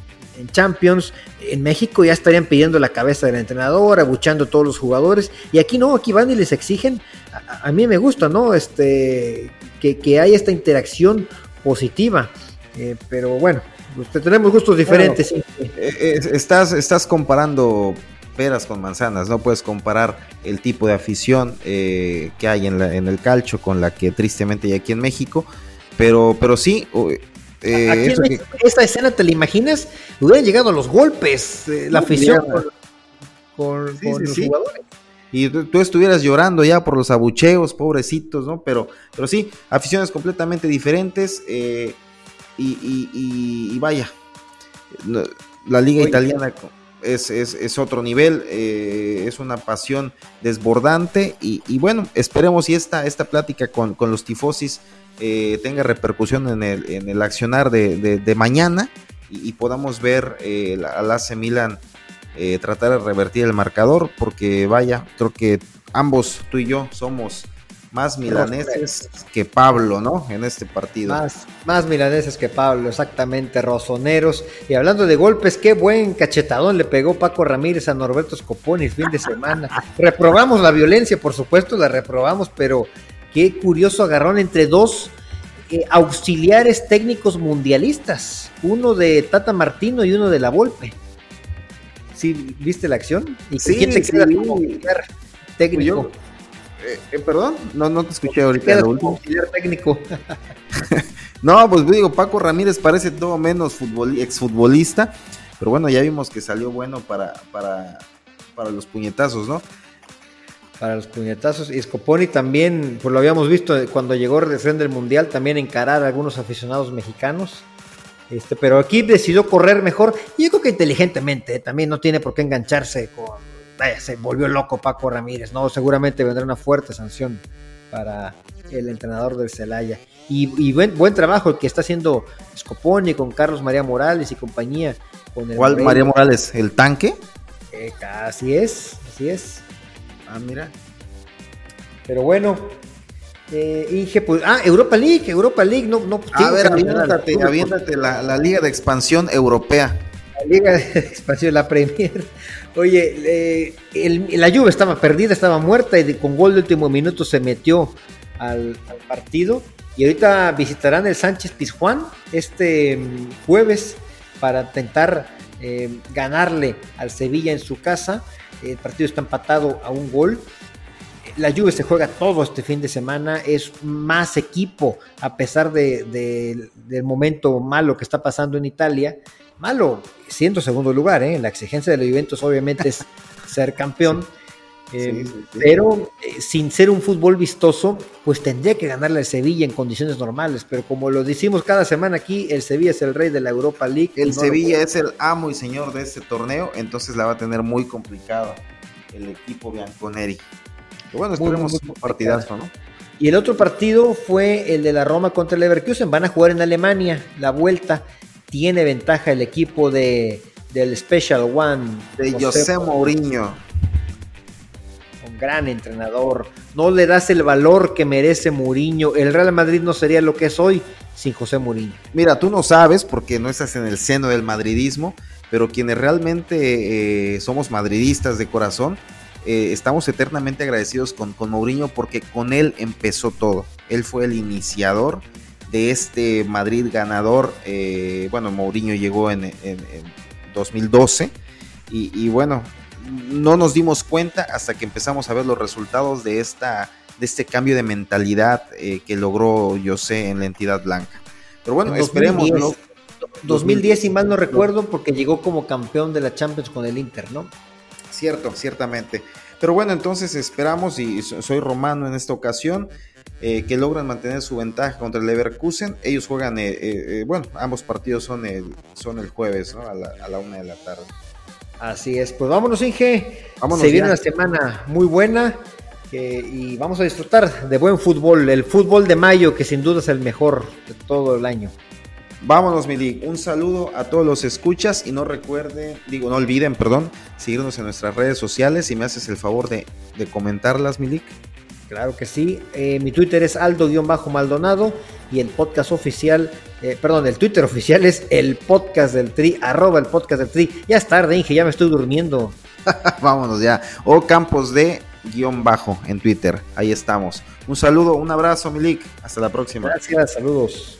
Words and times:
Champions. 0.51 1.13
En 1.41 1.61
México 1.61 2.03
ya 2.03 2.13
estarían 2.13 2.45
pidiendo 2.45 2.79
la 2.79 2.89
cabeza 2.89 3.27
del 3.27 3.35
entrenador, 3.35 3.99
abuchando 3.99 4.45
a 4.45 4.47
todos 4.47 4.65
los 4.65 4.77
jugadores. 4.77 5.31
Y 5.51 5.59
aquí 5.59 5.77
no, 5.77 5.95
aquí 5.95 6.11
van 6.11 6.29
y 6.31 6.35
les 6.35 6.51
exigen. 6.51 6.99
A, 7.31 7.69
a 7.69 7.71
mí 7.71 7.87
me 7.87 7.97
gusta, 7.97 8.27
¿no? 8.27 8.53
Este, 8.53 9.51
que, 9.79 9.97
que 9.97 10.19
hay 10.19 10.33
esta 10.33 10.51
interacción 10.51 11.27
positiva. 11.63 12.29
Eh, 12.77 12.95
pero 13.09 13.31
bueno, 13.31 13.61
usted, 13.97 14.21
tenemos 14.21 14.51
gustos 14.51 14.77
diferentes. 14.77 15.31
Bueno, 15.31 15.43
eh, 15.77 16.19
estás, 16.31 16.73
estás 16.73 17.07
comparando 17.07 17.93
peras 18.35 18.65
con 18.65 18.81
manzanas, 18.81 19.29
no 19.29 19.39
puedes 19.39 19.61
comparar 19.61 20.17
el 20.43 20.61
tipo 20.61 20.87
de 20.87 20.93
afición 20.93 21.55
eh, 21.65 22.31
que 22.39 22.47
hay 22.47 22.67
en, 22.67 22.79
la, 22.79 22.95
en, 22.95 23.07
el 23.07 23.19
calcho 23.19 23.59
con 23.59 23.81
la 23.81 23.93
que 23.93 24.11
tristemente 24.11 24.67
hay 24.67 24.73
aquí 24.73 24.91
en 24.91 24.99
México, 24.99 25.45
pero, 25.97 26.35
pero 26.39 26.57
sí. 26.57 26.87
Eh, 27.61 27.89
aquí 27.89 28.11
en 28.11 28.21
México, 28.21 28.45
que... 28.59 28.67
esta 28.67 28.83
escena, 28.83 29.11
¿te 29.11 29.23
la 29.23 29.31
imaginas? 29.31 29.87
Hubieran 30.19 30.45
llegado 30.45 30.71
los 30.71 30.87
golpes, 30.87 31.67
eh, 31.67 31.89
la 31.91 31.99
afición 31.99 32.43
con, 32.47 32.65
con, 33.55 33.97
sí, 33.99 34.11
con 34.11 34.27
sí, 34.27 34.41
los 34.41 34.47
jugadores 34.47 34.81
y 35.31 35.49
tú, 35.49 35.65
tú, 35.65 35.79
estuvieras 35.79 36.21
llorando 36.23 36.63
ya 36.63 36.83
por 36.83 36.97
los 36.97 37.09
abucheos, 37.09 37.73
pobrecitos, 37.73 38.45
¿no? 38.45 38.61
Pero, 38.63 38.89
pero 39.15 39.27
sí, 39.27 39.49
aficiones 39.69 40.11
completamente 40.11 40.67
diferentes 40.67 41.43
eh, 41.47 41.95
y, 42.57 42.77
y, 42.81 43.09
y, 43.13 43.75
y, 43.75 43.79
vaya, 43.79 44.09
la 45.67 45.81
liga 45.81 46.01
Oye, 46.01 46.09
italiana 46.09 46.53
es, 47.01 47.29
es, 47.29 47.53
es, 47.53 47.77
otro 47.77 48.03
nivel, 48.03 48.43
eh, 48.47 49.25
es 49.27 49.39
una 49.39 49.57
pasión 49.57 50.13
desbordante 50.41 51.35
y, 51.41 51.63
y, 51.67 51.79
bueno, 51.79 52.07
esperemos 52.13 52.65
si 52.65 52.75
esta, 52.75 53.05
esta 53.05 53.25
plática 53.25 53.67
con, 53.67 53.95
con 53.95 54.11
los 54.11 54.23
tifosis 54.23 54.81
eh, 55.19 55.59
tenga 55.63 55.83
repercusión 55.83 56.47
en 56.49 56.63
el, 56.63 56.89
en 56.89 57.09
el 57.09 57.21
accionar 57.21 57.69
de, 57.71 57.97
de, 57.97 58.17
de 58.17 58.35
mañana 58.35 58.89
y, 59.29 59.47
y, 59.47 59.53
podamos 59.53 60.01
ver 60.01 60.37
eh, 60.41 60.81
al 60.95 61.11
AC 61.11 61.35
Milan 61.35 61.79
eh, 62.37 62.59
tratar 62.59 62.91
de 62.91 62.99
revertir 62.99 63.45
el 63.45 63.53
marcador 63.53 64.09
porque 64.17 64.65
vaya, 64.65 65.05
creo 65.17 65.31
que 65.31 65.59
ambos, 65.93 66.41
tú 66.49 66.57
y 66.59 66.65
yo, 66.65 66.87
somos 66.91 67.45
más 67.91 68.17
milaneses 68.17 69.09
que 69.33 69.43
Pablo, 69.43 69.99
¿no? 69.99 70.25
En 70.29 70.43
este 70.43 70.65
partido. 70.65 71.09
Más, 71.09 71.45
más 71.65 71.85
milaneses 71.85 72.37
que 72.37 72.47
Pablo, 72.47 72.89
exactamente, 72.89 73.61
rosoneros. 73.61 74.45
Y 74.69 74.75
hablando 74.75 75.05
de 75.05 75.15
golpes, 75.17 75.57
qué 75.57 75.73
buen 75.73 76.13
cachetadón 76.13 76.77
le 76.77 76.85
pegó 76.85 77.15
Paco 77.15 77.43
Ramírez 77.43 77.89
a 77.89 77.93
Norberto 77.93 78.35
Scoponi 78.35 78.85
el 78.85 78.91
fin 78.91 79.11
de 79.11 79.19
semana. 79.19 79.69
reprobamos 79.97 80.61
la 80.61 80.71
violencia, 80.71 81.17
por 81.17 81.33
supuesto, 81.33 81.75
la 81.75 81.89
reprobamos, 81.89 82.49
pero 82.49 82.87
qué 83.33 83.59
curioso 83.59 84.03
agarrón 84.03 84.39
entre 84.39 84.67
dos 84.67 85.11
eh, 85.69 85.85
auxiliares 85.89 86.87
técnicos 86.87 87.37
mundialistas, 87.37 88.51
uno 88.63 88.93
de 88.93 89.21
Tata 89.23 89.51
Martino 89.51 90.05
y 90.05 90.13
uno 90.13 90.29
de 90.29 90.39
La 90.39 90.49
Volpe. 90.49 90.93
¿Sí 92.15 92.55
viste 92.59 92.87
la 92.87 92.95
acción? 92.95 93.37
¿Y 93.49 93.59
sí, 93.59 93.75
quién 93.75 93.89
te 93.89 94.01
queda 94.01 94.27
sí. 94.27 94.35
como 94.35 94.61
técnico? 95.57 95.81
Yo, 95.83 96.11
eh, 96.83 96.99
eh, 97.11 97.19
perdón, 97.19 97.55
no, 97.73 97.89
no 97.89 98.03
te 98.03 98.11
escuché 98.11 98.41
ahorita. 98.41 98.81
Lo 98.81 98.89
último. 98.89 99.19
técnico. 99.53 99.99
no, 101.41 101.69
pues 101.69 101.85
digo, 101.87 102.11
Paco 102.11 102.39
Ramírez 102.39 102.79
parece 102.79 103.11
todo 103.11 103.37
menos 103.37 103.73
futbol, 103.73 104.17
exfutbolista, 104.17 105.13
pero 105.59 105.71
bueno, 105.71 105.89
ya 105.89 106.01
vimos 106.01 106.29
que 106.29 106.41
salió 106.41 106.71
bueno 106.71 106.99
para, 107.01 107.33
para, 107.51 107.99
para 108.55 108.71
los 108.71 108.85
puñetazos, 108.85 109.47
¿no? 109.47 109.61
Para 110.79 110.95
los 110.95 111.07
puñetazos. 111.07 111.69
Y 111.69 111.81
Scoponi 111.81 112.27
también, 112.27 112.99
pues 113.01 113.13
lo 113.13 113.19
habíamos 113.19 113.47
visto 113.47 113.75
cuando 113.91 114.15
llegó 114.15 114.39
recién 114.39 114.77
del 114.77 114.89
Mundial, 114.89 115.27
también 115.27 115.57
encarar 115.57 116.03
a 116.03 116.07
algunos 116.07 116.37
aficionados 116.37 116.91
mexicanos. 116.91 117.61
Este, 118.31 118.55
pero 118.55 118.79
aquí 118.79 119.01
decidió 119.01 119.47
correr 119.47 119.83
mejor. 119.83 120.15
Y 120.37 120.45
yo 120.45 120.49
creo 120.49 120.61
que 120.61 120.69
inteligentemente, 120.69 121.59
también 121.59 121.89
no 121.89 121.99
tiene 121.99 122.19
por 122.19 122.33
qué 122.33 122.41
engancharse 122.41 123.09
con 123.09 123.51
vaya, 123.81 123.99
se 123.99 124.15
volvió 124.15 124.47
loco 124.47 124.77
Paco 124.77 125.09
Ramírez, 125.09 125.53
¿no? 125.53 125.67
Seguramente 125.67 126.23
vendrá 126.23 126.43
una 126.43 126.55
fuerte 126.55 126.93
sanción 126.93 127.39
para 127.89 128.35
el 128.69 128.87
entrenador 128.89 129.35
del 129.37 129.49
Celaya. 129.49 129.99
Y, 130.29 130.53
y 130.63 130.71
buen, 130.71 130.95
buen, 130.95 131.15
trabajo 131.15 131.49
el 131.49 131.57
que 131.57 131.65
está 131.65 131.81
haciendo 131.81 132.25
Scoponi 132.55 133.15
con 133.15 133.31
Carlos 133.31 133.63
María 133.63 133.81
Morales 133.81 134.31
y 134.31 134.35
compañía. 134.35 134.95
Con 135.33 135.49
el 135.49 135.57
¿Cuál 135.57 135.71
Moreno. 135.71 135.85
María 135.85 136.05
Morales? 136.05 136.53
¿El 136.53 136.73
tanque? 136.73 137.15
Eh, 137.71 137.91
así 138.01 138.55
es, 138.55 138.97
así 139.11 139.29
es. 139.29 139.61
Ah, 140.29 140.37
mira. 140.37 140.69
Pero 142.05 142.21
bueno. 142.21 142.55
Eh, 143.51 143.87
Inge, 143.91 144.21
pues, 144.21 144.43
ah, 144.45 144.59
Europa 144.63 144.95
League, 144.95 145.29
Europa 145.29 145.65
League, 145.65 145.87
no, 145.87 145.99
no. 146.01 146.21
A 146.33 146.51
ver, 146.51 146.67
aviéntate, 146.67 147.35
aviéntate 147.43 147.97
la, 147.97 148.21
la 148.21 148.37
Liga 148.37 148.61
de 148.61 148.69
Expansión 148.69 149.27
Europea. 149.29 150.10
La 150.41 150.47
Liga 150.47 150.71
de 150.71 150.99
Expansión, 150.99 151.53
la 151.53 151.67
Premier. 151.67 152.23
Oye, 152.75 153.75
la 154.31 154.49
Juve 154.49 154.69
estaba 154.69 154.99
perdida, 154.99 155.33
estaba 155.33 155.59
muerta 155.59 155.99
y 155.99 156.13
con 156.15 156.35
gol 156.35 156.53
de 156.53 156.61
último 156.61 156.89
minuto 156.89 157.25
se 157.25 157.39
metió 157.39 157.93
al, 158.39 158.77
partido. 159.07 159.61
Y 159.97 160.05
ahorita 160.05 160.51
visitarán 160.53 161.05
el 161.05 161.15
Sánchez 161.15 161.51
Pizjuán 161.51 162.05
este 162.31 162.95
um, 162.95 163.29
jueves 163.45 163.97
para 164.39 164.61
intentar 164.61 165.27
eh, 165.61 165.89
ganarle 166.13 166.75
al 166.97 167.11
Sevilla 167.11 167.51
en 167.51 167.59
su 167.59 167.79
casa. 167.81 168.23
El 168.63 168.77
partido 168.77 169.05
está 169.07 169.21
empatado 169.21 169.81
a 169.83 169.91
un 169.91 170.11
gol. 170.11 170.39
La 171.37 171.51
Juve 171.51 171.71
se 171.71 171.83
juega 171.83 172.07
todo 172.07 172.41
este 172.41 172.61
fin 172.63 172.81
de 172.81 172.87
semana, 172.87 173.37
es 173.37 173.71
más 173.83 174.37
equipo 174.37 174.97
a 175.21 175.37
pesar 175.37 175.71
de, 175.71 176.03
de, 176.03 176.69
del 176.87 177.03
momento 177.03 177.59
malo 177.59 177.95
que 177.95 178.03
está 178.03 178.21
pasando 178.23 178.57
en 178.57 178.65
Italia 178.65 179.17
malo, 179.61 180.01
siendo 180.27 180.59
segundo 180.59 180.91
lugar, 180.91 181.21
¿eh? 181.21 181.37
la 181.39 181.47
exigencia 181.47 181.91
de 181.91 181.97
los 181.97 182.07
Juventus 182.09 182.41
obviamente 182.43 182.89
es 182.89 183.05
ser 183.47 183.75
campeón, 183.75 184.25
eh, 184.91 185.23
sí, 185.23 185.25
sí, 185.25 185.45
sí. 185.53 185.59
pero 185.59 186.11
eh, 186.21 186.41
sin 186.41 186.71
ser 186.71 186.89
un 186.89 186.99
fútbol 186.99 187.37
vistoso, 187.37 187.97
pues 188.25 188.41
tendría 188.41 188.75
que 188.75 188.87
ganarle 188.87 189.19
al 189.19 189.25
Sevilla 189.25 189.63
en 189.63 189.71
condiciones 189.71 190.17
normales, 190.17 190.65
pero 190.67 190.81
como 190.83 191.11
lo 191.11 191.23
decimos 191.23 191.63
cada 191.63 191.85
semana 191.85 192.17
aquí, 192.17 192.47
el 192.49 192.63
Sevilla 192.63 192.89
es 192.89 193.03
el 193.03 193.13
rey 193.13 193.29
de 193.29 193.39
la 193.39 193.51
Europa 193.51 193.87
League. 193.87 194.11
El 194.15 194.29
no 194.29 194.41
Sevilla 194.41 194.81
es 194.81 194.95
el 194.95 195.13
amo 195.19 195.51
y 195.51 195.53
señor 195.53 195.93
de 195.93 196.01
este 196.01 196.21
torneo, 196.21 196.71
entonces 196.75 197.15
la 197.15 197.27
va 197.27 197.33
a 197.33 197.37
tener 197.37 197.61
muy 197.61 197.85
complicado 197.85 198.55
el 199.13 199.29
equipo 199.29 199.71
Bianconeri. 199.71 200.39
Pero 201.05 201.19
bueno, 201.19 201.35
esperemos 201.35 201.73
un 201.73 201.93
partidazo, 201.93 202.57
¿no? 202.57 202.69
Y 203.19 203.27
el 203.27 203.35
otro 203.35 203.55
partido 203.55 204.15
fue 204.15 204.73
el 204.73 204.81
de 204.81 204.91
la 204.91 205.05
Roma 205.05 205.29
contra 205.29 205.55
el 205.55 205.59
Leverkusen. 205.59 206.09
Van 206.09 206.25
a 206.25 206.29
jugar 206.29 206.49
en 206.49 206.61
Alemania 206.61 207.23
la 207.39 207.51
vuelta 207.51 208.03
tiene 208.51 208.83
ventaja 208.83 209.31
el 209.31 209.41
equipo 209.41 209.89
de, 209.89 210.43
del 210.73 210.95
Special 210.95 211.49
One. 211.55 211.89
De 212.17 212.33
José, 212.33 212.45
José 212.45 212.77
Mourinho. 212.77 213.53
Un 215.25 215.39
gran 215.39 215.69
entrenador. 215.69 216.47
No 216.75 216.91
le 216.91 217.07
das 217.07 217.29
el 217.29 217.43
valor 217.43 217.93
que 217.93 218.03
merece 218.05 218.51
Mourinho. 218.51 219.15
El 219.15 219.33
Real 219.33 219.51
Madrid 219.53 219.81
no 219.81 219.93
sería 219.93 220.21
lo 220.21 220.35
que 220.35 220.47
es 220.47 220.59
hoy 220.59 220.81
sin 221.15 221.33
José 221.33 221.57
Mourinho. 221.57 221.93
Mira, 222.13 222.37
tú 222.37 222.49
no 222.49 222.61
sabes 222.61 223.05
porque 223.05 223.39
no 223.39 223.49
estás 223.49 223.75
en 223.77 223.87
el 223.87 223.97
seno 223.97 224.27
del 224.27 224.43
madridismo, 224.43 225.15
pero 225.49 225.69
quienes 225.69 225.97
realmente 225.97 227.35
eh, 227.35 227.39
somos 227.39 227.71
madridistas 227.71 228.37
de 228.37 228.47
corazón, 228.47 228.97
eh, 229.45 229.71
estamos 229.71 230.07
eternamente 230.09 230.63
agradecidos 230.63 231.13
con, 231.13 231.31
con 231.31 231.49
Mourinho 231.49 231.87
porque 231.87 232.19
con 232.19 232.51
él 232.51 232.75
empezó 232.77 233.31
todo. 233.31 233.65
Él 233.87 234.03
fue 234.03 234.25
el 234.25 234.33
iniciador 234.33 235.21
de 235.71 235.91
este 235.91 236.43
Madrid 236.43 236.87
ganador. 236.91 237.53
bueno, 238.29 238.51
Mourinho 238.51 238.95
llegó 238.95 239.31
en, 239.31 239.51
2012 240.53 241.29
y, 241.91 242.29
bueno, 242.29 242.61
no 243.29 243.57
nos 243.57 243.73
dimos 243.73 244.03
cuenta 244.03 244.43
hasta 244.53 244.73
que 244.73 244.85
empezamos 244.85 245.29
a 245.29 245.33
ver 245.33 245.45
los 245.45 245.57
resultados 245.57 246.23
de, 246.23 246.39
esta, 246.39 246.89
de 247.19 247.25
este 247.25 247.45
cambio 247.45 247.75
de 247.75 247.83
mentalidad 247.83 248.63
que 248.69 249.15
logró 249.15 249.77
José 249.83 250.29
en 250.29 250.39
la 250.39 250.45
entidad 250.45 250.83
blanca. 250.83 251.21
Pero 251.63 251.75
bueno, 251.75 251.95
esperemos. 251.95 252.75
2010, 253.43 253.99
si 253.99 254.09
mal 254.09 254.27
no 254.27 254.35
recuerdo, 254.35 254.85
porque 254.85 255.11
llegó 255.11 255.41
como 255.41 255.67
campeón 255.67 256.13
de 256.13 256.21
la 256.21 256.33
Champions 256.33 256.69
con 256.69 256.85
el 256.85 256.97
Inter, 256.97 257.31
¿no? 257.31 257.47
Cierto, 258.11 258.51
ciertamente. 258.55 259.23
Pero 259.59 259.73
bueno, 259.73 259.93
entonces 259.93 260.35
esperamos, 260.35 260.99
y 260.99 261.21
soy 261.21 261.59
romano 261.59 262.07
en 262.07 262.13
esta 262.13 262.33
ocasión, 262.33 262.89
eh, 263.41 263.65
que 263.67 263.77
logran 263.77 264.05
mantener 264.05 264.41
su 264.41 264.57
ventaja 264.57 264.97
contra 264.99 265.19
el 265.19 265.27
Leverkusen. 265.27 265.95
Ellos 266.03 266.27
juegan, 266.27 266.57
eh, 266.59 266.77
eh, 266.79 267.23
bueno, 267.25 267.45
ambos 267.55 267.83
partidos 267.83 268.23
son 268.23 268.45
el, 268.45 268.75
son 268.93 269.19
el 269.19 269.29
jueves, 269.29 269.75
¿no? 269.75 269.81
A 269.81 269.93
la, 269.93 270.39
una 270.39 270.57
de 270.57 270.63
la 270.63 270.75
tarde. 270.75 271.03
Así 271.79 272.19
es, 272.19 272.33
pues 272.33 272.49
vámonos, 272.49 272.81
Inge. 272.81 273.51
Vámonos 273.59 273.81
Se 273.81 273.91
viene 273.91 274.07
una 274.07 274.17
semana 274.17 274.83
muy 274.87 275.07
buena 275.07 275.55
y 276.11 276.77
vamos 276.77 276.99
a 276.99 277.03
disfrutar 277.03 277.69
de 277.69 277.77
buen 277.77 277.97
fútbol, 277.97 278.49
el 278.49 278.63
fútbol 278.63 279.07
de 279.07 279.15
mayo, 279.15 279.55
que 279.55 279.63
sin 279.63 279.81
duda 279.81 279.99
es 279.99 280.09
el 280.09 280.19
mejor 280.19 280.65
de 280.87 280.93
todo 281.07 281.37
el 281.37 281.45
año. 281.45 281.71
Vámonos, 282.43 282.87
Milik. 282.87 283.23
Un 283.23 283.37
saludo 283.37 283.91
a 283.95 284.05
todos 284.05 284.25
los 284.25 284.43
escuchas 284.43 285.05
y 285.05 285.11
no 285.11 285.25
recuerden, 285.25 285.95
digo, 286.07 286.27
no 286.29 286.37
olviden, 286.37 286.73
perdón, 286.73 287.11
seguirnos 287.37 287.77
en 287.77 287.83
nuestras 287.83 288.15
redes 288.15 288.39
sociales 288.39 288.89
y 288.89 288.95
me 288.95 289.05
haces 289.05 289.29
el 289.29 289.37
favor 289.37 289.69
de, 289.69 289.85
comentarlas, 290.31 290.99
Milik. 290.99 291.21
Claro 291.91 292.15
que 292.15 292.25
sí. 292.25 292.57
Eh, 292.73 293.01
mi 293.01 293.11
Twitter 293.11 293.43
es 293.43 293.57
Aldo-Maldonado 293.57 294.93
y 295.29 295.41
el 295.41 295.47
podcast 295.47 295.91
oficial, 295.91 296.49
eh, 296.81 296.97
perdón, 297.01 297.27
el 297.27 297.37
Twitter 297.37 297.65
oficial 297.65 298.05
es 298.05 298.23
el 298.29 298.55
podcast 298.55 299.13
del 299.13 299.33
Tri, 299.33 299.59
arroba 299.61 299.99
el 299.99 300.05
podcast 300.05 300.39
del 300.39 300.49
Tri. 300.49 300.83
Ya 300.87 300.95
es 300.95 301.05
tarde, 301.05 301.35
Inge, 301.35 301.53
ya 301.53 301.65
me 301.65 301.69
estoy 301.69 301.89
durmiendo. 301.89 302.53
Vámonos 303.21 303.59
ya. 303.59 303.81
O 304.05 304.25
Campos 304.25 304.73
de 304.73 305.01
guion 305.33 305.65
bajo 305.65 305.99
en 306.07 306.21
Twitter. 306.21 306.61
Ahí 306.77 306.93
estamos. 306.93 307.43
Un 307.67 307.75
saludo, 307.75 308.13
un 308.13 308.31
abrazo, 308.31 308.71
Milik. 308.71 309.01
Hasta 309.21 309.41
la 309.41 309.49
próxima. 309.49 309.89
Gracias, 309.89 310.35
saludos. 310.35 310.97